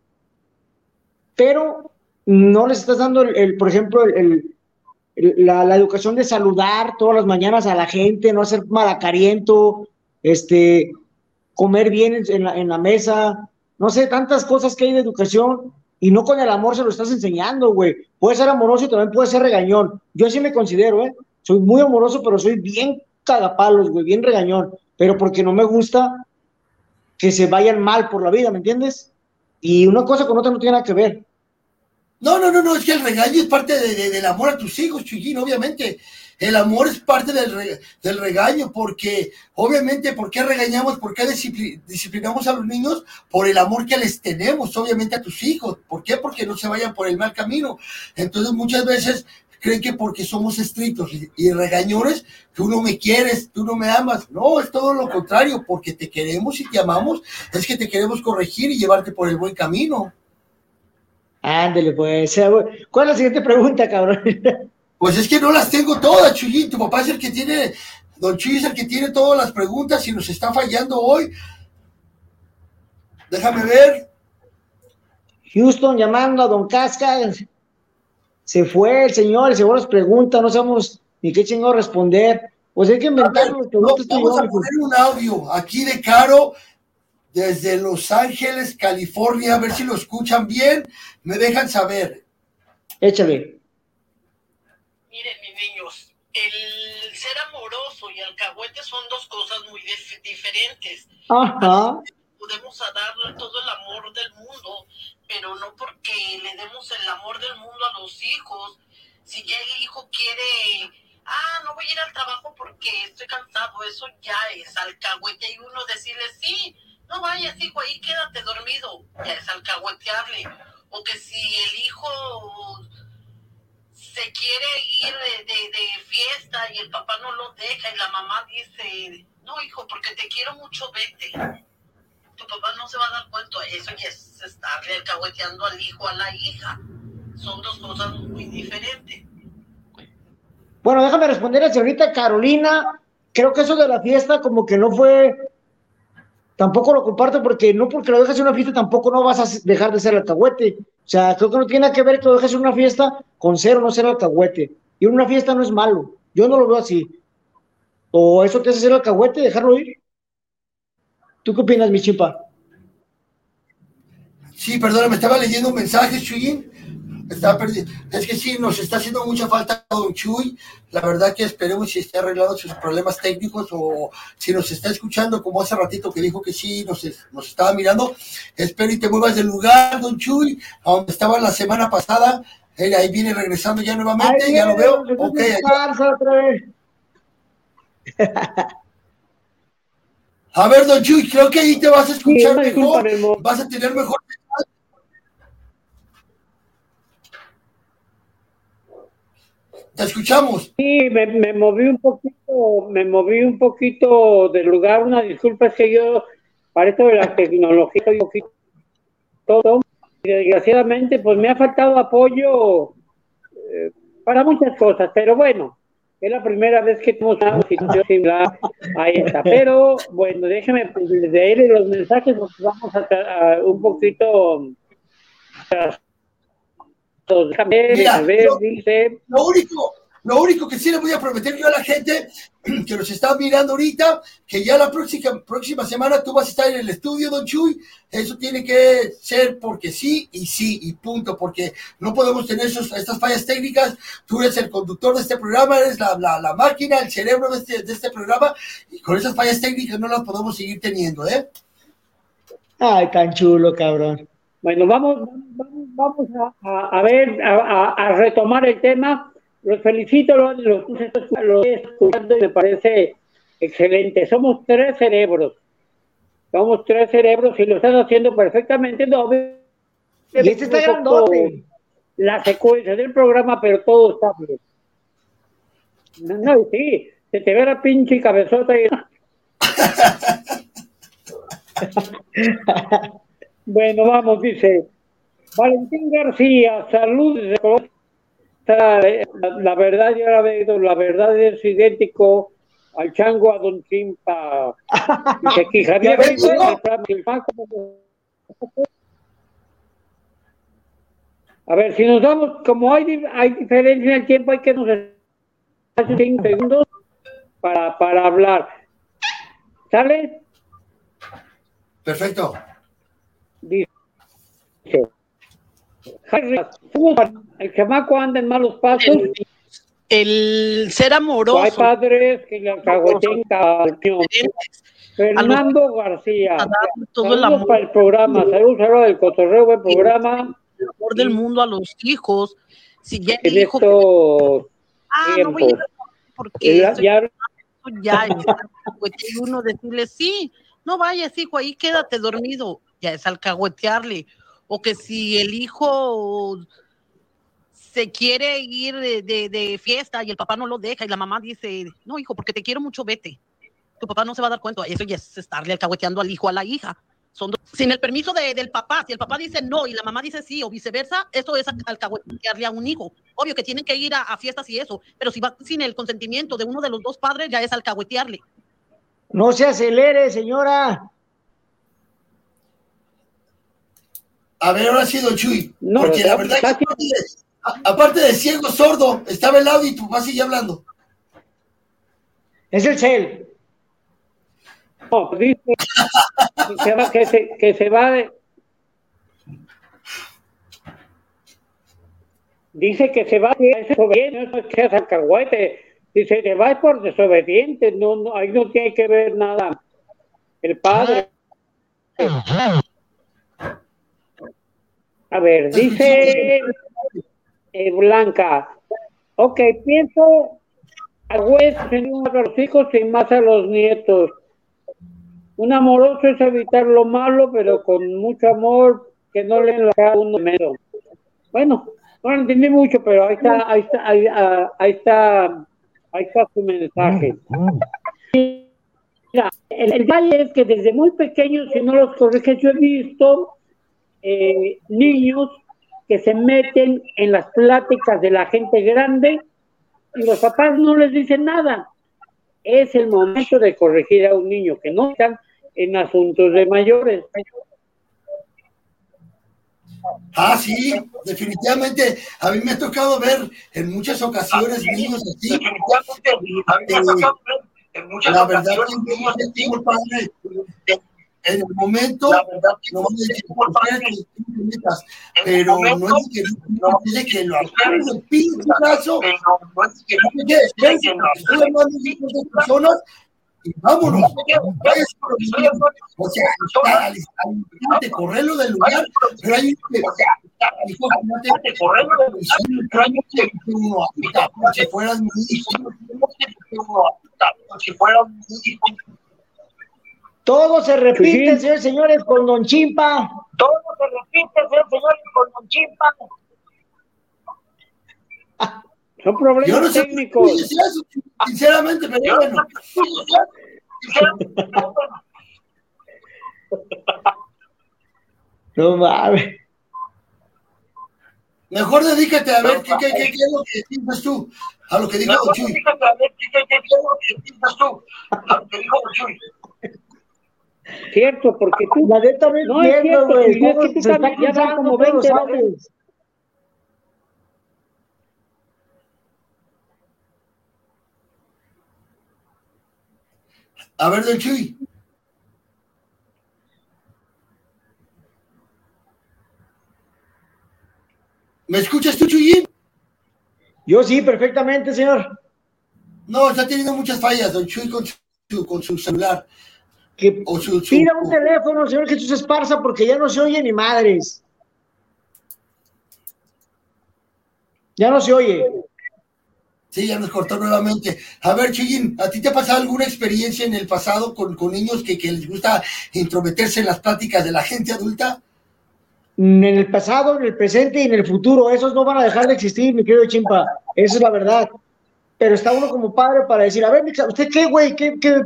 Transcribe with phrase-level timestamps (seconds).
[1.34, 1.90] pero
[2.26, 4.54] no les estás dando, el, por ejemplo, el,
[5.16, 9.88] la, la, educación de saludar todas las mañanas a la gente, no hacer malacariento,
[10.22, 10.92] este,
[11.54, 15.72] comer bien en la, en la mesa, no sé, tantas cosas que hay de educación
[16.02, 17.94] y no con el amor se lo estás enseñando, güey.
[18.18, 20.02] Puede ser amoroso y también puede ser regañón.
[20.12, 21.14] Yo sí me considero, ¿eh?
[21.42, 24.74] Soy muy amoroso, pero soy bien cagapalos, güey, bien regañón.
[24.96, 26.26] Pero porque no me gusta
[27.16, 29.12] que se vayan mal por la vida, ¿me entiendes?
[29.60, 31.24] Y una cosa con otra no tiene nada que ver.
[32.18, 35.04] No, no, no, no, es que el regaño es parte del amor a tus hijos,
[35.04, 36.00] Chuyín, obviamente.
[36.42, 40.98] El amor es parte del, regaño, porque obviamente, ¿por qué regañamos?
[40.98, 43.04] ¿Por qué disciplinamos a los niños?
[43.30, 45.78] Por el amor que les tenemos, obviamente, a tus hijos.
[45.86, 46.16] ¿Por qué?
[46.16, 47.78] Porque no se vayan por el mal camino.
[48.16, 49.24] Entonces, muchas veces
[49.60, 54.28] creen que porque somos estrictos y, regañones, tú no me quieres, tú no me amas.
[54.28, 58.20] No, es todo lo contrario, porque te queremos y te amamos, es que te queremos
[58.20, 60.12] corregir y llevarte por el buen camino.
[61.40, 62.34] Ándele, pues.
[62.90, 64.24] ¿Cuál es la siguiente pregunta, cabrón?
[65.02, 66.70] Pues es que no las tengo todas, Chuyín.
[66.70, 67.74] Tu papá es el que tiene,
[68.18, 71.32] Don Chuy es el que tiene todas las preguntas y nos está fallando hoy.
[73.28, 74.08] Déjame ver.
[75.52, 77.18] Houston llamando a Don Casca.
[78.44, 82.52] Se fue el señor y seguro nos pregunta, no sabemos ni qué chingo responder.
[82.72, 83.58] Pues hay que inventar no,
[84.08, 86.52] Vamos a poner un audio aquí de Caro
[87.34, 90.84] desde Los Ángeles, California, a ver si lo escuchan bien,
[91.24, 92.24] me dejan saber.
[93.00, 93.61] Échale.
[95.62, 99.82] Niños, el ser amoroso y alcahuete son dos cosas muy
[100.22, 101.08] diferentes.
[101.28, 102.00] Ajá.
[102.38, 104.86] Podemos darle todo el amor del mundo,
[105.28, 108.78] pero no porque le demos el amor del mundo a los hijos.
[109.24, 110.90] Si ya el hijo quiere,
[111.24, 115.58] ah, no voy a ir al trabajo porque estoy cansado, eso ya es alcahuete y
[115.58, 116.76] uno decirle sí
[117.12, 120.48] no vayas, hijo, ahí quédate dormido, ya es alcahuetearle.
[120.88, 122.08] O que si el hijo
[123.92, 124.66] se quiere
[125.02, 129.26] ir de, de, de fiesta y el papá no lo deja y la mamá dice,
[129.44, 131.30] no, hijo, porque te quiero mucho, vete.
[132.36, 136.08] Tu papá no se va a dar cuenta, eso ya es estarle alcahueteando al hijo,
[136.08, 136.80] a la hija.
[137.36, 139.22] Son dos cosas muy diferentes.
[140.82, 143.00] Bueno, déjame responder a señorita Carolina.
[143.32, 145.36] Creo que eso de la fiesta como que no fue,
[146.56, 149.60] tampoco lo comparto porque no porque lo dejas en una fiesta tampoco no vas a
[149.64, 150.78] dejar de ser alcahuete.
[150.80, 153.56] O sea, creo que no tiene que ver que lo dejes en una fiesta con
[153.56, 154.72] ser o no ser alcahuete.
[154.98, 156.16] Y una fiesta no es malo.
[156.34, 157.20] Yo no lo veo así.
[158.10, 159.96] ¿O eso te hace ser alcahuete, dejarlo ir?
[161.42, 162.46] ¿Tú qué opinas, mi chimpa?
[164.54, 166.70] Sí, perdona, me estaba leyendo un mensaje, Chuyin.
[167.32, 167.90] Estaba perdido.
[168.10, 170.58] Es que sí, nos está haciendo mucha falta Don Chuy.
[170.90, 175.42] La verdad que esperemos si esté arreglado sus problemas técnicos o si nos está escuchando,
[175.42, 178.14] como hace ratito que dijo que sí, nos, nos estaba mirando.
[178.56, 182.42] Espero y te muevas del lugar, Don Chuy, a donde estaba la semana pasada.
[182.76, 185.04] Él ahí viene regresando ya nuevamente, Ahí ya lo veo.
[185.18, 185.40] Ok.
[190.54, 193.42] A ver, Don Chuy, creo que ahí te vas a escuchar Sí, mejor.
[193.42, 194.18] Vas a tener mejor.
[199.96, 200.72] Te escuchamos.
[200.76, 205.04] Sí, me, me moví un poquito, me moví un poquito del lugar.
[205.04, 206.24] Una disculpa es que yo,
[206.72, 208.52] para esto de la tecnología, poquito
[209.46, 209.80] todo.
[210.22, 212.94] Desgraciadamente, pues me ha faltado apoyo
[213.72, 213.90] eh,
[214.24, 215.76] para muchas cosas, pero bueno,
[216.20, 218.58] es la primera vez que tenemos una situación similar
[218.96, 219.42] a esta.
[219.42, 224.68] Pero bueno, déjeme pues, leer los mensajes, porque vamos a, a un poquito.
[227.48, 229.18] Déjame Mira, a ver, yo- dice.
[229.28, 232.28] Lo único, lo único que sí le voy a prometer yo a la gente
[232.86, 236.68] que nos está mirando ahorita, que ya la próxima, próxima semana tú vas a estar
[236.70, 237.76] en el estudio, Don Chuy.
[238.10, 242.92] Eso tiene que ser porque sí y sí y punto, porque no podemos tener esos-
[242.92, 243.96] estas fallas técnicas.
[244.26, 247.58] Tú eres el conductor de este programa, eres la, la, la máquina, el cerebro de
[247.58, 248.54] este, de este programa,
[248.90, 251.48] y con esas fallas técnicas no las podemos seguir teniendo, ¿eh?
[252.78, 254.28] Ay, tan chulo, cabrón.
[254.60, 256.28] Bueno, vamos, vamos, vamos
[256.62, 259.32] a, ver, a, retomar el tema.
[259.62, 263.14] Los felicito, los, los, los estoy escuchando y me parece
[263.60, 264.26] excelente.
[264.26, 265.54] Somos tres cerebros.
[266.50, 269.06] Somos tres cerebros y lo están haciendo perfectamente.
[269.06, 269.58] No, ve-
[270.32, 271.62] Y este está grandote.
[272.16, 274.58] La secuencia del programa, pero todo está bien.
[276.20, 278.86] No, no, sí, se te ve la pinche cabezota y...
[283.64, 284.86] Bueno, vamos, dice
[285.56, 287.90] Valentín García, salud desde Colombia.
[288.66, 292.52] La, verdad, yo la veo, la verdad es idéntico
[292.94, 294.76] al chango a Don Chimpa.
[295.72, 295.92] Dice
[301.66, 304.88] A ver, si nos damos, como hay, hay diferencia en el tiempo, hay que nos
[305.96, 306.88] hace cinco segundos
[307.60, 308.68] para, para hablar.
[309.90, 310.42] ¿Sale?
[312.02, 312.54] Perfecto.
[313.60, 313.88] Dice,
[316.30, 316.60] Harry,
[317.58, 319.16] el chamaco anda en malos pasos.
[320.08, 321.76] El ser Hay amoroso.
[321.76, 323.42] padres que le alcahueten.
[325.16, 326.56] Fernando García.
[327.12, 327.66] todo el Saludos amor.
[327.66, 328.44] para el programa.
[328.50, 330.56] Saludos a del cotorreo, buen programa.
[330.78, 332.56] el amor del mundo a los hijos.
[333.02, 334.70] Si ya En el hijo estos
[335.10, 335.76] ah, no voy a
[336.36, 337.30] porque Ya- estoy- ya-
[338.02, 340.52] ya y uno decirle sí,
[340.84, 344.26] no vayas hijo, ahí quédate dormido, ya es alcahuetearle,
[344.74, 346.56] o que si el hijo
[347.74, 351.40] se quiere ir de, de- fiesta y el papá no lo deja y la mamá
[351.40, 353.38] dice, no hijo, porque te quiero mucho, vete,
[354.00, 356.48] tu papá no se va a dar cuenta, eso ya es estarle alcahueteando al hijo,
[356.48, 356.96] a la hija.
[357.74, 360.40] Sin el permiso de- del papá, si el papá dice no y la mamá dice
[360.42, 363.12] sí o viceversa, eso es alcahuetearle a un hijo.
[363.34, 365.94] Obvio que tienen que ir a, a fiestas y eso, pero si va sin el
[365.94, 368.40] consentimiento de uno de los dos padres, ya es alcahuetearle.
[369.32, 371.10] No se acelere, señora.
[374.64, 375.74] A ver, ahora sí, Don Chuy.
[375.80, 379.96] No, porque la verdad que aparte de, aparte de ciego sordo, estaba el audio y
[379.96, 380.84] tu papá sigue hablando.
[382.70, 383.48] Es el cel.
[385.10, 388.30] No, dice que se va, que se, que se va de-
[392.72, 395.80] Dice que se va de desobediente, no es que seas alcahuete.
[396.14, 399.82] Dice, te vas por desobediente, no, no, ahí no tiene que ver nada.
[400.62, 401.28] El padre.
[405.32, 406.60] A ver, dice
[407.72, 408.68] eh, Blanca,
[409.36, 410.58] ok, pienso
[411.30, 414.30] a a los hijos y más a los nietos.
[415.56, 420.36] Un amoroso es evitar lo malo, pero con mucho amor, que no le haga uno
[420.36, 420.76] menos.
[421.50, 421.86] Bueno,
[422.22, 425.66] no lo entendí mucho, pero ahí está, ahí está, ahí, ah, está,
[426.12, 427.36] ahí está su mensaje.
[428.34, 432.74] Mira, el, el detalle es que desde muy pequeños, si no los corriges, yo he
[432.74, 433.56] visto
[434.22, 435.50] eh, niños
[436.08, 439.40] que se meten en las pláticas de la gente grande
[440.14, 441.88] y los papás no les dicen nada.
[442.64, 445.38] Es el momento de corregir a un niño que no están
[445.74, 447.24] en asuntos de mayores.
[450.34, 452.18] Ah, sí, definitivamente.
[452.40, 455.58] A mí me ha tocado ver en muchas ocasiones niños así.
[458.30, 458.76] La verdad
[459.54, 460.30] que es muy padre.
[461.44, 462.30] En el momento,
[462.92, 464.24] no voy a decir por qué que
[465.44, 469.20] pero no es que no es que lo agarres el pinche brazo,
[469.74, 470.16] no es que
[472.52, 473.02] personas
[473.64, 474.32] y vámonos.
[476.16, 476.48] O sea,
[478.10, 479.06] correrlo del lugar,
[479.40, 482.58] pero hay que no te correrlo del lugar,
[482.90, 484.08] pero hay que uno
[484.74, 485.94] si fueras mi hijo,
[487.78, 488.80] si fueras mi hijo.
[490.44, 493.30] Todo se repite, señores y señores, con Don Chimpa.
[493.56, 496.14] Todo se repite, señores señores, con Don Chimpa.
[499.22, 500.50] Son problemas Yo no sé técnicos.
[500.50, 501.00] qué eso,
[501.46, 502.66] sinceramente, pero bueno.
[508.74, 509.56] No mames.
[511.68, 514.50] Mejor dedícate a ver qué, qué, qué, qué es lo que piensas tú,
[514.90, 515.72] a lo que dijo Chuy.
[515.72, 518.96] Dedícate a ver qué, qué, qué es lo que piensas tú, a lo que dijo
[519.14, 519.38] Chuy.
[521.12, 522.06] Cierto, porque tú.
[522.08, 523.50] La neta no No es cierto, güey.
[523.50, 525.62] Es ¿Cómo que tú se está también ya como pero 20 sabes?
[525.62, 525.90] veces.
[533.98, 534.76] A ver, Don Chuy.
[541.68, 542.68] ¿Me escuchas tú, Chuyín?
[543.86, 545.40] Yo sí, perfectamente, señor.
[546.26, 549.46] No, está teniendo muchas fallas, Don Chuy, con su, con su celular.
[550.16, 553.62] Que o su, su- Pida un teléfono, señor Jesús Esparza, porque ya no se oye
[553.62, 554.42] ni madres.
[557.96, 558.66] Ya no se oye.
[559.90, 561.18] Sí, ya nos cortó nuevamente.
[561.42, 564.72] A ver, Chuyín, ¿a ti te ha pasado alguna experiencia en el pasado con, con
[564.72, 568.40] niños que, que les gusta intrometerse en las pláticas de la gente adulta?
[569.36, 571.68] En el pasado, en el presente y en el futuro.
[571.68, 573.66] Esos no van a dejar de existir, mi querido Chimpa.
[573.94, 574.68] Esa es la verdad.
[575.36, 577.94] Pero está uno como padre para decir, a ver, ¿usted qué, güey?
[577.94, 578.42] ¿Qué, qué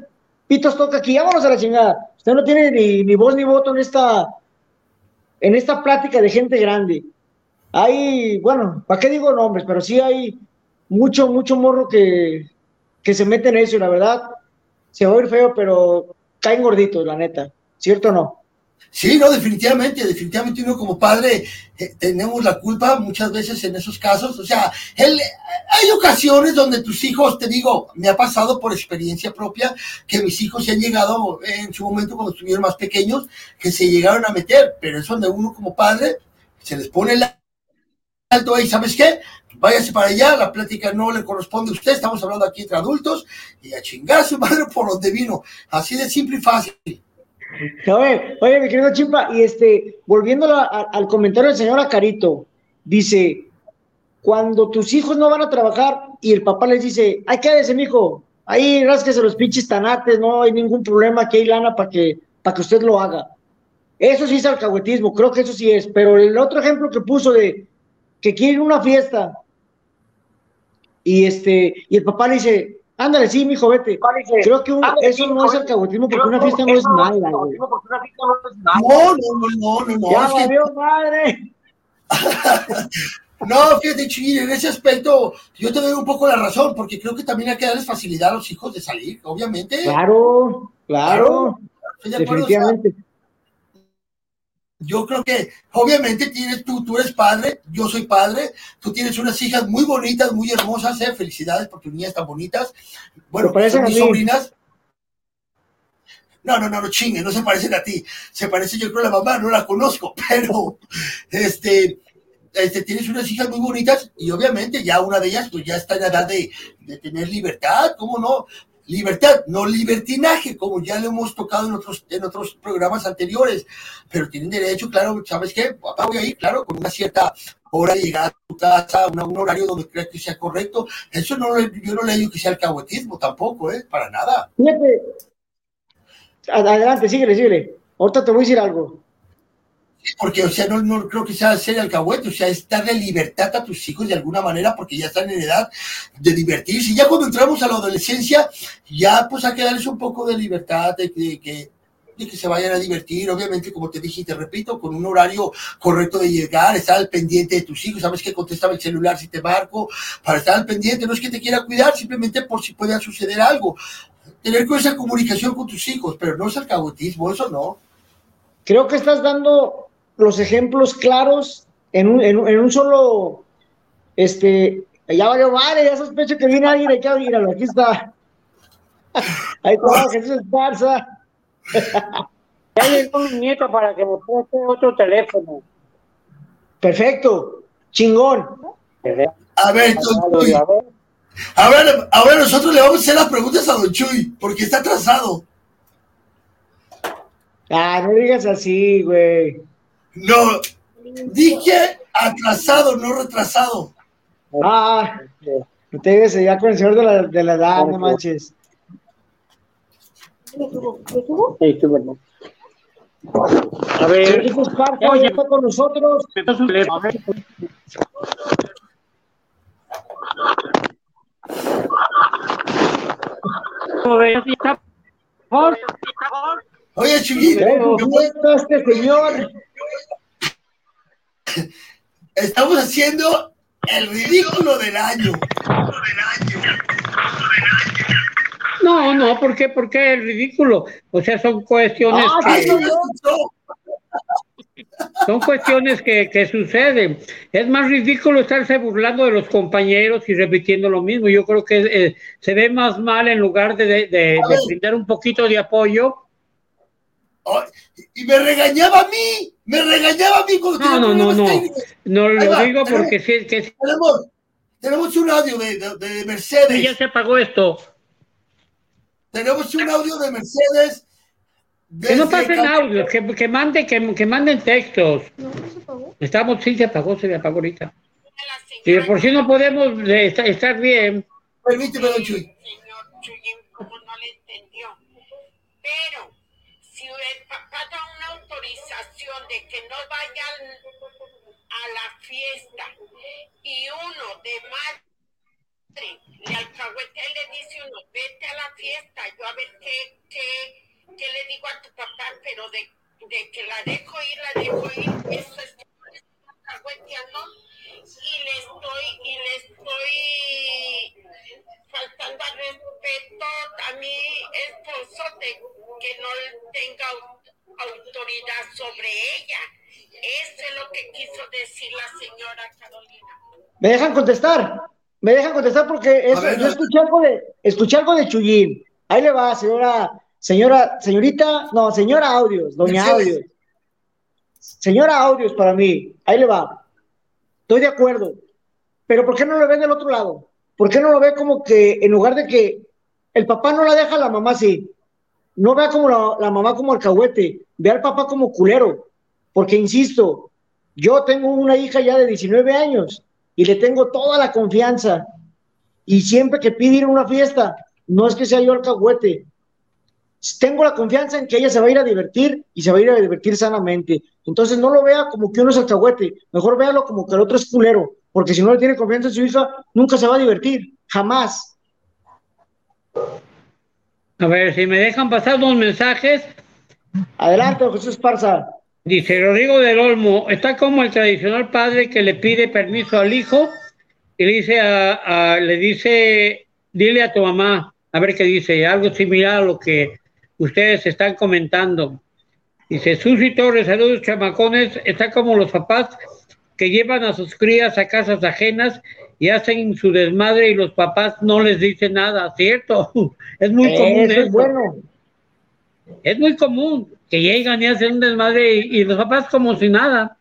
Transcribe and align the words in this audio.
pitos 0.46 0.76
toca 0.76 0.98
aquí? 0.98 1.16
Vámonos 1.16 1.44
a 1.44 1.50
la 1.50 1.56
chingada. 1.56 2.10
Usted 2.16 2.32
no 2.32 2.44
tiene 2.44 2.70
ni, 2.70 3.14
voz 3.14 3.34
ni 3.34 3.44
voto 3.44 3.72
en 3.72 3.80
esta, 3.80 4.28
en 5.40 5.54
esta 5.54 5.82
plática 5.82 6.20
de 6.20 6.28
gente 6.28 6.58
grande. 6.58 7.04
Hay, 7.72 8.38
bueno, 8.38 8.84
¿para 8.86 9.00
qué 9.00 9.10
digo 9.10 9.32
nombres? 9.32 9.64
Pero 9.66 9.80
sí 9.80 10.00
hay 10.00 10.38
mucho, 10.88 11.28
mucho 11.28 11.56
morro 11.56 11.88
que, 11.88 12.50
que 13.02 13.14
se 13.14 13.24
mete 13.24 13.48
en 13.48 13.58
eso 13.58 13.76
y 13.76 13.80
la 13.80 13.88
verdad 13.88 14.22
se 14.90 15.06
va 15.06 15.12
a 15.12 15.16
oír 15.16 15.28
feo, 15.28 15.52
pero 15.54 16.06
caen 16.40 16.62
gorditos, 16.62 17.04
la 17.04 17.16
neta. 17.16 17.50
¿Cierto 17.78 18.08
o 18.08 18.12
no? 18.12 18.35
Sí, 18.90 19.18
no, 19.18 19.30
definitivamente, 19.30 20.06
definitivamente 20.06 20.62
uno 20.62 20.76
como 20.76 20.98
padre 20.98 21.44
eh, 21.76 21.94
tenemos 21.98 22.42
la 22.42 22.58
culpa 22.58 22.98
muchas 22.98 23.30
veces 23.30 23.62
en 23.64 23.76
esos 23.76 23.98
casos. 23.98 24.38
O 24.38 24.46
sea, 24.46 24.72
el- 24.96 25.20
hay 25.20 25.90
ocasiones 25.90 26.54
donde 26.54 26.82
tus 26.82 27.04
hijos, 27.04 27.38
te 27.38 27.46
digo, 27.48 27.88
me 27.94 28.08
ha 28.08 28.16
pasado 28.16 28.58
por 28.58 28.72
experiencia 28.72 29.32
propia, 29.34 29.74
que 30.06 30.22
mis 30.22 30.40
hijos 30.40 30.64
se 30.64 30.72
han 30.72 30.80
llegado 30.80 31.40
en 31.44 31.72
su 31.74 31.84
momento 31.84 32.16
cuando 32.16 32.32
estuvieron 32.32 32.62
más 32.62 32.76
pequeños, 32.76 33.26
que 33.58 33.70
se 33.70 33.86
llegaron 33.90 34.24
a 34.26 34.32
meter, 34.32 34.76
pero 34.80 34.98
es 34.98 35.06
donde 35.06 35.28
uno 35.28 35.52
como 35.52 35.74
padre 35.74 36.16
se 36.62 36.76
les 36.76 36.88
pone 36.88 37.12
el 37.14 37.24
alto 38.30 38.54
ahí, 38.54 38.68
¿sabes 38.68 38.94
qué? 38.96 39.20
Váyase 39.56 39.92
para 39.92 40.08
allá, 40.08 40.36
la 40.36 40.52
plática 40.52 40.92
no 40.92 41.10
le 41.10 41.24
corresponde 41.24 41.70
a 41.70 41.74
usted, 41.74 41.92
estamos 41.92 42.22
hablando 42.22 42.44
aquí 42.46 42.62
entre 42.62 42.76
adultos, 42.76 43.24
y 43.62 43.72
a 43.74 43.80
chingar 43.82 44.20
a 44.20 44.24
su 44.24 44.38
madre 44.38 44.66
por 44.72 44.88
donde 44.88 45.10
vino. 45.10 45.42
Así 45.70 45.96
de 45.96 46.08
simple 46.10 46.36
y 46.38 46.40
fácil. 46.42 47.02
Oye, 47.86 48.36
oye, 48.40 48.60
mi 48.60 48.68
querido 48.68 48.92
Chimpa, 48.92 49.28
y 49.32 49.42
este, 49.42 49.98
volviendo 50.06 50.46
al 50.46 51.06
comentario 51.08 51.48
del 51.48 51.56
señor 51.56 51.78
Acarito, 51.78 52.46
dice, 52.84 53.46
cuando 54.20 54.70
tus 54.70 54.92
hijos 54.92 55.16
no 55.16 55.30
van 55.30 55.42
a 55.42 55.50
trabajar 55.50 56.00
y 56.20 56.32
el 56.32 56.42
papá 56.42 56.66
les 56.66 56.82
dice, 56.82 57.22
ay, 57.26 57.38
quédese, 57.38 57.74
mijo, 57.74 58.22
ahí 58.44 58.84
rásquese 58.84 59.22
los 59.22 59.36
pinches 59.36 59.68
tanates, 59.68 60.18
no 60.18 60.42
hay 60.42 60.52
ningún 60.52 60.82
problema, 60.82 61.22
aquí 61.22 61.38
hay 61.38 61.44
lana 61.46 61.74
para 61.74 61.88
que, 61.88 62.18
para 62.42 62.54
que 62.54 62.62
usted 62.62 62.82
lo 62.82 63.00
haga. 63.00 63.28
Eso 63.98 64.26
sí 64.26 64.36
es 64.36 64.46
alcahuetismo, 64.46 65.14
creo 65.14 65.30
que 65.30 65.40
eso 65.40 65.52
sí 65.52 65.70
es, 65.70 65.86
pero 65.86 66.18
el 66.18 66.36
otro 66.36 66.60
ejemplo 66.60 66.90
que 66.90 67.00
puso 67.00 67.32
de 67.32 67.66
que 68.20 68.34
quiere 68.34 68.54
ir 68.54 68.58
a 68.58 68.62
una 68.62 68.82
fiesta 68.82 69.38
y 71.02 71.24
este, 71.24 71.74
y 71.88 71.96
el 71.96 72.04
papá 72.04 72.28
le 72.28 72.34
dice, 72.34 72.76
ándale, 72.98 73.28
sí, 73.28 73.44
mijo, 73.44 73.68
vete. 73.68 73.98
Creo 74.42 74.64
que 74.64 74.72
un- 74.72 74.84
ándale, 74.84 75.08
eso 75.08 75.24
sí, 75.24 75.32
no 75.32 75.44
es 75.44 75.52
vete. 75.52 75.62
alcahuetismo 75.62 76.08
porque 76.08 76.28
una 76.28 76.40
fiesta 76.40 76.64
no 76.66 76.74
es 76.74 76.84
mala, 76.84 77.30
güey. 77.30 77.58
No, 77.58 77.66
no, 78.80 79.16
no, 79.16 79.48
no, 79.58 79.86
no, 79.86 79.96
no. 79.98 80.10
Ya 80.10 80.26
es 80.26 80.32
que- 80.32 80.40
valió 80.40 80.64
madre. 80.74 81.52
No, 83.46 83.78
fíjate, 83.82 84.08
Chuyín, 84.08 84.38
en 84.44 84.50
ese 84.50 84.68
aspecto 84.68 85.34
yo 85.56 85.70
te 85.70 85.78
doy 85.78 85.92
un 85.92 86.06
poco 86.06 86.26
la 86.26 86.36
razón, 86.36 86.74
porque 86.74 86.98
creo 86.98 87.14
que 87.14 87.22
también 87.22 87.50
hay 87.50 87.56
que 87.58 87.66
darles 87.66 87.84
facilidad 87.84 88.30
a 88.30 88.34
los 88.36 88.50
hijos 88.50 88.72
de 88.72 88.80
salir, 88.80 89.20
obviamente. 89.24 89.82
Claro, 89.82 90.72
claro, 90.86 91.58
Estoy 91.98 92.12
de 92.12 92.24
acuerdo, 92.24 92.44
o 92.44 92.48
sea, 92.48 92.58
definitivamente. 92.60 93.05
Yo 94.78 95.06
creo 95.06 95.24
que 95.24 95.50
obviamente 95.72 96.28
tienes 96.30 96.64
tú, 96.64 96.84
tú 96.84 96.98
eres 96.98 97.12
padre, 97.12 97.62
yo 97.70 97.88
soy 97.88 98.06
padre, 98.06 98.52
tú 98.78 98.92
tienes 98.92 99.18
unas 99.18 99.40
hijas 99.40 99.66
muy 99.68 99.84
bonitas, 99.84 100.32
muy 100.32 100.50
hermosas, 100.50 101.00
eh, 101.00 101.14
felicidades 101.14 101.68
por 101.68 101.80
tus 101.80 101.92
niñas 101.92 102.14
tan 102.14 102.26
bonitas. 102.26 102.74
Bueno, 103.30 103.52
parecen 103.52 103.84
mis 103.84 103.96
sobrinas. 103.96 104.52
No, 106.42 106.58
no, 106.58 106.68
no, 106.68 106.80
no 106.80 106.90
chingue, 106.90 107.22
no 107.22 107.32
se 107.32 107.42
parecen 107.42 107.74
a 107.74 107.82
ti. 107.82 108.04
Se 108.30 108.48
parece 108.48 108.78
yo 108.78 108.92
creo 108.92 109.00
a 109.00 109.10
la 109.10 109.18
mamá, 109.18 109.38
no 109.38 109.50
la 109.50 109.66
conozco, 109.66 110.14
pero 110.28 110.78
este, 111.30 112.00
este, 112.52 112.82
tienes 112.82 113.08
unas 113.08 113.30
hijas 113.30 113.48
muy 113.48 113.58
bonitas 113.58 114.12
y 114.16 114.30
obviamente 114.30 114.84
ya 114.84 115.00
una 115.00 115.18
de 115.18 115.28
ellas 115.28 115.48
pues 115.50 115.64
ya 115.64 115.76
está 115.76 115.96
en 115.96 116.04
edad 116.04 116.28
de, 116.28 116.50
de 116.80 116.98
tener 116.98 117.28
libertad, 117.28 117.92
¿cómo 117.98 118.18
no? 118.18 118.46
Libertad, 118.86 119.44
no 119.48 119.66
libertinaje, 119.66 120.56
como 120.56 120.80
ya 120.80 120.98
lo 121.00 121.08
hemos 121.08 121.34
tocado 121.34 121.66
en 121.68 121.74
otros, 121.74 122.04
en 122.08 122.22
otros 122.24 122.54
programas 122.62 123.04
anteriores, 123.06 123.66
pero 124.10 124.28
tienen 124.28 124.50
derecho, 124.50 124.88
claro, 124.88 125.22
¿sabes 125.26 125.52
qué? 125.52 125.74
Papá, 125.74 126.06
voy 126.06 126.18
a 126.18 126.24
ir, 126.24 126.36
claro, 126.36 126.64
con 126.64 126.76
una 126.78 126.88
cierta 126.90 127.34
hora 127.72 127.94
de 127.94 128.00
llegar 128.02 128.26
a 128.26 128.36
tu 128.46 128.56
casa, 128.56 129.08
una- 129.08 129.24
un 129.24 129.36
horario 129.36 129.66
donde 129.66 129.88
creas 129.88 130.08
que 130.08 130.18
sea 130.20 130.38
correcto. 130.38 130.86
Eso 131.10 131.36
no, 131.36 131.58
yo 131.58 131.94
no 131.94 132.02
le 132.02 132.16
digo 132.16 132.30
que 132.30 132.38
sea 132.38 132.52
alcahuetismo 132.52 133.18
tampoco, 133.18 133.72
¿eh? 133.72 133.84
Para 133.90 134.08
nada. 134.08 134.50
Fíjate, 134.56 135.02
Adelante, 136.48 137.08
síguele, 137.08 137.34
síguele. 137.34 137.74
Ahorita 137.98 138.24
te 138.24 138.30
voy 138.30 138.38
a 138.38 138.44
decir 138.44 138.58
algo. 138.60 139.00
Porque, 140.18 140.44
o 140.44 140.50
sea, 140.50 140.66
no, 140.66 140.82
no 140.82 141.08
creo 141.08 141.24
que 141.24 141.34
sea 141.34 141.56
ser 141.56 141.80
alcahuete, 141.80 142.28
o 142.28 142.32
sea, 142.32 142.48
es 142.48 142.68
darle 142.68 142.94
libertad 142.94 143.54
a 143.54 143.64
tus 143.64 143.88
hijos 143.88 144.08
de 144.08 144.14
alguna 144.14 144.40
manera 144.40 144.74
porque 144.76 144.96
ya 144.96 145.06
están 145.06 145.28
en 145.30 145.42
edad 145.42 145.68
de 146.18 146.32
divertirse. 146.32 146.92
Y 146.92 146.96
ya 146.96 147.08
cuando 147.08 147.26
entramos 147.26 147.62
a 147.62 147.68
la 147.68 147.74
adolescencia, 147.74 148.48
ya 148.88 149.26
pues 149.28 149.44
hay 149.44 149.54
que 149.54 149.64
darles 149.64 149.86
un 149.86 149.98
poco 149.98 150.26
de 150.26 150.36
libertad, 150.38 150.94
de, 150.96 151.12
de 151.14 151.40
que 151.40 151.70
de 152.16 152.26
que 152.26 152.36
se 152.36 152.48
vayan 152.48 152.72
a 152.72 152.78
divertir, 152.78 153.30
obviamente, 153.30 153.72
como 153.72 153.90
te 153.90 154.00
dije 154.00 154.22
y 154.22 154.24
te 154.24 154.34
repito, 154.34 154.80
con 154.80 154.94
un 154.94 155.04
horario 155.04 155.52
correcto 155.78 156.18
de 156.18 156.30
llegar, 156.30 156.74
estar 156.76 156.96
al 156.96 157.08
pendiente 157.08 157.56
de 157.56 157.62
tus 157.62 157.84
hijos, 157.84 158.02
sabes 158.02 158.22
que 158.22 158.32
contestaba 158.32 158.72
el 158.72 158.80
celular 158.80 159.18
si 159.18 159.28
te 159.28 159.42
marco, 159.42 159.88
para 160.24 160.38
estar 160.38 160.54
al 160.54 160.66
pendiente, 160.66 161.06
no 161.06 161.12
es 161.12 161.20
que 161.20 161.30
te 161.30 161.40
quiera 161.40 161.64
cuidar, 161.64 161.94
simplemente 161.96 162.42
por 162.42 162.62
si 162.62 162.72
pueda 162.72 162.98
suceder 163.00 163.40
algo. 163.40 163.76
Tener 164.42 164.66
esa 164.78 164.96
comunicación 164.96 165.54
con 165.54 165.66
tus 165.66 165.86
hijos, 165.88 166.16
pero 166.18 166.36
no 166.36 166.48
es 166.48 166.56
alcahuetismo, 166.56 167.30
eso 167.30 167.48
no. 167.50 167.78
Creo 168.64 168.88
que 168.88 168.96
estás 168.96 169.22
dando 169.22 169.85
los 170.16 170.38
ejemplos 170.38 170.94
claros 170.94 171.66
en 171.92 172.08
un, 172.08 172.20
en 172.22 172.38
un, 172.38 172.48
en 172.48 172.60
un 172.60 172.70
solo, 172.72 173.44
este, 174.16 174.84
ya 175.08 175.28
valió 175.28 175.50
vale, 175.52 175.84
ya 175.84 175.96
sospecho 175.96 176.36
que 176.36 176.46
viene 176.46 176.66
alguien 176.66 176.90
aquí 176.90 177.06
a 177.06 177.16
míralo, 177.16 177.52
aquí 177.52 177.64
está. 177.64 178.12
Ahí 179.62 179.74
está 179.76 180.10
Jesús 180.10 180.38
Esparza. 180.40 181.06
Ya 182.76 182.88
llegó 182.88 183.20
mi 183.20 183.38
nieto 183.38 183.72
para 183.72 183.94
que 183.94 184.04
me 184.04 184.18
preste 184.18 184.58
otro 184.66 184.94
teléfono. 184.96 185.62
Perfecto, 186.78 187.62
chingón. 187.90 188.46
A 189.56 189.72
ver, 189.72 189.96
Chuy. 189.96 190.52
A 190.52 191.70
ver, 191.70 192.08
a 192.12 192.24
ver, 192.24 192.38
nosotros 192.38 192.74
le 192.74 192.82
vamos 192.82 192.96
a 192.96 193.00
hacer 193.00 193.14
las 193.14 193.30
preguntas 193.30 193.66
a 193.68 193.72
Don 193.72 193.90
Chuy, 193.90 194.36
porque 194.38 194.64
está 194.64 194.80
atrasado. 194.80 195.42
Ah, 197.70 198.02
no 198.02 198.10
digas 198.10 198.44
así, 198.44 199.02
güey. 199.02 199.62
No, 200.16 200.60
dije 201.32 201.98
atrasado, 202.12 202.96
no 202.96 203.14
retrasado. 203.14 203.92
Ah, 204.62 205.20
no 205.90 206.00
te 206.00 206.10
digas 206.10 206.34
ya 206.34 206.58
con 206.58 206.70
el 206.70 206.78
señor 206.78 206.94
de 206.94 207.02
la, 207.02 207.22
de 207.22 207.44
la 207.44 207.54
edad, 207.54 207.86
no 207.86 207.98
manches. 207.98 208.54
Sí, 211.58 211.78
sí, 211.80 211.86
bueno. 211.86 212.18
A 214.00 214.06
ver, 214.06 214.42
ya 214.42 215.28
está 215.28 215.46
con 215.46 215.62
nosotros. 215.62 216.24
A 216.90 216.98
ver. 217.00 217.16
Oye, 226.96 227.22
Chuyín, 227.22 227.58
¿Cómo 228.00 228.20
está 228.20 228.54
este 228.56 228.84
señor? 228.84 229.50
estamos 232.34 232.78
haciendo 232.78 233.52
el 233.88 234.06
ridículo 234.08 234.78
del 234.78 234.96
año. 234.96 235.32
No, 238.82 239.14
no, 239.14 239.38
¿por 239.40 239.54
qué? 239.54 239.68
¿Por 239.68 239.90
qué 239.90 240.14
es 240.14 240.20
ridículo? 240.20 240.84
O 241.10 241.22
sea, 241.22 241.38
son 241.38 241.62
cuestiones 241.62 242.24
Ah, 242.28 242.56
que... 242.62 242.66
Son 245.26 245.40
cuestiones 245.40 246.00
que, 246.02 246.30
que 246.30 246.46
suceden. 246.46 247.18
Es 247.52 247.68
más 247.68 247.88
ridículo 247.90 248.40
estarse 248.40 248.78
burlando 248.78 249.24
de 249.26 249.32
los 249.32 249.48
compañeros 249.48 250.26
y 250.28 250.34
repitiendo 250.34 250.88
lo 250.88 251.02
mismo. 251.02 251.28
Yo 251.28 251.44
creo 251.44 251.64
que 251.64 251.78
eh, 251.80 252.16
se 252.40 252.54
ve 252.54 252.70
más 252.70 252.98
mal 252.98 253.28
en 253.28 253.38
lugar 253.38 253.76
de, 253.76 253.84
de, 253.86 254.06
de- 254.06 254.40
de 254.48 254.56
brindar 254.66 254.94
un 254.94 255.06
poquito 255.06 255.46
de 255.48 255.58
apoyo. 255.58 256.14
Y 258.14 258.24
me 258.24 258.38
regañaba 258.40 259.00
a 259.02 259.08
mí, 259.08 259.54
me 259.66 259.82
regañaba 259.82 260.38
a 260.38 260.46
mí 260.46 260.58
cuando 260.58 260.78
No, 260.80 260.84
tenía 260.84 261.00
no, 261.00 261.14
no, 261.14 261.32
no. 261.32 261.46
técnicos. 261.46 261.82
No 262.04 262.28
lo 262.28 262.50
va, 262.50 262.62
digo 262.64 262.84
porque 262.84 263.20
sí, 263.20 263.46
que 263.46 263.62
sí, 263.62 263.74
Tenemos, 263.80 264.26
tenemos 264.80 265.16
un 265.16 265.30
audio 265.30 265.56
de, 265.58 265.78
de- 265.78 265.96
de 265.96 266.24
Mercedes. 266.24 266.82
ya 266.82 266.94
se 266.94 267.04
apagó 267.04 267.38
esto. 267.38 267.78
Tenemos 269.30 269.74
un 269.74 269.88
audio 269.90 270.16
de 270.18 270.30
Mercedes. 270.32 271.06
Que 272.02 272.16
no 272.16 272.28
pasen 272.28 272.66
audios, 272.66 273.08
que, 273.08 273.24
que, 273.34 273.46
manden, 273.48 273.86
que, 273.86 274.14
que 274.14 274.26
manden 274.26 274.60
textos. 274.60 275.22
Estamos, 276.18 276.62
sí, 276.64 276.76
se 276.76 276.84
apagó, 276.84 277.16
se 277.18 277.28
me 277.28 277.36
apagó 277.36 277.56
ahorita. 277.56 277.94
Y 278.84 278.92
de 278.92 279.02
por 279.04 279.20
si 279.20 279.30
no 279.30 279.46
podemos 279.46 279.86
eh, 280.08 280.26
esta- 280.26 280.44
estar 280.46 280.80
bien. 280.80 281.24
Permíteme, 281.64 282.08
don 282.08 282.22
Chuy. 282.24 282.52
Pero 285.82 286.30
si 286.92 287.06
el 287.06 287.46
papá 287.48 287.78
da 287.90 287.98
una 288.16 288.40
de 289.48 289.68
que 289.68 289.88
no 289.88 289.96
vayan 290.08 290.78
a 291.70 291.88
la 291.88 292.18
fiesta. 292.20 292.96
Y 293.62 293.88
uno 293.90 294.42
de 294.42 294.60
madre 294.70 295.06
le 296.46 296.54
alcahuetea 296.54 297.24
y 297.30 297.34
le 297.34 297.58
dice 297.58 297.82
uno, 297.82 297.98
vete 298.12 298.46
a 298.46 298.54
la 298.54 298.74
fiesta, 298.76 299.22
yo 299.38 299.46
a 299.46 299.52
ver 299.52 299.78
qué, 299.80 300.20
qué, 300.28 301.06
qué 301.16 301.32
le 301.32 301.44
digo 301.46 301.66
a 301.68 301.82
tu 301.82 301.90
papá, 301.94 302.32
pero 302.42 302.68
de, 302.70 302.90
de 303.28 303.50
que 303.50 303.62
la 303.64 303.82
dejo 303.84 304.22
ir, 304.22 304.38
la 304.38 304.62
dejo 304.62 304.84
ir, 305.00 305.38
eso 305.38 305.60
es 305.60 305.76
alcahueteando 306.66 307.38
y 308.04 308.38
le 308.44 308.50
estoy, 308.58 309.20
y 309.24 309.38
le 309.38 309.56
estoy 309.56 311.26
faltando 311.90 312.44
al 312.44 312.58
respeto 312.58 313.46
a 313.88 313.92
mi 313.94 314.16
esposo 314.52 315.24
de 315.40 315.60
que 316.00 316.18
no 316.20 316.28
tenga 316.72 317.06
autoridad 317.82 318.64
sobre 318.74 319.08
ella. 319.08 319.60
Eso 320.12 320.62
es 320.68 320.76
lo 320.76 320.90
que 320.92 321.10
quiso 321.12 321.42
decir 321.52 321.88
la 321.92 322.18
señora 322.18 322.62
Carolina. 322.78 323.70
¿Me 323.80 323.88
dejan 323.90 324.14
contestar? 324.14 324.82
¿Me 325.20 325.34
dejan 325.34 325.52
contestar? 325.52 325.86
Porque 325.86 326.30
eso- 326.30 326.42
ver, 326.42 326.58
yo 326.58 326.68
escuché 326.68 326.98
algo 326.98 327.20
de, 327.20 327.54
escuché 327.62 327.96
algo 327.96 328.14
de 328.14 328.28
Chuyín. 328.28 328.84
Ahí 329.08 329.22
le 329.22 329.30
va, 329.30 329.54
señora, 329.54 330.10
señora, 330.38 331.00
señorita, 331.00 331.68
no, 331.72 331.90
señora 331.92 332.28
Audios, 332.28 332.76
doña. 332.76 333.06
Audios. 333.10 333.40
Señora 334.58 335.18
Audios 335.20 335.52
para 335.54 335.74
mí, 335.74 336.14
ahí 336.24 336.38
le 336.38 336.46
va. 336.46 336.86
Estoy 337.62 337.80
de 337.80 337.86
acuerdo. 337.86 338.32
Pero 339.06 339.24
¿por 339.24 339.36
qué 339.36 339.44
no 339.44 339.58
lo 339.58 339.68
ve 339.68 339.76
del 339.78 339.90
otro 339.90 340.08
lado? 340.08 340.50
¿Por 340.76 340.88
qué 340.88 341.00
no 341.00 341.10
lo 341.10 341.20
ve 341.20 341.34
como 341.34 341.62
que 341.62 341.98
en 342.02 342.10
lugar 342.10 342.34
de 342.34 342.46
que 342.46 342.82
el 343.34 343.46
papá 343.46 343.72
no 343.72 343.84
la 343.84 343.94
deja, 343.94 344.18
la 344.18 344.28
mamá 344.28 344.54
sí? 344.54 344.90
No 345.56 345.74
vea 345.74 345.88
como 345.88 346.08
la, 346.08 346.50
mamá 346.50 346.74
como 346.74 346.92
alcahuete, 346.92 347.62
ve 347.78 347.90
al 347.90 348.00
papá 348.00 348.26
como 348.26 348.52
culero. 348.52 349.08
Porque 349.52 349.76
insisto, 349.76 350.50
yo 350.94 351.24
tengo 351.24 351.48
una 351.48 351.76
hija 351.76 352.00
ya 352.00 352.18
de 352.18 352.26
19 352.26 352.72
años 352.72 353.22
y 353.54 353.64
le 353.64 353.76
tengo 353.76 354.10
toda 354.10 354.38
la 354.38 354.52
confianza. 354.52 355.26
Y 356.04 356.20
siempre 356.20 356.60
que 356.60 356.72
pide 356.72 356.96
ir 356.96 357.04
a 357.04 357.08
una 357.08 357.26
fiesta, 357.26 357.74
no 358.06 358.26
es 358.26 358.34
que 358.34 358.46
sea 358.46 358.60
yo 358.60 358.72
alcahuete. 358.72 359.46
Tengo 360.60 360.84
la 360.84 360.94
confianza 360.94 361.38
en 361.38 361.48
que 361.48 361.56
ella 361.56 361.70
se 361.70 361.80
va 361.80 361.86
a 361.86 361.90
ir 361.90 361.98
a 361.98 362.04
divertir 362.04 362.64
y 362.74 362.82
se 362.82 362.92
va 362.92 362.98
a 362.98 363.00
ir 363.00 363.10
a 363.10 363.20
divertir 363.20 363.56
sanamente. 363.56 364.22
Entonces 364.44 364.78
no 364.78 364.90
lo 364.90 365.02
vea 365.02 365.28
como 365.30 365.52
que 365.52 365.62
uno 365.62 365.70
es 365.70 365.78
alcahuete, 365.78 366.34
mejor 366.52 366.76
véalo 366.76 367.04
como 367.04 367.26
que 367.26 367.34
el 367.34 367.40
otro 367.40 367.56
es 367.56 367.68
culero, 367.70 368.12
porque 368.30 368.54
si 368.54 368.62
no 368.62 368.72
le 368.72 368.78
tiene 368.78 368.94
confianza 368.94 369.28
en 369.28 369.34
su 369.34 369.44
hija, 369.44 369.68
nunca 369.94 370.16
se 370.16 370.28
va 370.28 370.36
a 370.36 370.38
divertir, 370.38 370.94
jamás. 371.08 371.76
A 374.38 374.46
ver, 374.46 374.74
si 374.74 374.86
me 374.86 374.98
dejan 374.98 375.30
pasar 375.30 375.58
dos 375.58 375.74
mensajes. 375.76 376.44
Adelante, 377.38 377.84
Jesús 377.92 378.08
Esparza. 378.08 378.68
Dice 379.04 379.40
Rodrigo 379.40 379.78
del 379.78 379.98
Olmo, 379.98 380.46
está 380.50 380.76
como 380.76 381.02
el 381.02 381.10
tradicional 381.10 381.70
padre 381.70 382.10
que 382.10 382.22
le 382.22 382.34
pide 382.34 382.68
permiso 382.68 383.18
al 383.18 383.32
hijo 383.32 383.68
y 384.36 384.44
le 384.44 384.52
dice 384.52 384.80
a, 384.80 385.54
a- 385.54 385.60
le 385.60 385.76
dice, 385.76 386.66
dile 386.92 387.22
a 387.22 387.32
tu 387.32 387.40
mamá, 387.40 387.94
a 388.12 388.20
ver 388.20 388.34
qué 388.34 388.42
dice, 388.44 388.84
algo 388.86 389.14
similar 389.14 389.62
a 389.62 389.64
lo 389.64 389.78
que 389.78 390.16
ustedes 390.58 391.06
están 391.06 391.34
comentando. 391.34 392.20
Dice 392.90 393.14
Susi 393.16 393.54
Torres, 393.54 393.86
saludos 393.86 394.22
chamacones, 394.22 395.00
está 395.04 395.30
como 395.30 395.56
los 395.56 395.70
papás 395.70 396.08
que 396.76 396.90
llevan 396.90 397.22
a 397.24 397.32
sus 397.32 397.54
crías 397.54 397.96
a 397.98 398.08
casas 398.08 398.42
ajenas 398.44 399.00
y 399.38 399.48
hacen 399.50 399.94
su 399.94 400.10
desmadre 400.12 400.70
y 400.70 400.74
los 400.74 400.92
papás 400.92 401.34
no 401.42 401.60
les 401.60 401.78
dicen 401.80 402.14
nada, 402.14 402.52
¿cierto? 402.56 403.12
Es 403.58 403.70
muy 403.72 403.94
común 403.96 404.30
Eso 404.30 404.40
es 404.40 404.50
bueno. 404.52 404.96
Es 406.22 406.38
muy 406.38 406.56
común 406.56 407.08
que 407.30 407.40
llegan 407.40 407.82
y 407.82 407.86
hacen 407.86 408.14
un 408.14 408.20
desmadre 408.20 408.74
y, 408.76 409.00
y 409.00 409.04
los 409.04 409.16
papás 409.16 409.48
como 409.48 409.74
si 409.76 409.88
nada. 409.88 410.36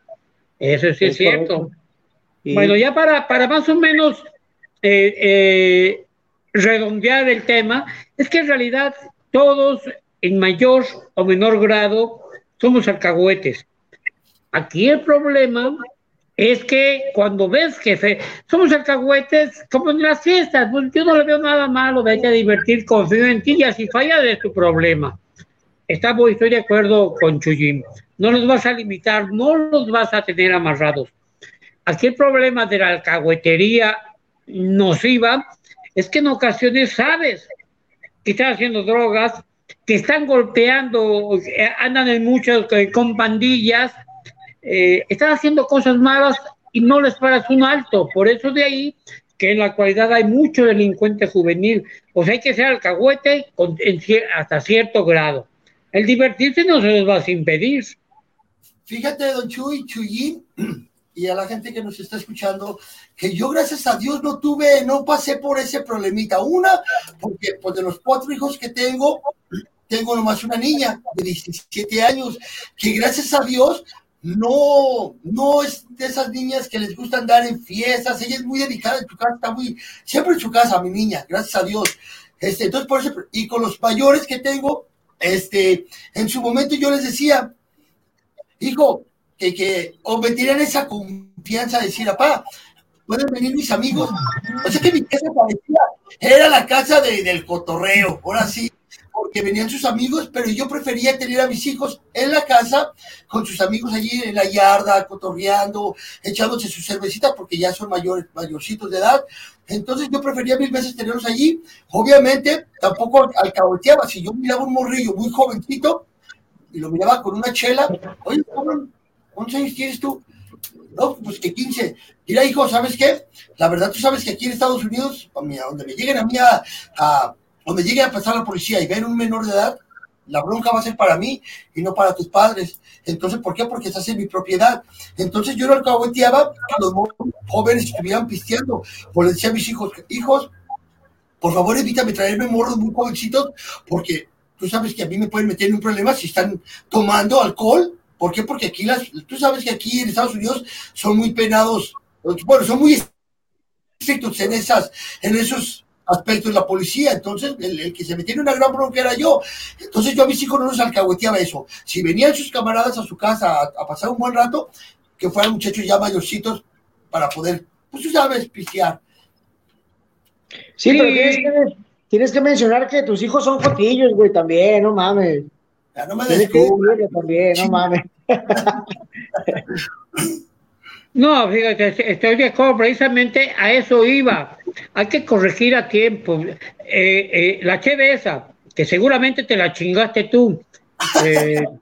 Eso 0.59 0.93
sí 0.93 1.05
es, 1.05 1.11
Es 1.11 1.17
cierto. 1.17 1.71
Y- 2.43 2.53
Bueno, 2.53 2.75
ya 2.75 2.93
para, 2.93 3.27
para 3.27 3.47
más 3.47 3.67
o 3.69 3.75
menos 3.75 4.23
eh, 4.81 5.15
eh, 5.17 6.05
redondear 6.53 7.27
el 7.29 7.43
tema, 7.43 7.85
es 8.17 8.29
que 8.29 8.39
en 8.39 8.47
realidad 8.47 8.93
todos 9.31 9.81
en 10.21 10.37
mayor 10.37 10.85
o 11.15 11.25
menor 11.25 11.59
grado 11.59 12.21
somos 12.61 12.87
alcahuetes. 12.87 13.65
Aquí 14.51 14.87
el 14.89 15.01
problema 15.01 15.75
es 16.37 16.63
que 16.65 17.01
cuando 17.13 17.47
ves 17.47 17.79
que 17.79 18.19
somos 18.47 18.71
alcahuetes, 18.73 19.63
como 19.71 19.91
en 19.91 20.01
las 20.01 20.21
fiestas, 20.21 20.69
pues 20.71 20.91
yo 20.93 21.05
no 21.05 21.17
le 21.17 21.23
veo 21.23 21.39
nada 21.39 21.67
malo, 21.67 22.03
vete 22.03 22.27
a 22.27 22.31
divertir, 22.31 22.85
confío 22.85 23.25
en 23.25 23.41
ti 23.41 23.55
y 23.59 23.63
así 23.63 23.87
falla 23.87 24.19
de 24.21 24.35
tu 24.35 24.51
problema. 24.51 25.17
estamos, 25.87 26.31
estoy 26.31 26.49
de 26.49 26.57
acuerdo 26.57 27.15
con 27.19 27.39
Chuyín. 27.39 27.83
No 28.17 28.31
los 28.31 28.45
vas 28.47 28.65
a 28.65 28.73
limitar, 28.73 29.31
no 29.31 29.55
los 29.55 29.89
vas 29.89 30.13
a 30.13 30.23
tener 30.23 30.53
amarrados. 30.53 31.09
Aquí 31.85 32.07
el 32.07 32.15
problema 32.15 32.65
de 32.65 32.79
la 32.79 32.89
alcahuetería 32.89 33.97
nociva 34.47 35.45
es 35.93 36.09
que 36.09 36.19
en 36.19 36.27
ocasiones 36.27 36.93
sabes 36.93 37.47
que 38.23 38.31
están 38.31 38.53
haciendo 38.53 38.83
drogas, 38.83 39.43
que 39.85 39.95
están 39.95 40.25
golpeando, 40.25 41.37
eh, 41.37 41.69
andan 41.77 42.09
en 42.09 42.25
muchas 42.25 42.65
eh, 42.71 42.91
con 42.91 43.15
pandillas, 43.15 43.93
eh, 44.65 45.05
están 45.07 45.31
haciendo 45.31 45.67
cosas 45.67 45.95
malas 45.97 46.37
y 46.73 46.81
no 46.81 46.99
les 46.99 47.15
paras 47.15 47.49
un 47.49 47.63
alto. 47.63 48.09
Por 48.13 48.27
eso 48.27 48.51
de 48.51 48.63
ahí 48.63 48.95
que 49.37 49.51
en 49.51 49.59
la 49.59 49.65
actualidad 49.65 50.11
hay 50.11 50.23
mucho 50.23 50.65
delincuente 50.65 51.27
juvenil. 51.27 51.83
Pues 52.13 52.27
hay 52.29 52.39
que 52.39 52.53
ser 52.53 52.65
alcahuete 52.65 53.47
con, 53.55 53.77
en 53.79 54.01
hasta 54.35 54.59
cierto 54.59 55.05
grado. 55.05 55.47
El 55.91 56.05
divertirse 56.05 56.65
no 56.65 56.81
se 56.81 56.87
les 56.87 57.07
va 57.07 57.17
a 57.17 57.31
impedir. 57.31 57.85
Fíjate, 58.85 59.31
don 59.31 59.47
Chuy, 59.47 59.85
Chuyín, 59.85 60.45
y 61.13 61.27
a 61.27 61.35
la 61.35 61.47
gente 61.47 61.73
que 61.73 61.81
nos 61.81 61.99
está 61.99 62.17
escuchando, 62.17 62.79
que 63.15 63.33
yo 63.33 63.49
gracias 63.49 63.87
a 63.87 63.97
Dios 63.97 64.21
no 64.21 64.39
tuve, 64.39 64.83
no 64.85 65.05
pasé 65.05 65.37
por 65.37 65.57
ese 65.57 65.81
problemita. 65.81 66.41
Una, 66.43 66.81
porque 67.19 67.55
pues 67.61 67.75
de 67.75 67.81
los 67.81 67.99
cuatro 67.99 68.31
hijos 68.31 68.57
que 68.57 68.69
tengo, 68.69 69.21
tengo 69.87 70.15
nomás 70.15 70.43
una 70.43 70.57
niña 70.57 71.01
de 71.15 71.23
17 71.23 72.01
años, 72.01 72.37
que 72.75 72.91
gracias 72.91 73.33
a 73.33 73.43
Dios 73.43 73.83
no, 74.25 75.15
no 75.23 75.61
es 75.61 75.85
de 75.89 76.07
esas 76.07 76.29
niñas 76.29 76.67
que 76.67 76.79
les 76.79 76.95
gusta 76.95 77.19
andar 77.19 77.45
en 77.45 77.61
fiestas, 77.63 78.19
ella 78.23 78.37
es 78.37 78.43
muy 78.43 78.59
dedicada 78.59 78.97
en 78.99 79.07
su 79.07 79.15
casa, 79.15 79.35
está 79.35 79.51
muy, 79.51 79.77
siempre 80.03 80.33
en 80.33 80.39
su 80.39 80.49
casa, 80.49 80.81
mi 80.81 80.89
niña, 80.89 81.25
gracias 81.29 81.61
a 81.61 81.65
Dios. 81.65 81.97
Este, 82.39 82.65
entonces, 82.65 82.87
por 82.87 83.01
eso, 83.01 83.13
y 83.31 83.47
con 83.47 83.61
los 83.61 83.79
mayores 83.79 84.25
que 84.25 84.39
tengo, 84.39 84.87
este, 85.19 85.85
en 86.15 86.27
su 86.27 86.41
momento 86.41 86.73
yo 86.75 86.89
les 86.89 87.03
decía, 87.03 87.53
hijo, 88.59 89.05
que, 89.37 89.53
que 89.53 89.99
o 90.03 90.17
me 90.19 90.31
tienen 90.31 90.59
esa 90.59 90.87
confianza 90.87 91.79
de 91.79 91.85
decir, 91.87 92.07
papá, 92.07 92.43
pueden 93.05 93.27
venir 93.27 93.53
mis 93.55 93.69
amigos. 93.71 94.09
O 94.65 94.71
sea 94.71 94.81
que 94.81 94.91
mi 94.91 95.03
casa 95.03 95.27
parecía, 95.35 95.79
era 96.19 96.49
la 96.49 96.65
casa 96.65 96.99
de- 97.01 97.21
del 97.23 97.45
cotorreo, 97.45 98.19
ahora 98.23 98.47
sí, 98.47 98.71
porque 99.15 99.41
venían 99.41 99.69
sus 99.69 99.85
amigos, 99.85 100.29
pero 100.31 100.49
yo 100.49 100.67
prefería 100.67 101.17
tener 101.17 101.39
a 101.39 101.47
mis 101.47 101.65
hijos 101.65 102.01
en 102.13 102.31
la 102.31 102.43
casa, 102.45 102.91
con 103.27 103.45
sus 103.45 103.61
amigos 103.61 103.93
allí 103.93 104.21
en 104.25 104.35
la 104.35 104.43
yarda, 104.43 105.07
cotorreando, 105.07 105.95
echándose 106.21 106.67
sus 106.67 106.85
cervecitas, 106.85 107.31
porque 107.35 107.57
ya 107.57 107.71
son 107.73 107.89
mayores, 107.89 108.25
mayorcitos 108.33 108.91
de 108.91 108.97
edad. 108.97 109.23
Entonces 109.67 110.09
yo 110.11 110.19
prefería 110.21 110.57
mil 110.57 110.69
veces 110.69 110.95
tenerlos 110.95 111.25
allí. 111.25 111.63
Obviamente, 111.91 112.67
tampoco 112.79 113.31
alcahueteaba. 113.41 114.07
Si 114.07 114.21
yo 114.21 114.33
miraba 114.33 114.65
un 114.65 114.73
morrillo 114.73 115.13
muy 115.13 115.29
jovencito, 115.31 116.07
y 116.73 116.79
lo 116.79 116.91
miraba 116.91 117.21
con 117.21 117.35
una 117.35 117.53
chela, 117.53 117.87
oye, 118.25 118.43
cabrón, 118.43 118.91
¿cuántos 119.33 119.55
años 119.55 119.73
tienes 119.73 119.97
tú? 119.97 120.21
No, 120.91 121.15
pues 121.15 121.39
que 121.39 121.53
15. 121.53 121.95
Mira, 122.27 122.43
hijo, 122.43 122.67
¿sabes 122.67 122.97
qué? 122.97 123.27
La 123.57 123.69
verdad, 123.69 123.91
tú 123.91 123.99
sabes 123.99 124.25
que 124.25 124.31
aquí 124.31 124.45
en 124.45 124.51
Estados 124.51 124.83
Unidos, 124.83 125.29
donde 125.33 125.85
me 125.85 125.93
lleguen 125.93 126.17
a 126.17 126.25
mí 126.25 126.37
a- 126.37 127.33
donde 127.65 127.83
llegue 127.83 128.01
a 128.01 128.11
pasar 128.11 128.35
la 128.35 128.43
policía 128.43 128.79
y 128.81 128.87
ven 128.87 129.05
un 129.05 129.17
menor 129.17 129.45
de 129.45 129.51
edad, 129.51 129.77
la 130.27 130.41
bronca 130.41 130.71
va 130.71 130.79
a 130.79 130.83
ser 130.83 130.95
para 130.95 131.17
mí 131.17 131.41
y 131.73 131.81
no 131.81 131.93
para 131.93 132.15
tus 132.15 132.27
padres. 132.27 132.79
Entonces, 133.03 133.39
¿por 133.39 133.53
qué? 133.53 133.65
Porque 133.65 133.89
estás 133.89 134.07
en 134.09 134.17
mi 134.17 134.27
propiedad. 134.27 134.83
Entonces, 135.17 135.55
yo 135.55 135.67
no 135.67 135.73
alcahueteaba 135.73 136.53
que 136.53 136.75
los 136.79 136.93
jóvenes 137.47 137.85
estuvieran 137.85 138.27
pisteando. 138.27 138.83
Pues 139.13 139.27
le 139.27 139.33
decía 139.33 139.49
a 139.49 139.53
mis 139.53 139.67
hijos, 139.69 139.91
hijos, 140.09 140.49
por 141.39 141.53
favor, 141.53 141.77
evítame 141.77 142.13
traerme 142.13 142.47
morros 142.47 142.77
muy 142.77 142.93
jovencitos, 142.93 143.51
porque 143.87 144.29
tú 144.57 144.67
sabes 144.67 144.95
que 144.95 145.03
a 145.03 145.07
mí 145.07 145.17
me 145.17 145.27
pueden 145.27 145.47
meter 145.47 145.69
en 145.69 145.75
un 145.75 145.81
problema 145.81 146.13
si 146.13 146.27
están 146.27 146.61
tomando 146.89 147.41
alcohol. 147.41 147.99
¿Por 148.17 148.31
qué? 148.31 148.43
Porque 148.43 148.67
aquí 148.67 148.83
las, 148.83 149.03
tú 149.27 149.37
sabes 149.37 149.63
que 149.63 149.71
aquí 149.71 149.99
en 149.99 150.09
Estados 150.09 150.33
Unidos 150.33 150.63
son 150.93 151.17
muy 151.17 151.33
penados, 151.33 151.93
bueno, 152.23 152.65
son 152.65 152.79
muy 152.79 153.03
estrictos 153.99 154.39
en 154.39 154.53
esas, 154.53 154.91
en 155.21 155.35
esos 155.35 155.84
aspectos 156.05 156.53
la 156.53 156.65
policía. 156.65 157.13
Entonces, 157.13 157.55
el, 157.59 157.79
el 157.79 157.93
que 157.93 158.05
se 158.05 158.15
metía 158.15 158.35
en 158.35 158.41
una 158.41 158.53
gran 158.53 158.71
bronca 158.71 159.01
era 159.01 159.15
yo. 159.15 159.41
Entonces, 159.79 160.15
yo 160.15 160.23
a 160.23 160.27
mis 160.27 160.41
hijos 160.41 160.59
no 160.59 160.67
los 160.67 160.79
alcahueteaba 160.79 161.37
eso. 161.37 161.65
Si 161.83 162.01
venían 162.01 162.33
sus 162.33 162.51
camaradas 162.51 162.97
a 162.97 163.03
su 163.03 163.17
casa 163.17 163.61
a, 163.61 163.63
a 163.63 163.87
pasar 163.87 164.09
un 164.09 164.17
buen 164.17 164.33
rato, 164.33 164.69
que 165.17 165.29
fueran 165.29 165.53
muchachos 165.53 165.85
ya 165.85 165.97
mayorcitos 165.97 166.63
para 167.09 167.29
poder, 167.29 167.65
pues 167.89 168.03
tú 168.03 168.09
sabes, 168.09 168.47
pistear. 168.49 168.99
Sí, 170.75 170.91
pero 170.91 171.05
tienes 171.05 171.37
que, 171.37 171.77
tienes 172.09 172.31
que 172.31 172.41
mencionar 172.41 172.87
que 172.87 173.03
tus 173.03 173.21
hijos 173.21 173.43
son 173.43 173.59
jotillos, 173.59 174.13
güey, 174.13 174.31
también, 174.31 174.83
no 174.83 174.93
mames. 174.93 175.43
Ya 175.95 176.05
no 176.05 176.15
me 176.15 176.25
Tienes 176.25 176.49
que 176.49 176.67
también, 177.13 177.53
no 177.57 177.69
mames. 177.69 178.01
No, 181.15 181.49
fíjate, 181.49 182.11
estoy 182.11 182.35
de 182.35 182.47
acuerdo, 182.47 182.75
precisamente 182.75 183.53
a 183.57 183.71
eso 183.71 184.05
iba. 184.05 184.57
Hay 184.93 185.05
que 185.05 185.23
corregir 185.23 185.73
a 185.73 185.87
tiempo. 185.87 186.43
Eh, 186.43 186.59
eh, 186.83 187.59
la 187.63 187.79
cheve 187.79 188.11
esa, 188.11 188.49
que 188.75 188.83
seguramente 188.83 189.43
te 189.43 189.55
la 189.55 189.71
chingaste 189.73 190.25
tú. 190.25 190.61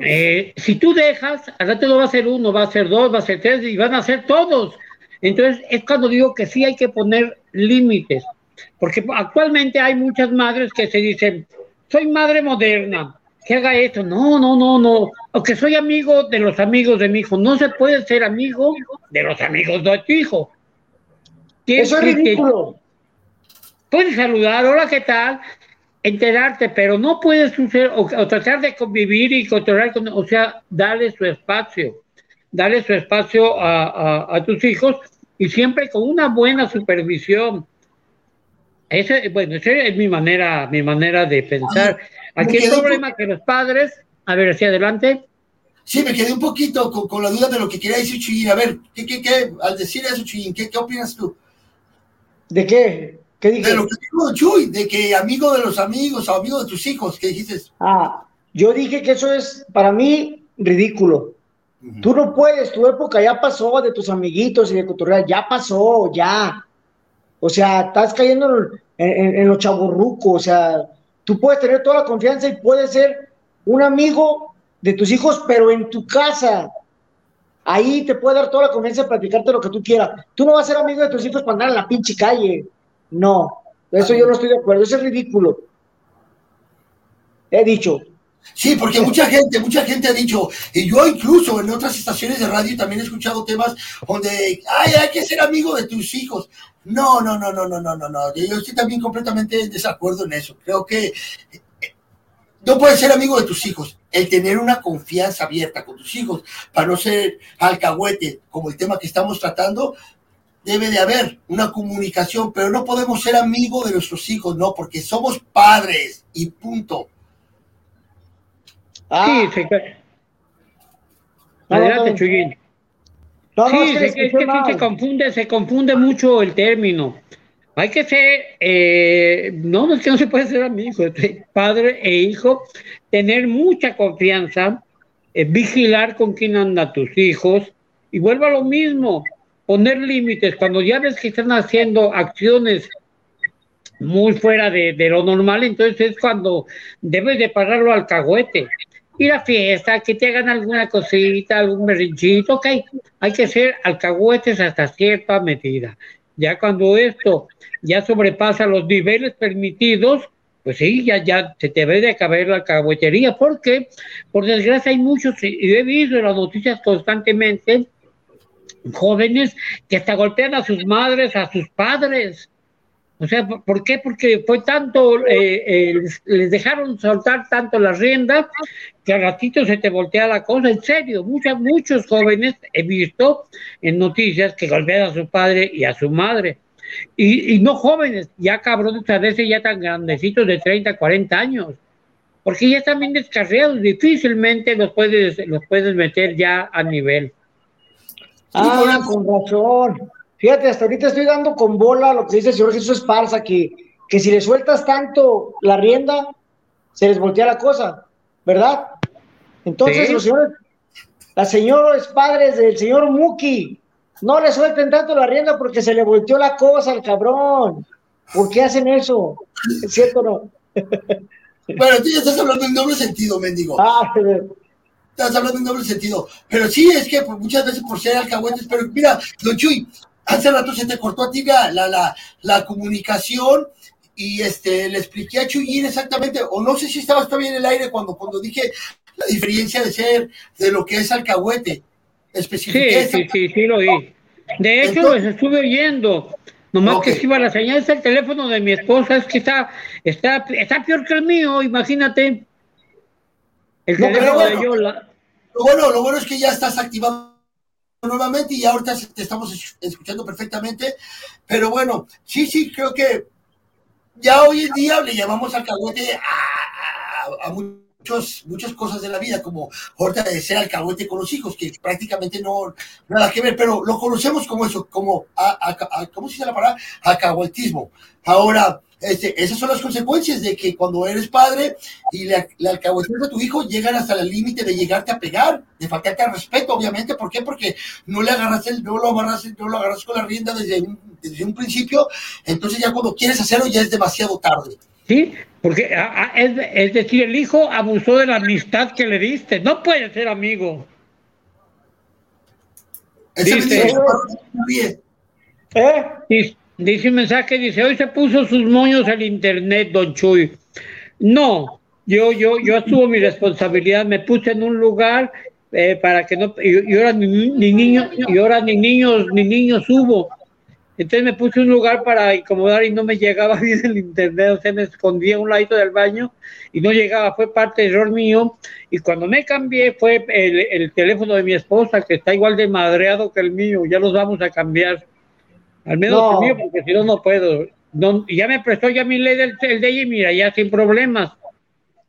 Eh, 0.00 0.52
si 0.56 0.74
tú 0.74 0.92
dejas, 0.92 1.42
al 1.56 1.68
rato 1.68 1.86
no 1.86 1.98
va 1.98 2.04
a 2.04 2.08
ser 2.08 2.26
uno, 2.26 2.52
va 2.52 2.64
a 2.64 2.70
ser 2.70 2.88
dos, 2.88 3.14
va 3.14 3.18
a 3.18 3.22
ser 3.22 3.40
tres 3.40 3.62
y 3.62 3.76
van 3.76 3.94
a 3.94 4.02
ser 4.02 4.26
todos. 4.26 4.74
Entonces 5.22 5.64
es 5.70 5.84
cuando 5.84 6.08
digo 6.08 6.34
que 6.34 6.46
sí 6.46 6.64
hay 6.64 6.74
que 6.74 6.88
poner 6.88 7.38
límites, 7.52 8.24
porque 8.80 9.04
actualmente 9.14 9.78
hay 9.78 9.94
muchas 9.94 10.32
madres 10.32 10.72
que 10.72 10.88
se 10.88 10.98
dicen, 10.98 11.46
soy 11.88 12.08
madre 12.08 12.42
moderna, 12.42 13.14
que 13.46 13.54
haga 13.54 13.74
esto. 13.74 14.02
No, 14.02 14.38
no, 14.38 14.56
no, 14.56 14.78
no. 14.78 15.10
O 15.32 15.42
que 15.42 15.54
soy 15.56 15.74
amigo 15.74 16.24
de 16.24 16.38
los 16.38 16.58
amigos 16.60 16.98
de 16.98 17.08
mi 17.08 17.20
hijo. 17.20 17.36
No 17.36 17.56
se 17.58 17.68
puede 17.70 18.04
ser 18.06 18.24
amigo 18.24 18.74
de 19.10 19.22
los 19.22 19.40
amigos 19.40 19.82
de 19.84 19.98
tu 20.06 20.12
hijo. 20.12 20.50
Tienes 21.64 21.88
Eso 21.88 21.98
es 21.98 22.04
que- 22.04 22.12
ridículo. 22.14 22.76
Puedes 23.90 24.16
saludar, 24.16 24.64
hola, 24.66 24.88
¿qué 24.88 25.00
tal? 25.02 25.40
Enterarte, 26.02 26.68
pero 26.68 26.98
no 26.98 27.20
puedes 27.20 27.56
usar, 27.58 27.92
o, 27.94 28.02
o 28.02 28.26
tratar 28.28 28.60
de 28.60 28.74
convivir 28.74 29.32
y 29.32 29.46
controlar, 29.46 29.92
con, 29.92 30.08
o 30.08 30.26
sea, 30.26 30.62
darle 30.68 31.12
su 31.12 31.24
espacio, 31.24 32.02
darle 32.50 32.82
su 32.82 32.92
espacio 32.92 33.58
a, 33.60 33.84
a- 34.24 34.36
a 34.36 34.44
tus 34.44 34.62
hijos 34.64 34.96
y 35.38 35.48
siempre 35.48 35.88
con 35.90 36.02
una 36.08 36.28
buena 36.28 36.68
supervisión. 36.68 37.66
Ese, 38.88 39.28
bueno, 39.30 39.54
esa 39.56 39.70
es 39.70 39.96
mi 39.96 40.08
manera, 40.08 40.66
mi 40.70 40.82
manera 40.82 41.24
de 41.24 41.42
pensar. 41.44 41.98
Aquí 42.34 42.56
el 42.56 42.70
problema 42.70 43.14
que 43.14 43.26
los 43.26 43.40
padres, 43.40 43.92
a 44.26 44.34
ver, 44.34 44.50
hacia 44.50 44.68
adelante. 44.68 45.24
Sí, 45.84 46.02
me 46.02 46.12
quedé 46.14 46.32
un 46.32 46.40
poquito 46.40 46.90
con, 46.90 47.06
con 47.06 47.22
la 47.22 47.30
duda 47.30 47.48
de 47.48 47.58
lo 47.58 47.68
que 47.68 47.78
quería 47.78 47.98
decir 47.98 48.20
Chuyín. 48.20 48.50
A 48.50 48.54
ver, 48.54 48.78
¿qué, 48.94 49.04
qué, 49.04 49.20
qué? 49.20 49.52
Al 49.60 49.76
decir 49.76 50.04
eso, 50.04 50.24
Chuyín, 50.24 50.54
¿qué, 50.54 50.70
qué 50.70 50.78
opinas 50.78 51.14
tú? 51.14 51.36
¿De 52.48 52.66
qué? 52.66 53.18
¿Qué 53.38 53.50
dije? 53.50 53.68
De 53.68 53.76
lo 53.76 53.86
que 53.86 53.96
dijo 54.00 54.32
Chuy, 54.32 54.66
de 54.70 54.88
que 54.88 55.14
amigo 55.14 55.52
de 55.52 55.62
los 55.62 55.78
amigos 55.78 56.28
o 56.28 56.34
amigo 56.34 56.62
de 56.62 56.70
tus 56.70 56.86
hijos, 56.86 57.18
¿qué 57.18 57.28
dijiste? 57.28 57.60
Ah, 57.78 58.24
yo 58.54 58.72
dije 58.72 59.02
que 59.02 59.12
eso 59.12 59.32
es 59.32 59.66
para 59.72 59.92
mí 59.92 60.44
ridículo. 60.56 61.34
Tú 62.00 62.14
no 62.16 62.32
puedes, 62.32 62.72
tu 62.72 62.86
época 62.86 63.20
ya 63.20 63.38
pasó 63.38 63.82
de 63.82 63.92
tus 63.92 64.08
amiguitos 64.08 64.70
y 64.70 64.74
de 64.76 64.86
cotorrear, 64.86 65.26
ya 65.26 65.44
pasó, 65.46 66.10
ya. 66.14 66.64
O 67.40 67.50
sea, 67.50 67.82
estás 67.82 68.14
cayendo 68.14 68.56
en, 68.56 68.80
en, 68.96 69.36
en 69.40 69.48
lo 69.48 69.58
chaburruco, 69.58 70.32
o 70.32 70.38
sea, 70.38 70.88
tú 71.24 71.40
puedes 71.40 71.60
tener 71.60 71.82
toda 71.82 72.00
la 72.00 72.04
confianza 72.04 72.48
y 72.48 72.56
puedes 72.56 72.92
ser 72.92 73.30
un 73.64 73.82
amigo 73.82 74.54
de 74.80 74.92
tus 74.92 75.10
hijos, 75.10 75.42
pero 75.46 75.70
en 75.70 75.90
tu 75.90 76.06
casa. 76.06 76.70
Ahí 77.64 78.04
te 78.04 78.14
puede 78.14 78.36
dar 78.36 78.50
toda 78.50 78.66
la 78.66 78.72
confianza 78.72 79.02
de 79.02 79.08
platicarte 79.08 79.52
lo 79.52 79.60
que 79.60 79.70
tú 79.70 79.82
quieras. 79.82 80.10
Tú 80.34 80.44
no 80.44 80.52
vas 80.52 80.64
a 80.64 80.72
ser 80.72 80.76
amigo 80.76 81.00
de 81.00 81.08
tus 81.08 81.24
hijos 81.24 81.42
para 81.42 81.52
andar 81.54 81.68
en 81.70 81.74
la 81.76 81.88
pinche 81.88 82.14
calle. 82.14 82.66
No, 83.10 83.62
eso 83.90 84.14
yo 84.14 84.26
no 84.26 84.32
estoy 84.32 84.50
de 84.50 84.58
acuerdo, 84.58 84.82
eso 84.82 84.96
es 84.96 85.02
ridículo. 85.02 85.58
He 87.50 87.64
dicho. 87.64 88.00
Sí, 88.52 88.76
porque 88.76 89.00
mucha 89.02 89.26
gente, 89.26 89.58
mucha 89.60 89.84
gente 89.84 90.08
ha 90.08 90.12
dicho, 90.12 90.48
y 90.72 90.88
yo 90.88 91.06
incluso 91.06 91.60
en 91.60 91.70
otras 91.70 91.98
estaciones 91.98 92.38
de 92.38 92.48
radio 92.48 92.76
también 92.76 93.00
he 93.00 93.04
escuchado 93.04 93.44
temas 93.44 93.74
donde, 94.06 94.62
ay, 94.78 94.92
hay 94.92 95.10
que 95.10 95.24
ser 95.24 95.40
amigo 95.40 95.74
de 95.74 95.86
tus 95.86 96.14
hijos. 96.14 96.50
No, 96.84 97.20
no, 97.22 97.38
no, 97.38 97.52
no, 97.52 97.66
no, 97.66 97.80
no, 97.80 97.96
no, 97.96 98.08
no. 98.08 98.34
Yo 98.34 98.58
estoy 98.58 98.74
también 98.74 99.00
completamente 99.00 99.58
en 99.58 99.70
desacuerdo 99.70 100.26
en 100.26 100.34
eso. 100.34 100.58
Creo 100.62 100.84
que 100.84 101.06
eh, 101.06 101.94
no 102.66 102.78
puedes 102.78 103.00
ser 103.00 103.10
amigo 103.10 103.40
de 103.40 103.46
tus 103.46 103.64
hijos. 103.64 103.96
El 104.12 104.28
tener 104.28 104.58
una 104.58 104.80
confianza 104.80 105.44
abierta 105.44 105.84
con 105.84 105.96
tus 105.96 106.14
hijos 106.14 106.42
para 106.72 106.86
no 106.86 106.96
ser 106.96 107.38
alcahuete, 107.58 108.40
como 108.50 108.70
el 108.70 108.76
tema 108.76 108.98
que 108.98 109.06
estamos 109.06 109.40
tratando, 109.40 109.96
debe 110.62 110.90
de 110.90 110.98
haber 110.98 111.40
una 111.48 111.72
comunicación, 111.72 112.52
pero 112.52 112.70
no 112.70 112.84
podemos 112.84 113.22
ser 113.22 113.36
amigos 113.36 113.86
de 113.86 113.92
nuestros 113.92 114.28
hijos, 114.30 114.56
no, 114.56 114.74
porque 114.74 115.02
somos 115.02 115.38
padres 115.52 116.24
y 116.32 116.50
punto. 116.50 117.08
Sí, 119.10 119.48
se... 119.54 119.68
Adelante. 121.68 122.14
Chuyín. 122.14 122.56
No, 123.56 123.68
no, 123.68 123.84
sí, 123.86 123.96
es 124.00 124.14
que 124.14 124.26
es 124.26 124.32
que, 124.32 124.72
se 124.72 124.78
confunde, 124.78 125.32
se 125.32 125.46
confunde 125.46 125.94
mucho 125.94 126.42
el 126.42 126.54
término. 126.54 127.16
hay 127.76 127.88
que 127.88 128.02
ser, 128.04 128.40
eh, 128.58 129.52
no, 129.54 129.86
no 129.86 129.94
es 129.94 130.02
que 130.02 130.10
no 130.10 130.18
se 130.18 130.26
puede 130.26 130.46
ser 130.48 130.64
amigo, 130.64 131.04
padre 131.52 132.00
e 132.02 132.14
hijo, 132.16 132.64
tener 133.10 133.46
mucha 133.46 133.96
confianza, 133.96 134.82
eh, 135.34 135.44
vigilar 135.44 136.16
con 136.16 136.32
quién 136.32 136.56
andan 136.56 136.92
tus 136.92 137.16
hijos 137.16 137.72
y 138.10 138.18
vuelva 138.18 138.48
a 138.48 138.52
lo 138.52 138.64
mismo, 138.64 139.24
poner 139.66 139.98
límites. 139.98 140.56
Cuando 140.56 140.82
ya 140.82 140.98
ves 140.98 141.20
que 141.20 141.28
están 141.28 141.52
haciendo 141.52 142.12
acciones 142.12 142.88
muy 144.00 144.32
fuera 144.32 144.68
de, 144.68 144.94
de 144.94 145.08
lo 145.10 145.22
normal, 145.22 145.62
entonces 145.62 146.10
es 146.10 146.18
cuando 146.18 146.66
debes 147.00 147.38
de 147.38 147.50
pararlo 147.50 147.92
al 147.92 148.06
cagüete 148.06 148.66
ir 149.18 149.32
a 149.32 149.40
fiesta, 149.40 150.00
que 150.00 150.14
te 150.14 150.28
hagan 150.28 150.48
alguna 150.48 150.88
cosita, 150.88 151.58
algún 151.58 151.86
berrinchito, 151.86 152.54
ok, 152.54 152.66
hay 153.20 153.32
que 153.32 153.46
ser 153.46 153.76
alcahuetes 153.84 154.60
hasta 154.60 154.88
cierta 154.88 155.40
medida. 155.40 155.96
Ya 156.36 156.58
cuando 156.58 156.96
esto 156.96 157.48
ya 157.82 158.02
sobrepasa 158.02 158.66
los 158.66 158.86
niveles 158.86 159.34
permitidos, 159.34 160.28
pues 160.62 160.78
sí, 160.78 161.04
ya, 161.04 161.22
ya 161.22 161.54
se 161.58 161.68
te 161.68 161.80
debe 161.80 162.00
de 162.00 162.16
caber 162.16 162.48
la 162.48 162.56
alcahuetería, 162.56 163.36
porque 163.36 163.88
por 164.32 164.46
desgracia 164.46 164.90
hay 164.90 164.98
muchos, 164.98 165.34
y 165.42 165.74
he 165.74 165.82
visto 165.82 166.16
en 166.16 166.24
las 166.24 166.34
noticias 166.34 166.80
constantemente, 166.82 167.86
jóvenes 168.92 169.54
que 169.88 169.96
hasta 169.96 170.14
golpean 170.14 170.54
a 170.54 170.64
sus 170.64 170.84
madres, 170.86 171.36
a 171.36 171.50
sus 171.50 171.68
padres. 171.70 172.50
O 173.18 173.28
sea, 173.28 173.46
¿por 173.46 173.84
qué? 173.84 174.00
Porque 174.02 174.42
fue 174.44 174.62
tanto, 174.62 175.24
eh, 175.26 175.62
eh, 175.66 176.02
les 176.24 176.50
dejaron 176.50 176.98
soltar 176.98 177.48
tanto 177.48 177.78
la 177.78 177.92
rienda 177.92 178.50
que 179.04 179.12
al 179.12 179.22
ratito 179.22 179.64
se 179.64 179.76
te 179.76 179.88
voltea 179.88 180.26
la 180.26 180.42
cosa. 180.42 180.70
En 180.70 180.82
serio, 180.82 181.22
muchos, 181.22 181.60
muchos 181.60 182.06
jóvenes 182.06 182.56
he 182.72 182.82
visto 182.82 183.44
en 183.80 183.98
noticias 183.98 184.54
que 184.54 184.68
golpean 184.68 185.10
a 185.10 185.14
su 185.14 185.28
padre 185.28 185.70
y 185.72 185.84
a 185.84 185.94
su 185.94 186.10
madre. 186.10 186.58
Y, 187.16 187.54
y 187.54 187.60
no 187.60 187.76
jóvenes, 187.76 188.30
ya 188.36 188.60
cabrones 188.60 189.08
a 189.08 189.18
veces 189.18 189.48
ya 189.48 189.62
tan 189.62 189.80
grandecitos 189.80 190.46
de 190.46 190.58
30, 190.58 190.96
40 190.96 191.38
años. 191.38 191.74
Porque 192.42 192.68
ya 192.68 192.78
están 192.78 192.98
bien 192.98 193.12
descarriados, 193.12 193.80
difícilmente 193.80 194.76
los 194.76 194.92
puedes, 194.92 195.38
los 195.46 195.62
puedes 195.66 195.94
meter 195.94 196.36
ya 196.36 196.68
a 196.72 196.82
nivel. 196.82 197.32
Ah, 198.52 199.00
con 199.06 199.26
razón. 199.26 200.10
Fíjate, 200.44 200.68
hasta 200.68 200.84
ahorita 200.84 201.06
estoy 201.06 201.24
dando 201.24 201.56
con 201.56 201.78
bola 201.78 202.12
lo 202.12 202.26
que 202.26 202.36
dice 202.36 202.50
el 202.50 202.54
señor 202.54 202.74
Jesús 202.74 202.98
Esparza, 202.98 203.42
que, 203.42 203.70
que 204.10 204.20
si 204.20 204.30
le 204.30 204.42
sueltas 204.42 204.84
tanto 204.84 205.54
la 205.62 205.78
rienda, 205.78 206.28
se 206.92 207.08
les 207.08 207.18
voltea 207.18 207.46
la 207.46 207.56
cosa, 207.56 208.04
¿verdad? 208.44 208.88
Entonces, 209.64 210.06
Sí. 210.08 210.12
los 210.12 210.22
señores, 210.22 210.48
las 211.34 211.50
señores 211.50 212.06
padres 212.08 212.58
del 212.58 212.76
señor 212.76 213.10
Muki, 213.10 213.80
no 214.20 214.38
le 214.38 214.52
suelten 214.52 214.90
tanto 214.90 215.14
la 215.14 215.26
rienda 215.26 215.56
porque 215.56 215.80
se 215.80 215.94
le 215.94 216.04
volteó 216.04 216.36
la 216.36 216.56
cosa 216.56 216.90
al 216.90 217.02
cabrón. 217.02 217.86
¿Por 218.34 218.50
qué 218.50 218.64
hacen 218.64 218.86
eso? 218.86 219.36
¿Es 219.82 219.94
cierto 219.94 220.20
o 220.20 220.22
no? 220.22 220.50
Bueno, 221.66 221.96
tú 222.02 222.10
ya 222.12 222.18
estás 222.18 222.38
hablando 222.38 222.66
en 222.66 222.74
doble 222.74 222.94
sentido, 222.94 223.40
mendigo. 223.40 223.80
Ah, 223.80 224.12
Estás 225.16 225.34
hablando 225.34 225.56
en 225.60 225.64
doble 225.64 225.84
sentido. 225.84 226.28
Pero 226.50 226.68
sí, 226.68 226.90
es 226.90 227.08
que 227.08 227.22
muchas 227.22 227.64
veces 227.64 227.82
por 227.88 227.98
ser 227.98 228.18
alcahuetes, 228.18 228.66
pero 228.68 228.82
mira, 228.92 229.18
don 229.42 229.56
Chuy, 229.56 229.88
hace 230.26 230.50
rato 230.50 230.72
se 230.74 230.86
te 230.86 230.98
cortó 230.98 231.24
a 231.24 231.30
ti 231.30 231.42
la, 231.42 231.70
la, 231.72 231.88
la, 231.88 232.16
la 232.42 232.64
comunicación 232.64 233.66
y 234.16 234.42
este 234.42 234.88
le 234.88 234.98
expliqué 234.98 235.40
a 235.40 235.46
Chuyín 235.46 235.86
exactamente, 235.86 236.40
o 236.48 236.62
no 236.62 236.76
sé 236.76 236.88
si 236.88 237.00
estabas 237.00 237.26
todavía 237.26 237.50
en 237.50 237.56
el 237.56 237.66
aire 237.66 237.90
cuando, 237.90 238.14
cuando 238.16 238.40
dije 238.40 238.72
la 239.16 239.26
diferencia 239.26 239.82
de 239.82 239.92
ser, 239.92 240.30
de 240.58 240.72
lo 240.72 240.84
que 240.84 240.96
es 240.96 241.10
alcahuete. 241.12 241.82
Especifiqué 242.32 243.06
Sí, 243.06 243.16
sí, 243.16 243.28
sí, 243.32 243.48
sí 243.48 243.66
lo 243.66 243.76
oí. 243.76 244.12
De 244.58 244.84
hecho, 244.84 245.02
los 245.02 245.22
estuve 245.22 245.58
oyendo. 245.60 246.34
Nomás 246.72 247.00
que 247.02 247.14
si 247.14 247.22
iba 247.22 247.38
la 247.38 247.50
señal, 247.50 247.78
es 247.78 247.88
el 247.88 248.02
teléfono 248.02 248.48
de 248.48 248.58
mi 248.60 248.72
esposa, 248.72 249.16
es 249.16 249.24
que 249.26 249.38
está, 249.38 249.70
está, 250.02 250.44
está 250.50 250.84
peor 250.84 251.04
que 251.06 251.14
el 251.14 251.22
mío, 251.22 251.62
imagínate. 251.62 252.44
El 253.86 254.00
No, 254.00 254.06
pero 254.06 254.18
teléfono 254.18 254.34
bueno. 254.34 254.56
de 254.56 254.64
Yola. 254.64 255.08
Lo 255.54 255.62
bueno, 255.62 255.90
lo 255.92 256.02
bueno 256.02 256.18
es 256.18 256.24
que 256.24 256.36
ya 256.38 256.48
estás 256.50 256.76
activado 256.78 257.33
nuevamente 258.06 258.54
y 258.54 258.64
ahorita 258.64 258.96
te 259.14 259.22
estamos 259.22 259.52
es- 259.52 259.76
escuchando 259.80 260.24
perfectamente. 260.24 260.94
Pero 261.46 261.70
bueno, 261.70 262.06
sí, 262.24 262.46
sí, 262.46 262.72
creo 262.72 262.92
que 262.94 263.26
ya 264.16 264.42
hoy 264.44 264.62
en 264.64 264.72
día 264.74 265.00
le 265.00 265.14
llamamos 265.14 265.54
alcahuete 265.54 266.14
a, 266.14 267.48
a- 267.48 267.50
muchos, 267.50 268.44
muchas 268.46 268.74
cosas 268.74 269.00
de 269.00 269.08
la 269.08 269.18
vida, 269.18 269.42
como 269.42 269.70
ahorita 269.98 270.22
de 270.24 270.40
ser 270.42 270.58
alcahuete 270.58 271.08
con 271.08 271.18
los 271.18 271.32
hijos, 271.32 271.56
que 271.56 271.72
prácticamente 271.80 272.40
no 272.42 272.74
nada 273.08 273.30
que 273.32 273.40
ver, 273.40 273.56
pero 273.56 273.84
lo 273.84 273.98
conocemos 273.98 274.46
como 274.46 274.66
eso, 274.66 274.86
como, 274.86 275.26
a- 275.36 275.76
¿cómo 276.12 276.28
se 276.28 276.34
dice 276.34 276.46
la 276.46 276.54
palabra? 276.54 276.80
Alcahuetismo. 277.02 277.90
Ahora, 278.24 278.80
este, 279.04 279.42
esas 279.42 279.58
son 279.58 279.68
las 279.68 279.80
consecuencias 279.80 280.40
de 280.42 280.56
que 280.56 280.76
cuando 280.76 281.06
eres 281.06 281.28
padre 281.28 281.76
y 282.10 282.24
le, 282.24 282.48
le 282.58 282.70
a 282.70 282.80
tu 283.30 283.40
hijo, 283.40 283.66
llegan 283.68 283.94
hasta 283.94 284.14
el 284.14 284.28
límite 284.28 284.64
de 284.64 284.74
llegarte 284.74 285.12
a 285.12 285.18
pegar, 285.18 285.62
de 285.78 285.88
faltarte 285.88 286.22
al 286.22 286.32
respeto, 286.32 286.74
obviamente. 286.74 287.14
¿Por 287.14 287.30
qué? 287.30 287.42
Porque 287.42 287.76
no 288.06 288.22
le 288.22 288.30
agarras 288.30 288.66
el, 288.66 288.82
no 288.82 288.96
lo 288.96 289.08
agarras, 289.08 289.44
no 289.58 289.68
lo 289.68 289.78
agarras 289.78 290.04
con 290.04 290.16
la 290.16 290.24
rienda 290.24 290.54
desde 290.54 290.80
un, 290.80 290.98
desde 291.22 291.44
un 291.44 291.54
principio. 291.54 292.08
Entonces 292.44 292.80
ya 292.80 292.92
cuando 292.92 293.14
quieres 293.14 293.40
hacerlo 293.40 293.66
ya 293.66 293.82
es 293.82 293.90
demasiado 293.90 294.38
tarde. 294.38 294.76
Sí, 295.06 295.34
porque 295.60 295.94
ah, 295.94 296.12
ah, 296.14 296.40
es, 296.40 296.58
es 296.72 296.94
decir, 296.94 297.24
el 297.24 297.36
hijo 297.36 297.70
abusó 297.70 298.16
de 298.16 298.26
la 298.26 298.36
amistad 298.36 298.92
que 298.92 299.06
le 299.06 299.18
diste. 299.18 299.60
No 299.60 299.82
puede 299.82 300.12
ser 300.12 300.28
amigo. 300.28 300.86
Dice, 303.36 303.92
¿Eh? 305.74 306.56
Dice, 306.76 307.08
un 307.08 307.14
mensaje, 307.14 307.56
dice, 307.56 307.84
hoy 307.84 307.96
se 307.96 308.08
puso 308.08 308.44
sus 308.46 308.64
moños 308.64 309.06
al 309.08 309.22
internet, 309.22 309.90
don 309.92 310.12
Chuy. 310.12 310.52
No, 311.20 311.80
yo, 312.04 312.32
yo, 312.32 312.58
yo 312.58 312.76
asumo 312.76 313.06
mi 313.06 313.20
responsabilidad, 313.20 314.04
me 314.04 314.18
puse 314.18 314.50
en 314.50 314.62
un 314.64 314.76
lugar 314.76 315.30
eh, 315.70 315.96
para 316.00 316.26
que 316.26 316.36
no, 316.36 316.54
y, 316.60 316.92
y 316.92 316.96
ahora 316.96 317.12
ni, 317.12 317.50
ni 317.50 317.72
niños, 317.72 318.10
y 318.12 318.38
ahora 318.38 318.60
ni 318.60 318.76
niños, 318.76 319.26
ni 319.32 319.44
niños 319.44 319.88
hubo. 319.88 320.28
Entonces 320.98 321.24
me 321.24 321.32
puse 321.32 321.60
un 321.60 321.68
lugar 321.68 322.02
para 322.04 322.34
incomodar 322.34 322.84
y 322.84 322.90
no 322.90 323.04
me 323.04 323.18
llegaba 323.18 323.54
bien 323.60 323.80
el 323.84 323.98
internet, 323.98 324.50
o 324.58 324.60
sea, 324.60 324.72
me 324.72 324.82
escondía 324.82 325.36
a 325.36 325.38
un 325.38 325.48
ladito 325.48 325.76
del 325.76 325.90
baño 325.90 326.32
y 326.72 326.80
no 326.80 326.92
llegaba, 326.92 327.34
fue 327.34 327.54
parte 327.54 327.82
de 327.82 327.88
error 327.88 328.10
mío. 328.10 328.56
Y 328.90 328.98
cuando 328.98 329.28
me 329.28 329.44
cambié 329.44 329.92
fue 329.92 330.24
el, 330.28 330.66
el 330.70 330.92
teléfono 330.92 331.34
de 331.34 331.44
mi 331.44 331.54
esposa, 331.54 332.02
que 332.02 332.14
está 332.14 332.34
igual 332.34 332.56
de 332.56 332.66
madreado 332.66 333.32
que 333.32 333.40
el 333.40 333.52
mío, 333.52 333.82
ya 333.88 334.00
los 334.00 334.12
vamos 334.12 334.40
a 334.42 334.50
cambiar. 334.50 335.06
Al 335.84 335.98
menos 335.98 336.18
No. 336.20 336.32
el 336.42 336.46
mío, 336.54 336.56
porque 336.62 336.82
si 336.84 336.92
no, 336.92 337.04
no 337.04 337.22
puedo. 337.22 337.66
No, 337.92 338.24
ya 338.28 338.48
me 338.48 338.60
prestó 338.60 338.88
ya 338.88 339.04
mi 339.04 339.18
ley 339.18 339.36
del, 339.36 339.54
el 339.60 339.80
de 339.80 339.88
ella 339.88 340.02
y 340.02 340.06
mira, 340.06 340.32
ya 340.32 340.52
sin 340.52 340.70
problemas. 340.70 341.32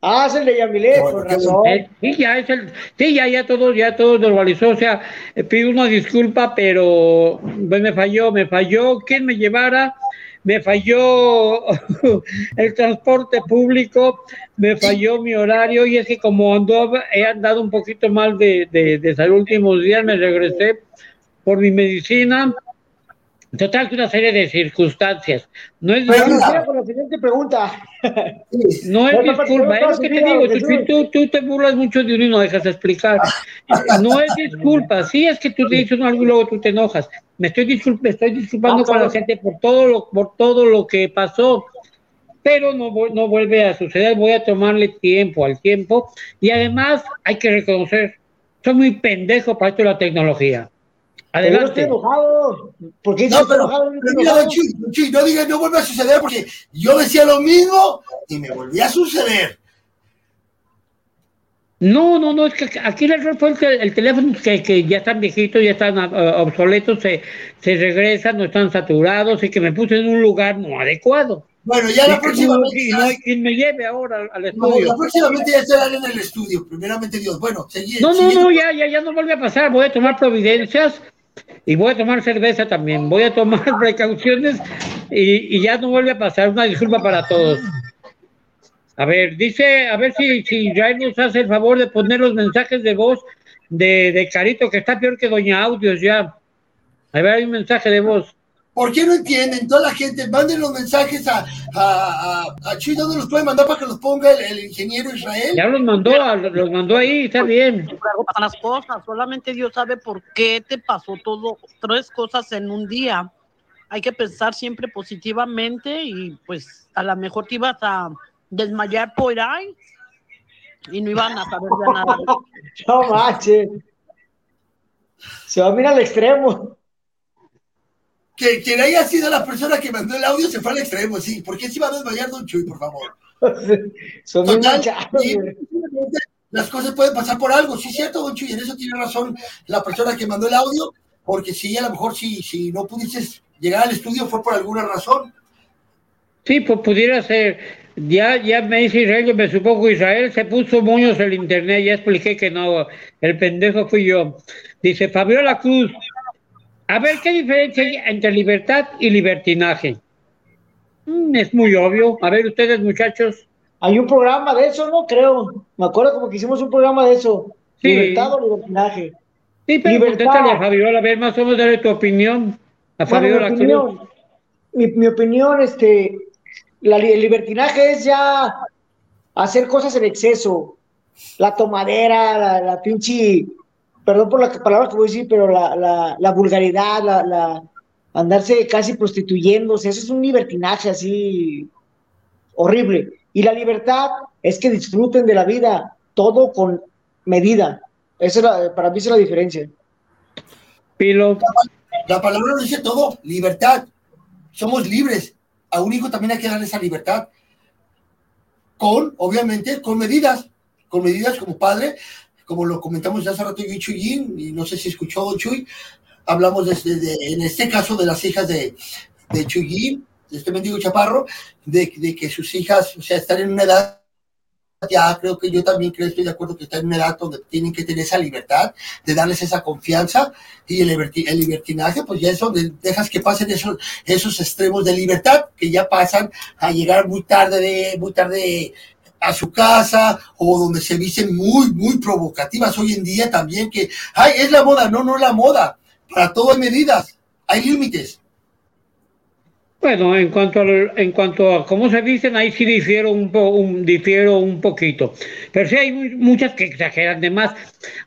Ah, 0.01 0.25
es 0.27 0.35
el 0.35 0.45
de 0.45 0.57
Yamilé, 0.57 1.01
con 1.01 1.25
razón. 1.27 1.65
Eh, 1.67 1.87
Sí, 1.99 2.13
ya 2.15 2.37
es 2.37 2.49
el, 2.49 2.69
sí, 2.97 3.15
ya, 3.15 3.27
ya 3.27 3.45
todo, 3.45 3.73
ya 3.73 3.95
todo 3.95 4.19
normalizó. 4.19 4.69
O 4.69 4.75
sea, 4.75 5.01
eh, 5.35 5.43
pido 5.43 5.69
una 5.71 5.85
disculpa, 5.85 6.53
pero 6.55 7.39
pues, 7.69 7.81
me 7.81 7.91
falló, 7.93 8.31
me 8.31 8.45
falló 8.45 8.99
quién 8.99 9.25
me 9.25 9.35
llevara, 9.35 9.95
me 10.43 10.61
falló 10.61 11.65
el 12.57 12.73
transporte 12.75 13.39
público, 13.47 14.23
me 14.57 14.77
falló 14.77 15.21
mi 15.23 15.33
horario 15.33 15.87
y 15.87 15.97
es 15.97 16.05
que 16.07 16.17
como 16.19 16.53
ando, 16.53 16.93
he 17.11 17.25
andado 17.25 17.61
un 17.61 17.71
poquito 17.71 18.07
mal 18.09 18.37
de, 18.37 18.67
de, 18.71 18.99
de 18.99 19.15
salud 19.15 19.37
últimos 19.39 19.81
días, 19.81 20.03
me 20.03 20.17
regresé 20.17 20.81
por 21.43 21.57
mi 21.57 21.71
medicina. 21.71 22.53
Total, 23.57 23.89
que 23.89 23.95
una 23.95 24.09
serie 24.09 24.31
de 24.31 24.49
circunstancias. 24.49 25.47
No 25.79 25.93
es 25.93 26.07
disculpa. 26.07 26.65
con 26.65 26.75
la 26.77 26.83
siguiente 26.83 27.17
pregunta. 27.19 27.71
No 28.85 29.07
es 29.09 29.15
No, 29.15 29.23
no, 29.23 29.33
disculpa, 29.33 29.79
no, 29.79 29.89
es 29.89 29.97
lo 29.97 30.01
que 30.01 30.09
te 30.09 30.23
digo, 30.23 30.47
tú, 30.47 30.85
tú, 30.85 31.09
tú 31.11 31.27
te 31.27 31.41
burlas 31.41 31.75
mucho 31.75 32.03
de 32.03 32.15
uno 32.15 32.23
y 32.23 32.29
no 32.29 32.39
dejas 32.39 32.65
explicar. 32.65 33.19
No 34.01 34.19
es 34.19 34.33
disculpa, 34.35 35.03
sí 35.03 35.25
es 35.25 35.39
que 35.39 35.49
tú 35.49 35.67
te 35.67 35.75
dices 35.77 35.99
algo 36.01 36.23
y 36.23 36.25
luego 36.25 36.47
tú 36.47 36.61
te 36.61 36.69
enojas. 36.69 37.09
Me 37.37 37.47
estoy, 37.47 37.65
disculp 37.65 38.01
me 38.01 38.09
estoy 38.11 38.31
disculpando 38.31 38.83
Ah, 38.83 38.85
con 38.85 39.01
la 39.01 39.09
gente 39.09 39.37
por 39.37 39.59
todo 39.59 39.87
lo, 39.87 40.09
por 40.09 40.35
todo 40.37 40.65
lo 40.65 40.87
que 40.87 41.09
pasó, 41.09 41.65
pero 42.43 42.73
no, 42.73 42.91
no 43.13 43.27
vuelve 43.27 43.65
a 43.65 43.75
suceder, 43.75 44.15
voy 44.15 44.31
a 44.31 44.43
tomarle 44.43 44.89
tiempo 44.89 45.45
al 45.45 45.59
tiempo 45.59 46.11
y 46.39 46.51
además 46.51 47.03
hay 47.23 47.37
que 47.37 47.49
reconocer, 47.49 48.15
soy 48.63 48.73
muy 48.75 48.91
pendejo 48.99 49.57
para 49.57 49.69
esto 49.69 49.83
de 49.83 49.89
la 49.89 49.97
tecnología. 49.97 50.69
Pero 51.41 51.57
Adelante. 51.57 51.81
enojado. 51.81 52.73
¿Por 53.03 53.15
qué 53.15 53.27
No, 53.29 53.39
pero, 53.47 53.63
enojado? 53.63 53.91
Pero 53.91 54.13
mira, 54.15 54.31
don 54.35 54.47
don 54.47 55.11
no 55.11 55.23
digas, 55.25 55.47
no 55.49 55.59
vuelve 55.59 55.77
a 55.79 55.81
suceder 55.85 56.21
porque 56.21 56.45
yo 56.71 56.97
decía 56.97 57.25
lo 57.25 57.41
mismo 57.41 58.01
y 58.29 58.39
me 58.39 58.51
volvía 58.51 58.85
a 58.85 58.89
suceder. 58.89 59.59
No, 61.79 62.17
no, 62.19 62.31
no, 62.33 62.45
es 62.45 62.53
que 62.53 62.79
aquí 62.79 63.03
el 63.05 63.11
error 63.11 63.37
fue 63.37 63.53
que- 63.53 63.75
el 63.75 63.93
teléfono 63.93 64.33
que, 64.41 64.63
que 64.63 64.83
ya 64.85 64.99
están 64.99 65.19
viejitos, 65.19 65.61
ya 65.61 65.71
están 65.71 65.99
ah, 65.99 66.41
obsoletos, 66.41 67.01
se, 67.01 67.21
se 67.59 67.75
regresan, 67.75 68.37
no 68.37 68.45
están 68.45 68.71
saturados 68.71 69.43
y 69.43 69.49
que 69.49 69.59
me 69.59 69.73
puse 69.73 69.97
en 69.97 70.07
un 70.07 70.21
lugar 70.21 70.57
no 70.57 70.79
adecuado. 70.79 71.45
Bueno, 71.65 71.89
ya 71.89 72.07
la 72.07 72.15
que 72.15 72.21
próxima 72.21 72.55
no- 72.55 72.61
vez 72.61 72.71
y 72.75 72.89
no 72.91 73.01
hay 73.01 73.17
quien 73.17 73.41
me 73.41 73.53
lleve 73.55 73.85
ahora 73.85 74.21
al- 74.21 74.29
al 74.31 74.41
No, 74.55 74.67
estudio. 74.67 74.87
la 74.87 74.95
próximamente 74.95 75.51
ya 75.51 75.59
estarán 75.59 75.95
en 75.95 76.05
el 76.11 76.19
estudio, 76.19 76.65
primeramente 76.69 77.19
Dios. 77.19 77.39
Bueno, 77.41 77.65
seguí. 77.69 77.99
No, 77.99 78.13
no, 78.13 78.31
no, 78.31 78.51
ya, 78.51 78.71
ya, 78.71 78.87
ya 78.87 79.01
no 79.01 79.11
vuelve 79.13 79.33
a 79.33 79.39
pasar. 79.39 79.69
Voy 79.71 79.85
a 79.85 79.91
tomar 79.91 80.15
providencias 80.17 81.01
y 81.65 81.75
voy 81.75 81.93
a 81.93 81.97
tomar 81.97 82.21
cerveza 82.21 82.67
también. 82.67 83.09
Voy 83.09 83.23
a 83.23 83.33
tomar 83.33 83.63
precauciones 83.79 84.59
y, 85.09 85.61
ya 85.61 85.77
no 85.77 85.89
vuelve 85.89 86.11
a 86.11 86.17
pasar. 86.17 86.49
Una 86.49 86.65
disculpa 86.65 87.01
para 87.01 87.27
todos. 87.27 87.59
A 88.97 89.05
ver, 89.05 89.35
dice, 89.35 89.87
a 89.89 89.97
ver 89.97 90.13
si, 90.13 90.43
si 90.43 90.69
Israel 90.69 90.97
nos 90.99 91.19
hace 91.19 91.41
el 91.41 91.47
favor 91.47 91.77
de 91.77 91.87
poner 91.87 92.19
los 92.19 92.33
mensajes 92.33 92.81
de 92.81 92.95
voz 92.95 93.19
de, 93.69 94.11
de 94.13 94.29
Carito, 94.29 94.69
que 94.69 94.77
está 94.77 94.99
peor 94.99 95.17
que 95.17 95.27
Doña 95.27 95.63
Audios 95.63 95.99
ya. 95.99 96.35
A 97.11 97.21
ver, 97.21 97.33
hay 97.33 97.43
un 97.43 97.51
mensaje 97.51 97.89
de 97.89 97.99
voz. 97.99 98.35
¿Por 98.75 98.91
qué 98.91 99.05
no 99.05 99.13
entienden? 99.13 99.67
Toda 99.69 99.83
la 99.87 99.95
gente, 99.95 100.27
manden 100.27 100.59
los 100.59 100.71
mensajes 100.73 101.25
a, 101.29 101.45
a, 101.73 102.43
a, 102.43 102.71
a 102.71 102.77
Chuy, 102.77 102.93
¿dónde 102.93 103.15
los 103.15 103.27
puede 103.29 103.45
mandar 103.45 103.65
para 103.65 103.79
que 103.79 103.85
los 103.85 103.97
ponga 103.99 104.29
el, 104.33 104.39
el 104.59 104.65
ingeniero 104.65 105.15
Israel? 105.15 105.53
Ya 105.55 105.65
los 105.67 105.79
mandó, 105.81 106.21
a- 106.21 106.35
los 106.35 106.69
mandó 106.69 106.97
ahí, 106.97 107.25
está 107.25 107.41
bien. 107.43 107.87
Las 108.37 108.53
cosas, 108.57 108.97
solamente 109.05 109.53
Dios 109.53 109.71
sabe 109.73 109.95
por 109.95 110.21
qué 110.33 110.59
te 110.67 110.77
pasó 110.77 111.13
todo, 111.23 111.57
tres 111.79 112.11
cosas 112.11 112.51
en 112.51 112.69
un 112.69 112.85
día. 112.85 113.31
Hay 113.87 114.01
que 114.01 114.11
pensar 114.11 114.53
siempre 114.53 114.89
positivamente 114.89 116.03
y 116.03 116.31
pues 116.45 116.89
a 116.95 117.01
lo 117.03 117.15
mejor 117.15 117.45
te 117.45 117.55
ibas 117.55 117.77
a 117.81 118.09
desmayar 118.49 119.13
por 119.15 119.39
ahí 119.39 119.73
y 120.91 120.99
no 121.01 121.11
iban 121.11 121.37
a 121.37 121.45
saber 121.49 121.69
de 121.79 121.93
nada. 121.93 122.17
No 122.89 123.03
manches. 123.09 123.69
Se 125.47 125.61
va 125.61 125.67
a 125.67 125.71
mirar 125.71 125.93
al 125.93 126.01
extremo. 126.01 126.75
Que 128.35 128.61
quien 128.61 128.81
haya 128.81 129.05
sido 129.07 129.29
la 129.29 129.45
persona 129.45 129.79
que 129.79 129.91
mandó 129.91 130.15
el 130.15 130.23
audio 130.23 130.49
se 130.49 130.59
fue 130.59 130.71
al 130.73 130.79
extremo, 130.79 131.19
sí. 131.19 131.41
¿Por 131.41 131.57
qué 131.57 131.69
se 131.69 131.77
iba 131.77 131.87
a 131.87 131.91
desmayar 131.91 132.29
Don 132.29 132.45
Chuy, 132.45 132.63
por 132.65 132.79
favor? 132.79 133.15
Son 134.23 134.45
Total, 134.45 134.81
y 135.23 135.37
las 136.51 136.69
cosas 136.69 136.93
pueden 136.93 137.13
pasar 137.13 137.37
por 137.37 137.51
algo, 137.51 137.77
sí 137.77 137.89
es 137.89 137.95
cierto, 137.95 138.21
Don 138.21 138.33
Chuy, 138.33 138.53
en 138.53 138.59
eso 138.59 138.75
tiene 138.75 138.97
razón 138.97 139.35
la 139.67 139.83
persona 139.83 140.15
que 140.15 140.25
mandó 140.25 140.47
el 140.47 140.53
audio, 140.53 140.93
porque 141.25 141.53
sí, 141.53 141.77
a 141.77 141.81
lo 141.81 141.89
mejor 141.89 142.15
si, 142.15 142.41
si 142.41 142.71
no 142.71 142.85
pudiste 142.85 143.19
llegar 143.59 143.83
al 143.83 143.91
estudio 143.91 144.25
fue 144.27 144.41
por 144.41 144.53
alguna 144.53 144.85
razón. 144.85 145.33
Sí, 146.45 146.61
pues 146.61 146.79
pudiera 146.79 147.21
ser. 147.23 147.85
Ya, 147.97 148.41
ya 148.41 148.61
me 148.61 148.81
dice 148.81 149.01
Israel, 149.01 149.25
yo 149.25 149.35
me 149.35 149.49
supongo 149.49 149.85
que 149.85 149.93
Israel 149.93 150.31
se 150.33 150.43
puso 150.45 150.81
moños 150.81 151.19
el 151.19 151.33
internet, 151.33 151.83
ya 151.85 151.93
expliqué 151.93 152.35
que 152.35 152.51
no, 152.51 152.87
el 153.21 153.37
pendejo 153.37 153.87
fui 153.87 154.05
yo. 154.05 154.37
Dice 154.81 155.07
Fabiola 155.07 155.59
Cruz, 155.59 155.91
a 156.87 156.99
ver, 156.99 157.15
¿qué 157.23 157.31
diferencia 157.31 157.83
hay 157.83 157.95
entre 158.05 158.31
libertad 158.31 158.87
y 158.99 159.09
libertinaje? 159.09 159.97
Mm, 161.05 161.35
es 161.35 161.53
muy 161.53 161.73
obvio. 161.75 162.17
A 162.21 162.29
ver, 162.29 162.45
ustedes 162.45 162.79
muchachos. 162.79 163.47
Hay 163.79 163.99
un 163.99 164.07
programa 164.07 164.53
de 164.55 164.67
eso, 164.67 164.89
¿no? 164.89 165.05
Creo. 165.05 165.65
Me 165.77 165.85
acuerdo 165.85 166.13
como 166.15 166.29
que 166.29 166.37
hicimos 166.37 166.61
un 166.61 166.69
programa 166.69 167.05
de 167.05 167.13
eso. 167.15 167.55
Sí. 167.81 167.89
Libertad 167.89 168.33
o 168.33 168.39
libertinaje. 168.41 169.13
Sí, 169.67 169.79
pero 169.79 170.05
Libertad. 170.05 170.49
a 170.49 170.57
Fabiola, 170.59 170.99
a 170.99 171.01
ver, 171.01 171.17
más 171.17 171.35
o 171.37 171.41
menos 171.43 171.57
dale 171.57 171.77
tu 171.79 171.89
opinión. 171.89 172.57
A 172.97 173.05
Bueno, 173.05 173.09
Fabiola 173.09 173.49
mi 173.49 173.55
Cruz. 173.57 173.59
opinión, 173.59 173.99
mi, 174.73 174.87
mi 174.87 175.07
opinión, 175.07 175.61
este, 175.61 176.17
la, 176.81 176.97
el 176.97 177.19
libertinaje 177.19 177.91
es 177.93 178.05
ya 178.05 178.53
hacer 179.33 179.67
cosas 179.67 179.95
en 179.95 180.05
exceso, 180.05 180.77
la 181.39 181.55
tomadera, 181.55 182.37
la, 182.37 182.61
la 182.61 182.81
pinche, 182.81 183.45
perdón 184.05 184.29
por 184.29 184.39
la 184.39 184.51
palabra 184.63 184.87
que 184.87 184.95
voy 184.95 185.07
a 185.07 185.11
decir, 185.11 185.27
pero 185.27 185.47
la, 185.49 185.75
la, 185.75 186.15
la 186.19 186.31
vulgaridad, 186.31 187.03
la, 187.03 187.23
la 187.23 187.63
andarse 188.13 188.65
casi 188.67 188.93
prostituyéndose, 188.93 189.89
eso 189.89 189.99
es 189.99 190.09
un 190.09 190.21
libertinaje 190.21 190.89
así 190.89 191.69
horrible. 192.55 193.13
Y 193.33 193.43
la 193.43 193.51
libertad 193.51 194.09
es 194.41 194.59
que 194.59 194.69
disfruten 194.69 195.25
de 195.25 195.33
la 195.33 195.43
vida, 195.43 195.97
todo 196.13 196.53
con 196.53 196.81
medida. 197.25 197.81
Esa 198.19 198.39
es 198.39 198.43
la- 198.45 198.75
para 198.75 198.89
mí 198.91 198.99
esa 198.99 199.09
es 199.09 199.11
la 199.11 199.17
diferencia. 199.17 199.69
Pilo. 200.95 201.37
La 202.07 202.21
palabra 202.21 202.53
lo 202.55 202.61
dice 202.61 202.79
todo, 202.79 203.17
libertad. 203.23 203.85
Somos 204.51 204.87
libres. 204.87 205.33
A 205.71 205.81
un 205.81 205.91
hijo 205.91 206.09
también 206.09 206.31
hay 206.31 206.37
que 206.39 206.47
darle 206.47 206.65
esa 206.65 206.79
libertad. 206.79 207.27
Con, 208.77 209.13
obviamente, 209.17 209.81
con 209.81 209.97
medidas. 209.97 210.47
Con 210.87 211.03
medidas 211.03 211.37
como 211.37 211.57
padre, 211.57 211.97
como 212.45 212.65
lo 212.65 212.79
comentamos 212.79 213.23
ya 213.23 213.31
hace 213.31 213.43
rato 213.43 213.63
yo 213.63 213.73
y 213.73 213.79
Chuyín, 213.79 214.35
y 214.39 214.51
no 214.51 214.65
sé 214.65 214.77
si 214.77 214.89
escuchó 214.89 215.35
Chuy, 215.37 215.67
hablamos 216.25 216.67
desde, 216.67 216.95
de- 216.97 217.17
en 217.33 217.41
este 217.41 217.69
caso 217.69 217.95
de 217.95 218.05
las 218.05 218.23
hijas 218.25 218.47
de, 218.47 218.75
de 219.31 219.45
Chuyín, 219.45 220.05
de 220.29 220.37
este 220.37 220.51
mendigo 220.51 220.79
chaparro, 220.79 221.25
de, 221.65 221.91
de 221.97 222.15
que 222.15 222.29
sus 222.29 222.53
hijas, 222.55 222.95
o 222.97 223.01
sea, 223.01 223.17
están 223.17 223.39
en 223.41 223.53
una 223.53 223.63
edad 223.63 224.01
ya 224.89 225.17
creo 225.19 225.39
que 225.39 225.49
yo 225.49 225.63
también 225.63 225.91
creo, 225.91 226.07
estoy 226.07 226.23
de 226.25 226.29
acuerdo 226.29 226.55
que 226.55 226.65
están 226.65 226.81
en 226.81 226.87
una 226.87 226.97
edad 226.97 227.17
donde 227.17 227.39
tienen 227.49 227.73
que 227.73 227.83
tener 227.83 228.05
esa 228.05 228.19
libertad, 228.19 228.73
de 229.03 229.15
darles 229.15 229.41
esa 229.41 229.63
confianza 229.63 230.31
y 230.67 230.81
el, 230.81 230.91
el 230.91 231.39
libertinaje, 231.39 232.03
pues 232.03 232.21
ya 232.21 232.29
es 232.29 232.37
donde 232.39 232.71
dejas 232.81 233.09
que 233.09 233.19
pasen 233.21 233.49
esos, 233.49 233.77
esos 234.05 234.39
extremos 234.39 234.85
de 234.85 234.93
libertad 234.93 235.45
que 235.57 235.71
ya 235.71 235.87
pasan 235.89 236.29
a 236.57 236.71
llegar 236.71 237.07
muy 237.07 237.23
tarde 237.23 237.59
de, 237.61 237.97
muy 237.97 238.11
tarde 238.13 238.73
a 239.25 239.33
su 239.33 239.51
casa 239.51 240.19
o 240.37 240.59
donde 240.59 240.81
se 240.81 240.97
visten 240.97 241.35
muy, 241.35 241.71
muy 241.73 241.97
provocativas 241.97 242.77
hoy 242.77 242.93
en 242.93 243.03
día 243.03 243.29
también 243.29 243.69
que, 243.69 243.89
ay, 244.13 244.33
es 244.37 244.51
la 244.51 244.63
moda, 244.63 244.89
no, 244.89 245.03
no 245.03 245.15
es 245.15 245.21
la 245.21 245.33
moda, 245.33 245.77
para 246.09 246.31
todo 246.33 246.51
hay 246.53 246.59
medidas, 246.59 247.17
hay 247.47 247.61
límites. 247.63 248.19
Bueno, 249.81 250.15
en 250.17 250.29
cuanto, 250.29 250.61
al- 250.61 250.93
en 250.95 251.11
cuanto 251.11 251.53
a 251.53 251.65
cómo 251.65 251.89
se 251.91 252.01
dicen, 252.01 252.35
ahí 252.35 252.51
sí 252.51 252.65
difiero 252.65 253.11
un, 253.11 253.31
po, 253.31 253.49
un, 253.49 253.85
difiero 253.85 254.39
un 254.39 254.59
poquito. 254.59 255.13
Pero 255.51 255.69
sí 255.69 255.75
hay 255.75 255.91
mu- 255.91 256.17
muchas 256.17 256.53
que 256.53 256.63
exageran 256.65 257.21
de 257.21 257.29
más. 257.29 257.51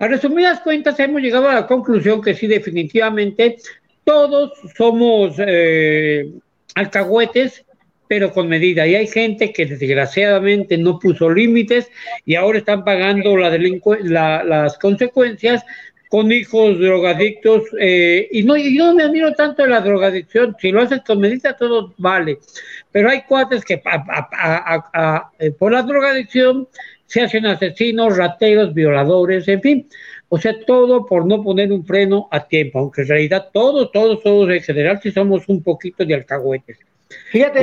A 0.01 0.09
resumidas 0.09 0.59
cuentas, 0.61 0.99
hemos 0.99 1.21
llegado 1.23 1.49
a 1.49 1.55
la 1.55 1.67
conclusión 1.69 2.21
que 2.21 2.35
sí, 2.35 2.49
definitivamente, 2.49 3.59
todos 4.03 4.53
somos 4.77 5.35
eh, 5.39 6.29
alcahuetes, 6.75 7.65
pero 8.09 8.33
con 8.33 8.49
medida. 8.49 8.87
Y 8.87 8.95
hay 8.95 9.07
gente 9.07 9.53
que 9.53 9.67
desgraciadamente 9.67 10.79
no 10.79 10.99
puso 10.99 11.31
límites 11.31 11.91
y 12.25 12.35
ahora 12.35 12.59
están 12.59 12.85
pagando 12.85 13.37
la 13.37 13.51
la- 14.03 14.43
las 14.45 14.79
consecuencias 14.79 15.63
con 16.09 16.33
hijos 16.33 16.79
drogadictos. 16.81 17.65
eh, 17.79 18.29
y 18.33 18.43
no, 18.43 18.57
y 18.57 18.75
no 18.77 18.95
me 18.95 19.03
admiro 19.05 19.33
tanto 19.35 19.63
de 19.63 19.69
la 19.69 19.81
drogadicción. 19.83 20.57
Si 20.61 20.71
lo 20.73 20.81
haces 20.81 21.01
con 21.07 21.21
medida, 21.21 21.55
todo 21.57 21.95
vale. 21.99 22.39
Pero 22.91 23.11
hay 23.11 23.23
cuates 23.23 23.65
que 23.65 23.81
por 25.59 25.73
la 25.73 25.83
drogadicción 25.83 26.69
se 27.07 27.23
hacen 27.23 27.47
asesinos, 27.47 28.17
rateros, 28.17 28.75
violadores, 28.75 29.49
en 29.49 29.61
fin. 29.63 29.89
O 30.31 30.39
sea, 30.39 30.55
todo 30.67 31.07
por 31.07 31.27
no 31.27 31.43
poner 31.43 31.73
un 31.73 31.85
freno 31.85 32.29
a 32.31 32.47
tiempo, 32.47 32.79
aunque 32.81 33.03
en 33.03 33.09
realidad 33.09 33.49
todos, 33.53 33.91
todos, 33.93 34.23
todos 34.23 34.51
en 34.51 34.61
general 34.63 35.01
sí 35.03 35.11
somos 35.11 35.49
un 35.49 35.63
poquito 35.63 36.05
de 36.05 36.15
alcahuetes. 36.15 36.79
Fíjate, 37.31 37.61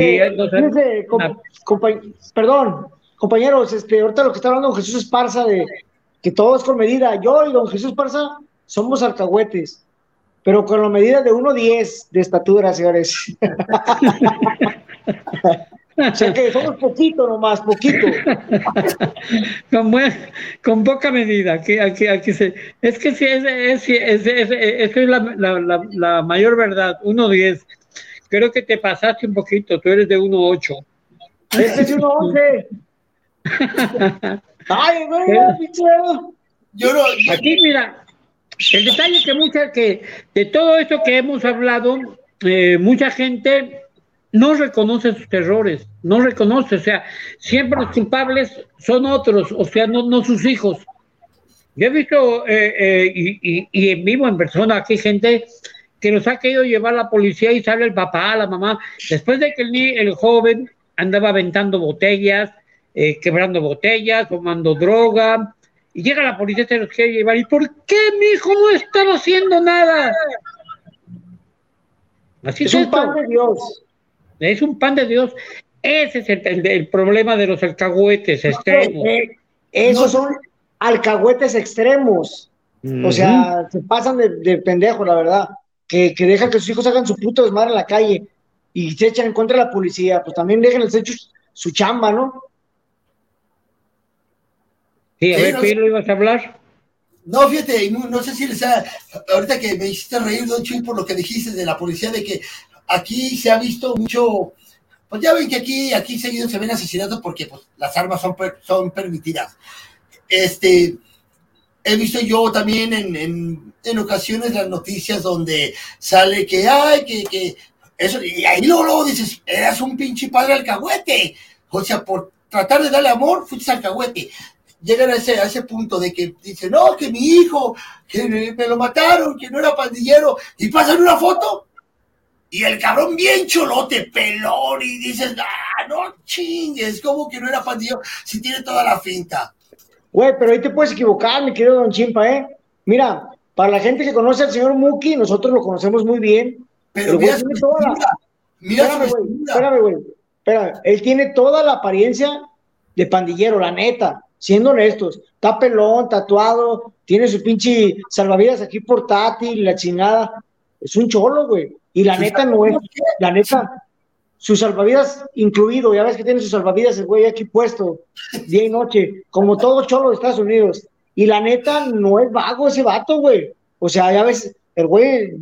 compa- 1.66 2.02
perdón, 2.34 2.88
compañeros, 3.18 3.74
este, 3.74 4.02
ahorita 4.02 4.24
lo 4.24 4.32
que 4.32 4.38
está 4.38 4.48
hablando 4.50 4.70
don 4.70 4.78
Jesús 4.78 4.96
Esparza 4.96 5.46
de 5.46 5.66
que 6.22 6.32
todo 6.32 6.56
es 6.56 6.64
con 6.64 6.78
medida. 6.78 7.20
Yo 7.22 7.46
y 7.46 7.54
don 7.54 7.68
Jesús 7.68 7.90
Esparza 7.92 8.38
somos 8.66 9.04
alcahuetes, 9.04 9.86
pero 10.44 10.66
con 10.66 10.82
la 10.82 10.90
medida 10.90 11.22
de 11.22 11.32
1.10 11.32 12.08
de 12.12 12.20
estatura, 12.20 12.74
señores. 12.74 13.36
o 15.98 16.14
sea 16.16 16.34
que 16.34 16.52
somos 16.52 16.76
poquito 16.78 17.28
nomás, 17.28 17.62
poquito. 17.62 18.08
con, 19.72 19.92
buen- 19.92 20.14
con 20.64 20.84
poca 20.84 21.12
medida. 21.12 21.54
Aquí, 21.54 21.78
aquí, 21.80 22.08
aquí 22.08 22.34
se, 22.34 22.54
es 22.82 23.00
que 23.00 23.14
sí, 23.14 23.26
es, 23.26 23.44
es, 23.46 23.88
es, 23.90 24.26
es- 24.28 24.52
es- 24.52 24.98
es 24.98 25.08
la, 25.10 25.20
la, 25.38 25.60
la, 25.60 25.82
la 25.92 26.22
mayor 26.24 26.56
verdad, 26.58 27.00
1.10. 27.04 27.62
Creo 28.38 28.52
que 28.52 28.62
te 28.64 28.78
pasaste 28.78 29.28
un 29.28 29.34
poquito, 29.34 29.80
tú 29.80 29.90
eres 29.90 30.08
de 30.10 30.18
1.8. 30.20 30.86
Este 31.58 31.82
es 31.84 31.96
1.11. 31.98 32.66
Ay, 34.70 35.06
güey, 35.08 35.26
pinche. 35.60 35.82
Yo 36.74 36.94
no. 36.94 37.02
Aquí, 37.32 37.58
mira, 37.64 38.04
el 38.74 38.86
detalle 38.86 39.24
que 39.24 39.34
mucha, 39.34 39.72
que 39.72 40.02
de 40.34 40.46
todo 40.46 40.78
esto 40.78 41.00
que 41.06 41.18
hemos 41.18 41.46
hablado, 41.46 41.98
eh, 42.42 42.78
mucha 42.78 43.10
gente 43.10 43.82
no 44.34 44.54
reconoce 44.54 45.14
sus 45.14 45.28
errores, 45.32 45.88
no 46.04 46.20
reconoce, 46.20 46.76
o 46.76 46.80
sea, 46.80 47.06
siempre 47.40 47.80
los 47.80 47.92
culpables 47.94 48.52
son 48.80 49.06
otros, 49.06 49.54
o 49.54 49.64
sea, 49.64 49.88
no, 49.88 50.04
no 50.10 50.24
sus 50.26 50.44
hijos. 50.46 50.80
Yo 51.78 51.88
he 51.88 51.90
visto, 51.90 52.46
eh, 52.48 52.74
eh, 52.78 53.12
y, 53.16 53.40
y- 53.60 53.68
y 53.72 53.90
en 53.92 54.04
vivo, 54.04 54.28
en 54.28 54.36
persona, 54.36 54.76
aquí 54.78 54.98
gente 54.98 55.46
que 56.06 56.12
los 56.12 56.28
ha 56.28 56.38
querido 56.38 56.64
llevar 56.64 56.94
la 56.94 57.10
policía 57.10 57.52
y 57.52 57.64
sale 57.64 57.84
el 57.84 57.92
papá, 57.96 58.36
la 58.36 58.46
mamá, 58.46 58.78
después 59.10 59.40
de 59.40 59.56
que 59.56 59.64
el, 59.64 59.76
el 59.98 60.14
joven 60.14 60.70
andaba 60.96 61.30
aventando 61.30 61.80
botellas, 61.80 62.52
eh, 62.94 63.20
quebrando 63.20 63.60
botellas, 63.60 64.30
tomando 64.30 64.76
droga, 64.76 65.56
y 65.96 66.04
llega 66.04 66.22
la 66.22 66.38
policía 66.38 66.66
y 66.66 66.68
se 66.68 66.78
los 66.78 66.90
quiere 66.90 67.14
llevar. 67.14 67.38
¿Y 67.38 67.46
por 67.46 67.68
qué 67.88 67.96
mi 68.20 68.28
hijo 68.36 68.54
no 68.54 68.70
estaba 68.70 69.16
haciendo 69.16 69.60
nada? 69.60 70.12
Así 72.44 72.66
Es 72.66 72.74
es, 72.76 72.86
un 72.86 72.92
pan 72.92 73.16
de 73.16 73.28
Dios. 73.28 73.84
Es 74.40 74.62
un 74.62 74.78
pan 74.78 74.94
de 74.94 75.08
Dios. 75.08 75.34
Ese 75.82 76.20
es 76.20 76.30
el, 76.30 76.42
el- 76.46 76.68
el 76.68 76.88
problema 76.90 77.36
de 77.36 77.48
los 77.48 77.64
alcahuetes 77.64 78.46
extremos. 78.46 79.04
Eh, 79.08 79.38
esos 79.72 80.12
son 80.12 80.36
alcahuetes 80.78 81.56
extremos. 81.56 82.52
O 83.04 83.12
sea, 83.12 83.68
se 83.72 83.80
pasan 83.80 84.18
de, 84.18 84.30
de 84.30 84.58
pendejo, 84.60 85.04
la 85.04 85.16
verdad. 85.16 85.50
Que, 85.88 86.16
que 86.16 86.26
dejan 86.26 86.50
que 86.50 86.60
sus 86.60 86.70
hijos 86.70 86.88
hagan 86.88 87.06
su 87.06 87.16
puto 87.16 87.44
desmadre 87.44 87.70
en 87.70 87.76
la 87.76 87.86
calle. 87.86 88.28
y 88.74 88.92
se 88.92 89.08
echan 89.08 89.28
en 89.28 89.34
contra 89.34 89.58
de 89.58 89.66
la 89.66 89.72
policía, 89.72 90.22
pues 90.24 90.36
también 90.36 90.62
dejen 90.62 90.82
el 90.82 90.96
hecho 90.96 91.14
su 91.54 91.72
chamba, 91.72 92.12
¿no? 92.12 92.42
Sí, 95.20 95.34
a 95.34 95.38
ver, 95.38 95.60
Pilo, 95.62 95.88
¿ibas 95.88 96.08
a 96.10 96.12
hablar? 96.12 96.60
No, 97.26 97.48
fíjate, 97.48 97.90
no, 97.90 98.08
no 98.08 98.22
sé 98.22 98.36
si 98.36 98.48
les 98.48 98.62
ha, 98.62 98.84
ahorita 99.34 99.60
que 99.60 99.76
me 99.76 99.88
hiciste 99.88 100.20
reír, 100.20 100.46
Don 100.46 100.62
Chuy, 100.62 100.82
por 100.82 100.96
lo 100.96 101.06
que 101.06 101.16
dijiste 101.16 101.52
de 101.52 101.66
la 101.66 101.78
policía, 101.78 102.12
de 102.12 102.24
que 102.24 102.42
aquí 102.88 103.36
se 103.38 103.50
ha 103.50 103.58
visto 103.58 103.96
mucho, 103.96 104.54
pues 105.10 105.22
ya 105.22 105.34
ven 105.34 105.48
que 105.48 105.56
aquí, 105.56 105.94
aquí 105.94 106.20
seguido 106.20 106.48
se 106.48 106.60
ven 106.60 106.72
asesinatos 106.72 107.22
porque 107.22 107.48
pues, 107.48 107.62
las 107.78 107.96
armas 107.98 108.22
son, 108.22 108.36
son 108.62 108.92
permitidas. 108.92 109.56
Este, 110.28 110.98
he 111.84 111.96
visto 111.96 112.20
yo 112.20 112.52
también 112.52 112.94
en, 112.94 113.16
en, 113.16 113.74
en 113.86 114.00
ocasiones 114.00 114.54
las 114.54 114.68
noticias 114.68 115.24
donde 115.24 115.74
sale 116.00 116.46
que, 116.46 116.68
ay, 116.68 117.06
que, 117.06 117.24
que, 117.24 117.56
eso, 117.98 118.24
y 118.24 118.44
ahí 118.46 118.62
luego, 118.62 118.84
luego 118.84 119.06
dices, 119.06 119.42
eras 119.46 119.80
un 119.82 119.96
pinche 119.96 120.30
padre 120.30 120.54
alcahuete. 120.54 121.36
O 121.70 121.84
sea, 121.84 122.04
por 122.04 122.32
tratar 122.50 122.84
de 122.84 122.90
darle 122.90 123.10
amor, 123.10 123.48
fuiste 123.48 123.72
alcahuete 123.72 124.30
llegan 124.86 125.10
a 125.10 125.16
ese, 125.16 125.40
a 125.40 125.46
ese 125.46 125.64
punto 125.64 126.00
de 126.00 126.14
que 126.14 126.36
dicen, 126.44 126.72
no, 126.72 126.96
que 126.96 127.12
mi 127.12 127.20
hijo, 127.20 127.76
que 128.08 128.54
me 128.56 128.68
lo 128.68 128.78
mataron, 128.78 129.38
que 129.38 129.50
no 129.50 129.60
era 129.60 129.76
pandillero, 129.76 130.38
y 130.58 130.70
pasan 130.70 131.02
una 131.02 131.18
foto, 131.18 131.68
y 132.52 132.64
el 132.64 132.80
cabrón 132.80 133.16
bien 133.16 133.48
cholote, 133.48 134.12
pelón, 134.14 134.82
y 134.84 135.00
dices, 135.00 135.36
ah, 135.40 135.88
no 135.90 136.16
chingues, 136.24 137.02
como 137.02 137.28
que 137.28 137.40
no 137.40 137.50
era 137.50 137.64
pandillero, 137.64 138.02
si 138.24 138.40
tiene 138.40 138.62
toda 138.62 138.84
la 138.84 139.00
finta. 139.00 139.54
Güey, 140.12 140.34
pero 140.38 140.52
ahí 140.52 140.62
te 140.62 140.70
puedes 140.70 140.94
equivocar, 140.94 141.44
mi 141.44 141.54
querido 141.54 141.82
Don 141.82 141.92
Chimpa, 141.92 142.30
¿eh? 142.30 142.48
Mira, 142.86 143.28
para 143.56 143.72
la 143.72 143.80
gente 143.80 144.04
que 144.04 144.14
conoce 144.14 144.44
al 144.44 144.52
señor 144.52 144.74
Muki, 144.76 145.16
nosotros 145.16 145.54
lo 145.54 145.62
conocemos 145.62 146.06
muy 146.06 146.20
bien. 146.20 146.58
Pero 146.92 147.18
mira 147.18 147.36
tiene 147.36 147.54
toda 147.60 147.82
la- 147.82 147.96
mira 148.60 148.84
Espérame, 148.84 149.10
güey, 149.10 149.44
espérame, 149.48 149.82
güey. 149.82 149.96
Espérame, 150.38 150.74
él 150.84 151.02
tiene 151.02 151.26
toda 151.34 151.64
la 151.64 151.74
apariencia 151.74 152.42
de 152.96 153.06
pandillero, 153.08 153.60
la 153.60 153.72
neta, 153.72 154.24
siendo 154.38 154.70
honestos. 154.70 155.20
Está 155.34 155.58
pelón, 155.58 156.08
tatuado, 156.08 156.94
tiene 157.06 157.28
su 157.28 157.42
pinche 157.42 157.98
salvavidas 158.10 158.62
aquí 158.62 158.80
portátil, 158.80 159.64
la 159.66 159.76
chingada. 159.76 160.32
Es 160.80 160.96
un 160.96 161.08
cholo, 161.10 161.48
güey. 161.48 161.76
Y 161.94 162.04
la 162.04 162.14
¿Sus 162.16 162.22
neta 162.22 162.46
no 162.46 162.66
es, 162.66 162.76
la 163.20 163.32
neta, 163.32 163.84
su 164.38 164.56
salvavidas 164.56 165.26
incluido, 165.36 165.94
ya 165.96 166.04
ves 166.04 166.18
que 166.18 166.24
tiene 166.24 166.40
sus 166.42 166.52
salvavidas 166.52 166.98
el 167.00 167.06
güey 167.06 167.26
aquí 167.26 167.46
puesto, 167.46 168.00
día 168.48 168.64
y 168.66 168.70
noche, 168.70 169.24
como 169.32 169.58
todo 169.58 169.86
cholo 169.86 170.10
de 170.10 170.16
Estados 170.16 170.40
Unidos. 170.40 170.86
Y 171.16 171.26
la 171.26 171.40
neta 171.40 171.88
no 171.88 172.20
es 172.20 172.32
vago 172.32 172.68
ese 172.68 172.84
vato, 172.84 173.20
güey. 173.20 173.52
O 173.80 173.90
sea, 173.90 174.12
ya 174.12 174.24
ves, 174.24 174.54
el 174.76 174.88
güey, 174.88 175.34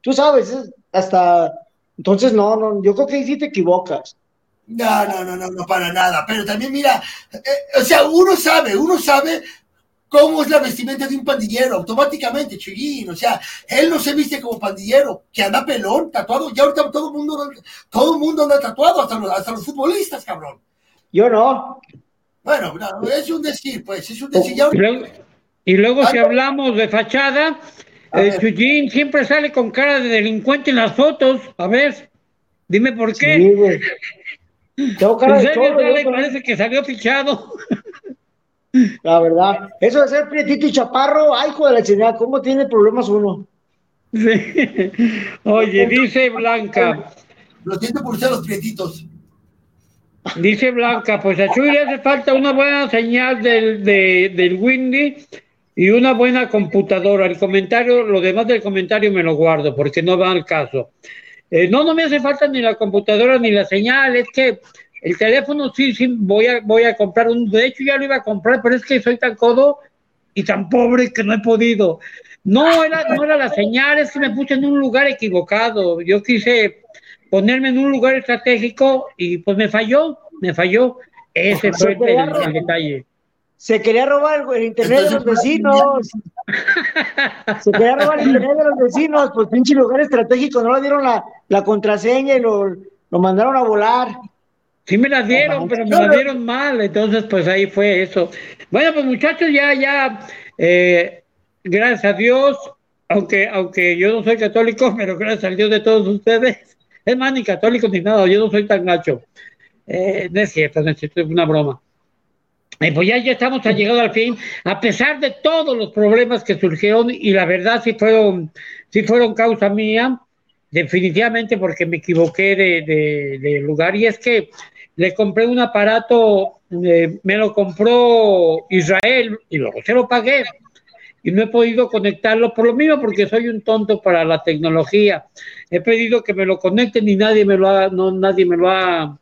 tú 0.00 0.12
sabes, 0.12 0.50
es 0.50 0.70
hasta... 0.92 1.52
Entonces, 1.96 2.32
no, 2.32 2.56
no, 2.56 2.82
yo 2.82 2.94
creo 2.94 3.06
que 3.06 3.14
ahí 3.16 3.24
sí 3.24 3.38
te 3.38 3.46
equivocas. 3.46 4.16
No, 4.66 5.04
no, 5.06 5.24
no, 5.24 5.36
no, 5.36 5.50
no, 5.50 5.66
para 5.66 5.92
nada. 5.92 6.24
Pero 6.26 6.44
también 6.44 6.72
mira, 6.72 7.02
eh, 7.32 7.40
o 7.80 7.84
sea, 7.84 8.04
uno 8.04 8.34
sabe, 8.36 8.76
uno 8.76 8.98
sabe 8.98 9.42
cómo 10.08 10.42
es 10.42 10.50
la 10.50 10.58
vestimenta 10.58 11.06
de 11.06 11.16
un 11.16 11.24
pandillero, 11.24 11.76
automáticamente, 11.76 12.58
Chuyín. 12.58 13.10
O 13.10 13.16
sea, 13.16 13.40
él 13.68 13.90
no 13.90 13.98
se 13.98 14.14
viste 14.14 14.40
como 14.40 14.58
pandillero, 14.58 15.24
que 15.32 15.42
anda 15.42 15.64
pelón, 15.64 16.10
tatuado. 16.10 16.50
Ya 16.50 16.64
ahorita 16.64 16.90
todo 16.90 17.08
el 17.08 17.14
mundo, 17.14 17.50
todo 17.88 18.14
el 18.14 18.20
mundo 18.20 18.42
anda 18.42 18.60
tatuado, 18.60 19.02
hasta 19.02 19.18
los, 19.18 19.30
hasta 19.30 19.52
los 19.52 19.64
futbolistas, 19.64 20.24
cabrón. 20.24 20.60
Yo 21.12 21.28
no. 21.28 21.80
Bueno, 22.42 22.74
no, 22.74 23.08
es 23.08 23.30
un 23.30 23.42
decir, 23.42 23.84
pues, 23.84 24.10
es 24.10 24.20
un 24.20 24.30
decir. 24.30 24.56
Ya 24.56 24.68
Y 24.72 24.76
luego, 24.76 25.06
y 25.64 25.76
luego 25.76 26.06
si 26.06 26.18
hablamos 26.18 26.76
de 26.76 26.88
fachada, 26.88 27.60
ver. 28.12 28.40
Chuyín 28.40 28.90
siempre 28.90 29.24
sale 29.24 29.52
con 29.52 29.70
cara 29.70 30.00
de 30.00 30.08
delincuente 30.08 30.70
en 30.70 30.76
las 30.76 30.94
fotos. 30.94 31.40
A 31.56 31.68
ver, 31.68 32.10
dime 32.66 32.92
por 32.92 33.16
qué. 33.16 33.36
Sí, 33.36 33.52
güey. 33.52 33.80
Tengo 34.98 35.16
cara 35.16 35.38
en 35.40 35.46
de 35.46 35.54
cholo, 35.54 35.80
sale, 35.80 36.04
parece 36.04 36.42
que 36.42 36.56
salió 36.56 36.84
fichado. 36.84 37.52
La 39.02 39.20
verdad. 39.20 39.68
Eso 39.80 40.02
de 40.02 40.08
ser 40.08 40.28
prietito 40.28 40.66
y 40.66 40.72
chaparro, 40.72 41.36
ay, 41.36 41.50
hijo 41.50 41.66
de 41.66 41.74
la 41.74 41.82
chingada, 41.82 42.16
¿cómo 42.16 42.40
tiene 42.40 42.66
problemas 42.66 43.08
uno? 43.08 43.46
Sí. 44.12 44.20
Oye, 45.44 45.86
dice 45.86 46.30
Blanca, 46.30 47.12
Lo 47.64 47.76
siento 47.76 48.02
por 48.02 48.18
ser 48.18 48.30
los 48.30 48.46
prietitos. 48.46 49.06
Dice 50.36 50.70
Blanca, 50.70 51.20
pues 51.20 51.38
a 51.40 51.48
Chuy 51.52 51.70
le 51.70 51.80
hace 51.80 51.98
falta 51.98 52.34
una 52.34 52.52
buena 52.52 52.88
señal 52.88 53.42
del, 53.42 53.84
de- 53.84 54.32
del 54.34 54.54
Windy 54.54 55.16
y 55.74 55.90
una 55.90 56.12
buena 56.12 56.48
computadora. 56.48 57.26
El 57.26 57.38
comentario, 57.38 58.02
lo 58.04 58.20
demás 58.20 58.46
del 58.46 58.62
comentario 58.62 59.10
me 59.12 59.22
lo 59.22 59.34
guardo 59.34 59.74
porque 59.74 60.02
no 60.02 60.16
va 60.16 60.30
al 60.30 60.44
caso. 60.44 60.90
Eh, 61.50 61.68
no, 61.68 61.84
no 61.84 61.94
me 61.94 62.04
hace 62.04 62.20
falta 62.20 62.46
ni 62.48 62.60
la 62.62 62.76
computadora 62.76 63.38
ni 63.38 63.50
la 63.50 63.64
señal, 63.64 64.16
es 64.16 64.26
que 64.32 64.60
el 65.02 65.18
teléfono 65.18 65.70
sí, 65.74 65.92
sí, 65.92 66.06
voy 66.08 66.46
a, 66.46 66.60
voy 66.60 66.84
a 66.84 66.96
comprar 66.96 67.28
un, 67.28 67.50
de 67.50 67.66
hecho 67.66 67.82
ya 67.84 67.96
lo 67.96 68.04
iba 68.04 68.16
a 68.16 68.22
comprar, 68.22 68.60
pero 68.62 68.76
es 68.76 68.84
que 68.84 69.00
soy 69.02 69.18
tan 69.18 69.34
codo 69.34 69.78
y 70.32 70.44
tan 70.44 70.68
pobre 70.68 71.12
que 71.12 71.24
no 71.24 71.34
he 71.34 71.40
podido. 71.40 71.98
No 72.44 72.82
era, 72.84 73.04
no 73.08 73.22
era 73.22 73.36
la 73.36 73.50
señal, 73.50 73.98
es 73.98 74.10
que 74.12 74.18
me 74.20 74.30
puse 74.30 74.54
en 74.54 74.64
un 74.64 74.78
lugar 74.78 75.06
equivocado. 75.08 76.00
Yo 76.00 76.22
quise 76.22 76.82
ponerme 77.32 77.70
en 77.70 77.78
un 77.78 77.90
lugar 77.90 78.14
estratégico 78.14 79.08
y 79.16 79.38
pues 79.38 79.56
me 79.56 79.66
falló, 79.66 80.18
me 80.42 80.52
falló. 80.52 80.98
Ese 81.32 81.72
fue 81.72 81.92
el, 81.94 82.02
el- 82.02 82.42
el 82.44 82.52
detalle. 82.52 83.06
Se 83.56 83.80
quería 83.80 84.04
robar 84.04 84.44
el, 84.54 84.64
internet 84.64 85.04
de 85.04 85.10
los 85.12 85.24
vecinos. 85.24 86.10
Se 87.62 87.72
quería 87.72 87.96
robar 87.96 88.20
el 88.20 88.26
internet 88.26 88.58
de 88.58 88.64
los 88.64 88.78
vecinos, 88.78 89.30
pues 89.32 89.48
pinche 89.48 89.74
lugar 89.74 90.02
estratégico, 90.02 90.62
no 90.62 90.74
le 90.74 90.82
dieron 90.82 91.02
la, 91.04 91.24
la 91.48 91.64
contraseña 91.64 92.34
y 92.34 92.40
lo, 92.40 92.76
lo 93.10 93.18
mandaron 93.18 93.56
a 93.56 93.62
volar. 93.62 94.08
Sí 94.84 94.98
me 94.98 95.08
las 95.08 95.26
dieron, 95.26 95.68
pero 95.68 95.86
me 95.86 95.90
las 95.90 96.10
dieron 96.14 96.44
mal, 96.44 96.82
entonces 96.82 97.24
pues 97.30 97.48
ahí 97.48 97.66
fue 97.66 98.02
eso. 98.02 98.30
Bueno, 98.70 98.92
pues 98.92 99.06
muchachos, 99.06 99.48
ya, 99.50 99.72
ya, 99.72 100.18
eh, 100.58 101.22
gracias 101.64 102.04
a 102.04 102.12
Dios, 102.14 102.58
aunque, 103.08 103.48
aunque 103.48 103.96
yo 103.96 104.12
no 104.12 104.22
soy 104.22 104.36
católico, 104.36 104.94
pero 104.98 105.16
gracias 105.16 105.44
al 105.44 105.56
Dios 105.56 105.70
de 105.70 105.80
todos 105.80 106.06
ustedes, 106.08 106.71
es 107.04 107.16
más, 107.16 107.32
ni 107.32 107.42
católico 107.42 107.88
ni 107.88 108.00
nada, 108.00 108.26
yo 108.26 108.38
no 108.40 108.50
soy 108.50 108.66
tan 108.66 108.84
gacho. 108.84 109.22
Eh, 109.86 110.28
no 110.30 110.40
es 110.40 110.52
cierto, 110.52 110.80
no 110.82 110.90
es 110.90 111.02
una 111.16 111.44
broma. 111.44 111.80
Eh, 112.80 112.92
pues 112.92 113.06
ya, 113.06 113.18
ya 113.18 113.32
estamos 113.32 113.64
llegado 113.64 114.00
al 114.00 114.12
fin, 114.12 114.36
a 114.64 114.80
pesar 114.80 115.20
de 115.20 115.34
todos 115.42 115.76
los 115.76 115.92
problemas 115.92 116.42
que 116.42 116.58
surgieron, 116.58 117.10
y 117.10 117.30
la 117.30 117.44
verdad 117.44 117.80
sí 117.84 117.94
fueron, 117.94 118.50
sí 118.88 119.02
fueron 119.04 119.34
causa 119.34 119.68
mía, 119.68 120.18
definitivamente 120.70 121.58
porque 121.58 121.86
me 121.86 121.98
equivoqué 121.98 122.56
de, 122.56 122.82
de- 122.82 123.38
de 123.40 123.60
lugar, 123.60 123.94
y 123.94 124.06
es 124.06 124.18
que 124.18 124.50
le 124.96 125.14
compré 125.14 125.46
un 125.46 125.58
aparato, 125.60 126.60
eh, 126.84 127.18
me 127.22 127.36
lo 127.36 127.52
compró 127.54 128.66
Israel, 128.70 129.38
y 129.48 129.58
luego 129.58 129.80
se 129.84 129.94
lo 129.94 130.08
pagué, 130.08 130.42
y 131.22 131.30
no 131.30 131.42
he 131.42 131.46
podido 131.46 131.88
conectarlo 131.88 132.52
por 132.52 132.66
lo 132.66 132.74
mismo, 132.74 133.00
porque 133.00 133.28
soy 133.28 133.48
un 133.48 133.62
tonto 133.62 134.00
para 134.00 134.24
la 134.24 134.42
tecnología. 134.42 135.24
He 135.70 135.80
pedido 135.80 136.22
que 136.22 136.34
me 136.34 136.44
lo 136.44 136.58
conecten 136.58 137.08
y 137.08 137.16
nadie 137.16 137.44
me 137.44 137.56
lo 137.56 137.68
ha, 137.68 137.88
no, 137.88 138.10
nadie 138.10 138.44
me 138.44 138.56
lo 138.56 138.68
ha 138.70 139.18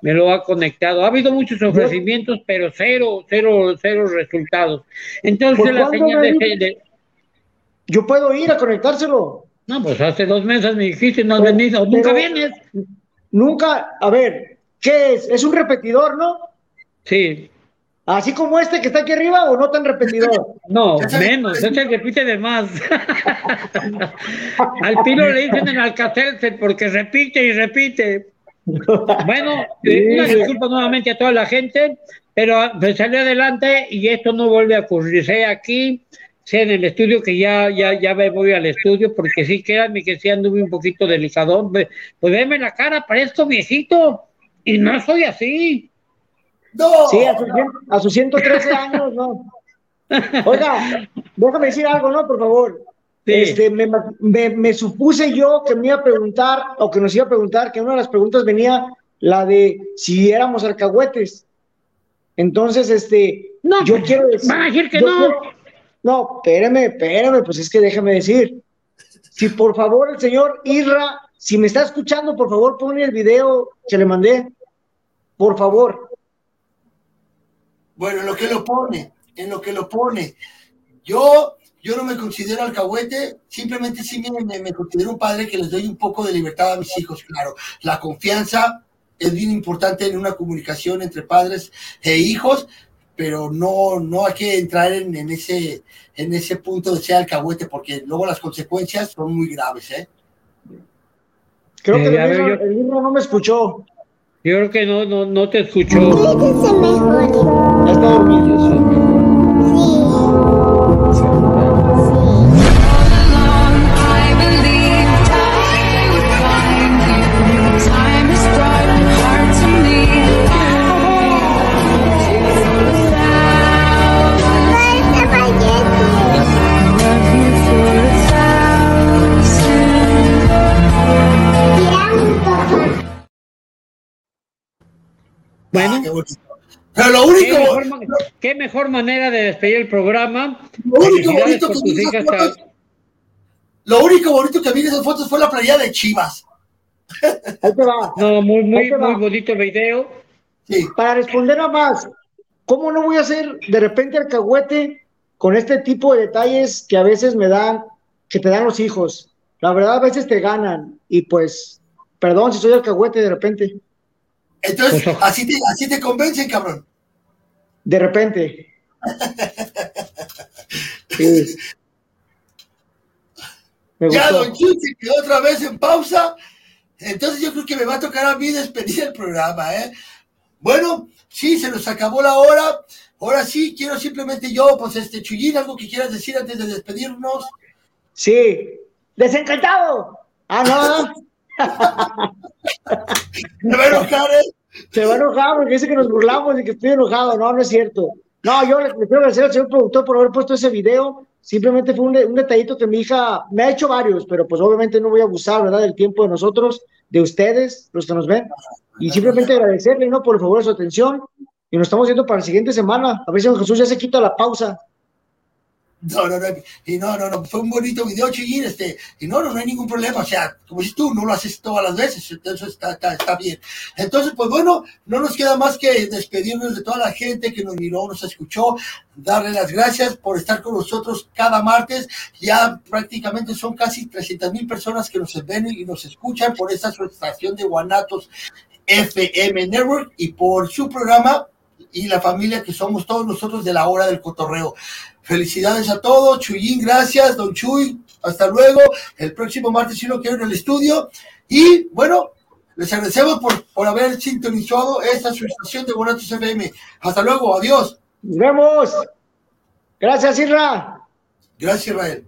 me 0.00 0.12
lo 0.12 0.30
ha 0.30 0.44
conectado. 0.44 1.02
Ha 1.02 1.06
habido 1.08 1.32
muchos 1.32 1.62
ofrecimientos, 1.62 2.40
pero 2.46 2.70
cero, 2.74 3.24
cero, 3.26 3.74
cero 3.80 4.06
resultados. 4.06 4.82
Entonces 5.22 5.58
¿Por 5.58 5.72
la 5.72 5.88
señal 5.88 6.20
de, 6.20 6.32
de- 6.58 6.78
Yo 7.86 8.06
puedo 8.06 8.34
ir 8.34 8.50
a 8.50 8.58
conectárselo. 8.58 9.46
No, 9.66 9.82
pues 9.82 9.98
hace 10.02 10.26
dos 10.26 10.44
meses 10.44 10.76
me 10.76 10.84
dijiste, 10.84 11.24
no 11.24 11.36
has 11.36 11.42
venido, 11.42 11.86
nunca 11.86 12.12
vienes. 12.12 12.52
Nunca, 13.30 13.92
a 13.98 14.10
ver, 14.10 14.58
¿qué 14.78 15.14
es? 15.14 15.28
Es 15.30 15.42
un 15.42 15.54
repetidor, 15.54 16.18
¿no? 16.18 16.38
Sí. 17.04 17.50
Así 18.06 18.34
como 18.34 18.60
este 18.60 18.82
que 18.82 18.88
está 18.88 19.00
aquí 19.00 19.12
arriba 19.12 19.50
o 19.50 19.56
no 19.56 19.70
tan 19.70 19.84
repetidor. 19.84 20.30
No, 20.68 20.98
menos, 21.20 21.62
ese 21.62 21.84
repite 21.84 22.24
de 22.24 22.38
más. 22.38 22.68
Al 24.82 24.96
pilo 25.04 25.30
le 25.32 25.42
dicen 25.42 25.68
en 25.68 25.78
Alcacelser 25.78 26.58
porque 26.58 26.88
repite 26.88 27.42
y 27.42 27.52
repite. 27.52 28.26
Bueno, 28.64 29.66
eh, 29.84 30.14
una 30.14 30.24
disculpa 30.26 30.68
nuevamente 30.68 31.10
a 31.10 31.18
toda 31.18 31.32
la 31.32 31.46
gente, 31.46 31.98
pero 32.32 32.58
pues, 32.80 32.96
salió 32.96 33.20
adelante 33.20 33.86
y 33.90 34.08
esto 34.08 34.32
no 34.32 34.48
vuelve 34.48 34.76
a 34.76 34.80
ocurrir. 34.80 35.24
Sea 35.24 35.50
aquí, 35.50 36.02
sea 36.44 36.62
en 36.62 36.70
el 36.70 36.84
estudio, 36.84 37.22
que 37.22 37.36
ya, 37.36 37.68
ya, 37.70 37.98
ya 38.00 38.14
me 38.14 38.30
voy 38.30 38.52
al 38.52 38.66
estudio, 38.66 39.14
porque 39.14 39.44
sí, 39.44 39.62
créanme 39.62 40.02
que 40.02 40.18
sí 40.18 40.30
anduve 40.30 40.62
un 40.62 40.70
poquito 40.70 41.06
delicado. 41.06 41.68
Ve- 41.70 41.88
Pues 42.20 42.32
veme 42.32 42.58
la 42.58 42.72
cara, 42.74 43.04
parezco 43.06 43.46
viejito 43.46 44.22
y 44.64 44.78
no 44.78 44.98
soy 45.00 45.24
así. 45.24 45.90
No. 46.74 47.08
Sí, 47.10 47.24
a 47.24 47.38
sus, 47.38 47.48
a 47.90 48.00
sus 48.00 48.12
113 48.12 48.70
años, 48.72 49.14
¿no? 49.14 49.46
Oiga, 50.44 51.08
déjame 51.36 51.66
decir 51.66 51.86
algo, 51.86 52.10
¿no? 52.10 52.26
Por 52.26 52.38
favor. 52.38 52.82
Este, 53.26 53.70
me, 53.70 53.86
me- 54.20 54.50
me 54.50 54.74
supuse 54.74 55.32
yo 55.32 55.62
que 55.66 55.74
me 55.74 55.86
iba 55.88 55.96
a 55.96 56.02
preguntar, 56.04 56.62
o 56.78 56.90
que 56.90 57.00
nos 57.00 57.14
iba 57.14 57.24
a 57.24 57.28
preguntar, 57.28 57.72
que 57.72 57.80
una 57.80 57.92
de 57.92 57.96
las 57.98 58.08
preguntas 58.08 58.44
venía 58.44 58.86
la 59.20 59.46
de 59.46 59.80
si 59.96 60.30
éramos 60.30 60.62
alcahuetes. 60.64 61.46
Entonces, 62.36 62.90
este, 62.90 63.50
yo 63.84 64.02
quiero 64.02 64.26
decir. 64.28 64.50
van 64.50 64.62
a 64.62 64.66
decir 64.66 64.90
que 64.90 65.00
no. 65.00 65.06
quiero- 65.16 65.40
no, 66.02 66.40
espérame, 66.44 66.76
espérame, 66.92 67.42
pues 67.44 67.58
es 67.58 67.70
que 67.70 67.80
déjame 67.80 68.14
decir. 68.14 68.60
Si 69.30 69.48
por 69.48 69.74
favor 69.74 70.10
el 70.10 70.20
señor 70.20 70.60
Irra 70.64 71.20
Si 71.38 71.56
me 71.58 71.66
está 71.66 71.82
escuchando, 71.82 72.36
por 72.36 72.48
favor, 72.50 72.76
ponle 72.78 73.04
el 73.04 73.10
video 73.10 73.70
que 73.88 73.96
le 73.98 74.04
mandé. 74.04 74.48
Por 75.36 75.56
favor. 75.58 76.03
Bueno, 77.96 78.20
en 78.20 78.26
lo 78.26 78.34
que 78.36 78.48
lo 78.48 78.64
pone, 78.64 79.12
en 79.36 79.50
lo 79.50 79.60
que 79.60 79.72
lo 79.72 79.88
pone. 79.88 80.34
Yo, 81.04 81.56
yo 81.82 81.96
no 81.96 82.04
me 82.04 82.16
considero 82.16 82.62
alcahuete, 82.62 83.38
simplemente 83.48 84.02
sí 84.02 84.22
me, 84.22 84.58
me 84.60 84.72
considero 84.72 85.10
un 85.10 85.18
padre 85.18 85.46
que 85.48 85.58
les 85.58 85.70
doy 85.70 85.86
un 85.86 85.96
poco 85.96 86.24
de 86.24 86.32
libertad 86.32 86.72
a 86.72 86.76
mis 86.78 86.96
hijos, 86.98 87.22
claro. 87.24 87.54
La 87.82 88.00
confianza 88.00 88.82
es 89.18 89.32
bien 89.32 89.50
importante 89.50 90.06
en 90.06 90.18
una 90.18 90.32
comunicación 90.32 91.02
entre 91.02 91.22
padres 91.22 91.70
e 92.02 92.16
hijos, 92.16 92.66
pero 93.16 93.52
no, 93.52 94.00
no 94.00 94.26
hay 94.26 94.34
que 94.34 94.58
entrar 94.58 94.92
en, 94.92 95.14
en 95.14 95.30
ese, 95.30 95.84
en 96.16 96.34
ese 96.34 96.56
punto 96.56 96.94
de 96.94 97.00
ser 97.00 97.16
alcahuete, 97.16 97.66
porque 97.66 98.02
luego 98.04 98.26
las 98.26 98.40
consecuencias 98.40 99.12
son 99.12 99.34
muy 99.36 99.48
graves, 99.54 99.90
¿eh? 99.92 100.08
Creo 101.82 101.96
que 101.96 102.02
Eh, 102.04 102.06
el, 102.06 102.12
ver, 102.14 102.30
mismo, 102.30 102.48
yo- 102.48 102.54
el 102.64 102.74
mismo 102.74 103.00
no 103.02 103.10
me 103.12 103.20
escuchó. 103.20 103.84
Yo 104.46 104.56
creo 104.56 104.70
que 104.70 104.84
no, 104.84 105.06
no, 105.06 105.24
no 105.24 105.48
te 105.48 105.60
escuchó. 105.60 105.98
Ya 107.86 107.92
está 107.92 108.10
dormido. 108.10 109.03
Bueno. 135.74 136.24
Pero 136.94 137.08
lo 137.10 137.26
único, 137.26 137.40
¿Qué 137.56 137.58
mejor, 137.58 137.86
ma- 137.86 137.98
qué 138.40 138.54
mejor 138.54 138.88
manera 138.88 139.30
de 139.30 139.42
despedir 139.42 139.76
el 139.78 139.88
programa. 139.88 140.60
Lo 140.84 141.00
único 141.00 141.32
bonito 141.32 141.68
que 141.68 141.80
vi 141.92 142.00
esas 142.02 142.24
fotos- 142.24 142.56
lo 143.84 144.04
único 144.04 144.30
bonito 144.32 144.62
que 144.62 144.72
vi 144.72 144.80
en 144.82 144.86
esas 144.86 145.04
fotos 145.04 145.28
fue 145.28 145.38
la 145.40 145.50
playa 145.50 145.76
de 145.76 145.90
Chivas. 145.90 146.44
Ahí 147.62 147.74
te 147.74 147.84
va. 147.84 148.12
No, 148.16 148.40
muy, 148.42 148.62
muy, 148.62 148.88
va. 148.90 148.98
muy 149.10 149.20
bonito 149.20 149.52
el 149.52 149.58
video. 149.58 150.08
Para 150.96 151.16
responder 151.16 151.58
a 151.60 151.68
más, 151.68 152.08
¿cómo 152.64 152.90
no 152.92 153.02
voy 153.02 153.16
a 153.16 153.20
hacer 153.20 153.58
de 153.68 153.80
repente 153.80 154.16
alcahuete 154.16 155.02
con 155.36 155.56
este 155.56 155.78
tipo 155.78 156.14
de 156.14 156.22
detalles 156.22 156.86
que 156.88 156.96
a 156.96 157.02
veces 157.02 157.34
me 157.34 157.48
dan, 157.48 157.82
que 158.28 158.38
te 158.38 158.48
dan 158.48 158.64
los 158.64 158.78
hijos? 158.80 159.30
La 159.60 159.72
verdad, 159.72 159.96
a 159.96 160.00
veces 160.00 160.26
te 160.28 160.38
ganan 160.40 160.98
y 161.08 161.22
pues, 161.22 161.80
perdón 162.20 162.52
si 162.52 162.60
soy 162.60 162.72
alcahuete 162.72 163.20
de 163.20 163.30
repente. 163.30 163.76
Entonces, 164.64 165.04
así 165.20 165.46
te, 165.46 165.54
así 165.72 165.88
te 165.88 166.00
convencen, 166.00 166.48
cabrón. 166.48 166.86
De 167.84 167.98
repente. 167.98 168.74
Sí. 171.10 171.56
Ya. 174.00 174.30
Don 174.30 174.52
Chuy 174.52 174.78
se 174.80 174.94
quedó 174.96 175.14
otra 175.20 175.40
vez 175.40 175.62
en 175.62 175.78
pausa. 175.78 176.34
Entonces 176.98 177.40
yo 177.40 177.52
creo 177.52 177.66
que 177.66 177.76
me 177.76 177.84
va 177.84 177.96
a 177.96 178.00
tocar 178.00 178.26
a 178.26 178.36
mí 178.36 178.50
despedir 178.50 179.04
el 179.04 179.12
programa, 179.12 179.74
¿eh? 179.74 179.92
Bueno, 180.60 181.08
sí, 181.28 181.58
se 181.58 181.70
nos 181.70 181.86
acabó 181.86 182.22
la 182.22 182.34
hora. 182.34 182.80
Ahora 183.20 183.44
sí, 183.44 183.74
quiero 183.76 183.98
simplemente 183.98 184.52
yo, 184.52 184.76
pues 184.78 184.96
este, 184.96 185.22
Chuyín, 185.22 185.56
algo 185.56 185.76
que 185.76 185.88
quieras 185.88 186.12
decir 186.12 186.36
antes 186.36 186.58
de 186.58 186.66
despedirnos. 186.66 187.44
Sí. 188.12 188.70
¡Desencantado! 189.16 190.18
Ah, 190.48 190.64
no. 190.64 191.23
Se 193.62 193.76
va 193.76 193.84
a 193.84 193.86
enojar, 193.88 194.30
¿eh? 194.30 194.54
Se 194.90 195.04
va 195.04 195.14
a 195.14 195.16
enojar 195.16 195.56
porque 195.56 195.74
dice 195.74 195.88
que 195.88 195.94
nos 195.94 196.08
burlamos 196.08 196.58
y 196.58 196.64
que 196.64 196.72
estoy 196.72 196.90
enojado. 196.90 197.36
No, 197.38 197.52
no 197.52 197.60
es 197.60 197.68
cierto. 197.68 198.10
No, 198.42 198.68
yo 198.68 198.80
le, 198.80 198.90
quiero 198.92 199.16
agradecer 199.16 199.44
al 199.44 199.52
señor 199.52 199.68
productor 199.68 200.04
por 200.04 200.16
haber 200.16 200.30
puesto 200.30 200.54
ese 200.54 200.68
video. 200.68 201.26
Simplemente 201.40 201.94
fue 201.94 202.06
un, 202.06 202.16
un 202.16 202.34
detallito 202.34 202.76
que 202.76 202.86
mi 202.86 203.00
hija 203.00 203.44
me 203.50 203.62
ha 203.62 203.70
hecho 203.70 203.88
varios, 203.88 204.26
pero 204.26 204.46
pues 204.46 204.60
obviamente 204.60 205.00
no 205.00 205.10
voy 205.10 205.20
a 205.20 205.24
abusar, 205.24 205.62
¿verdad? 205.62 205.80
Del 205.80 205.94
tiempo 205.94 206.22
de 206.22 206.30
nosotros, 206.30 206.82
de 207.08 207.20
ustedes, 207.20 207.90
los 207.92 208.06
que 208.06 208.14
nos 208.14 208.26
ven. 208.26 208.48
Y 208.98 209.10
simplemente 209.10 209.52
agradecerle, 209.52 210.08
¿no? 210.08 210.22
Por 210.22 210.36
el 210.36 210.40
favor 210.40 210.58
de 210.58 210.64
su 210.64 210.70
atención. 210.70 211.22
Y 211.70 211.76
nos 211.76 211.86
estamos 211.86 212.06
viendo 212.06 212.26
para 212.26 212.40
la 212.40 212.46
siguiente 212.46 212.72
semana. 212.72 213.24
A 213.26 213.30
ver 213.32 213.42
si 213.42 213.48
Jesús 213.48 213.78
ya 213.78 213.86
se 213.86 213.98
quita 213.98 214.20
la 214.20 214.36
pausa. 214.36 214.78
No, 216.06 216.28
no, 216.28 216.38
no, 216.38 216.46
y 216.84 216.98
no, 216.98 217.16
no, 217.16 217.30
no, 217.30 217.44
fue 217.44 217.60
un 217.60 217.70
bonito 217.70 218.04
video, 218.04 218.30
Chuyín, 218.30 218.64
este, 218.64 218.98
y 219.20 219.26
no, 219.26 219.42
no, 219.42 219.54
hay 219.58 219.64
ningún 219.64 219.86
problema, 219.86 220.20
o 220.20 220.24
sea, 220.24 220.54
como 220.68 220.82
dices 220.82 220.94
tú, 220.94 221.14
no 221.14 221.24
lo 221.24 221.32
haces 221.32 221.62
todas 221.62 221.82
las 221.82 221.96
veces, 221.96 222.30
entonces 222.30 222.68
está, 222.68 222.92
está, 222.92 223.14
está 223.14 223.36
bien. 223.36 223.58
Entonces, 223.96 224.34
pues 224.36 224.50
bueno, 224.50 224.84
no 225.06 225.20
nos 225.20 225.34
queda 225.34 225.56
más 225.56 225.78
que 225.78 226.06
despedirnos 226.06 226.76
de 226.76 226.82
toda 226.82 226.98
la 226.98 227.12
gente 227.12 227.54
que 227.54 227.64
nos 227.64 227.76
miró, 227.76 228.06
nos 228.06 228.22
escuchó, 228.22 228.76
darle 229.14 229.52
las 229.52 229.72
gracias 229.72 230.14
por 230.14 230.36
estar 230.36 230.60
con 230.60 230.74
nosotros 230.74 231.30
cada 231.32 231.62
martes, 231.62 232.06
ya 232.38 232.78
prácticamente 232.90 233.54
son 233.54 233.74
casi 233.74 234.04
300 234.04 234.52
mil 234.52 234.66
personas 234.66 235.08
que 235.08 235.18
nos 235.18 235.32
ven 235.46 235.68
y 235.70 235.86
nos 235.86 236.04
escuchan 236.04 236.52
por 236.52 236.70
esta 236.70 236.92
su 236.92 237.04
estación 237.04 237.56
de 237.56 237.64
Guanatos 237.64 238.28
FM 238.84 239.68
Network 239.68 240.12
y 240.18 240.34
por 240.34 240.70
su 240.70 240.86
programa 240.90 241.46
y 241.92 242.08
la 242.08 242.20
familia 242.20 242.62
que 242.62 242.72
somos 242.72 243.06
todos 243.06 243.26
nosotros 243.26 243.64
de 243.64 243.72
la 243.72 243.88
hora 243.88 244.06
del 244.06 244.20
cotorreo. 244.20 244.74
Felicidades 245.24 245.88
a 245.90 246.00
todos, 246.00 246.38
Chuyín, 246.40 246.82
gracias, 246.82 247.36
Don 247.36 247.54
Chuy, 247.54 247.98
hasta 248.22 248.46
luego. 248.46 248.80
El 249.16 249.32
próximo 249.32 249.70
martes, 249.70 249.98
si 249.98 250.06
lo 250.06 250.20
quiero, 250.20 250.36
en 250.36 250.42
el 250.44 250.52
estudio. 250.52 251.10
Y 251.48 251.88
bueno, 251.92 252.32
les 252.76 252.92
agradecemos 252.92 253.38
por, 253.40 253.64
por 253.72 253.86
haber 253.86 254.20
sintonizado 254.20 255.00
esta 255.02 255.32
su 255.32 255.46
estación 255.46 255.86
de 255.86 255.92
Guanatos 255.92 256.30
FM. 256.30 256.70
Hasta 257.00 257.22
luego, 257.22 257.56
adiós. 257.56 257.98
Nos 258.22 258.38
vemos. 258.38 258.94
Gracias, 259.98 260.38
Isra. 260.38 261.00
Gracias, 261.58 261.86
Israel. 261.88 262.26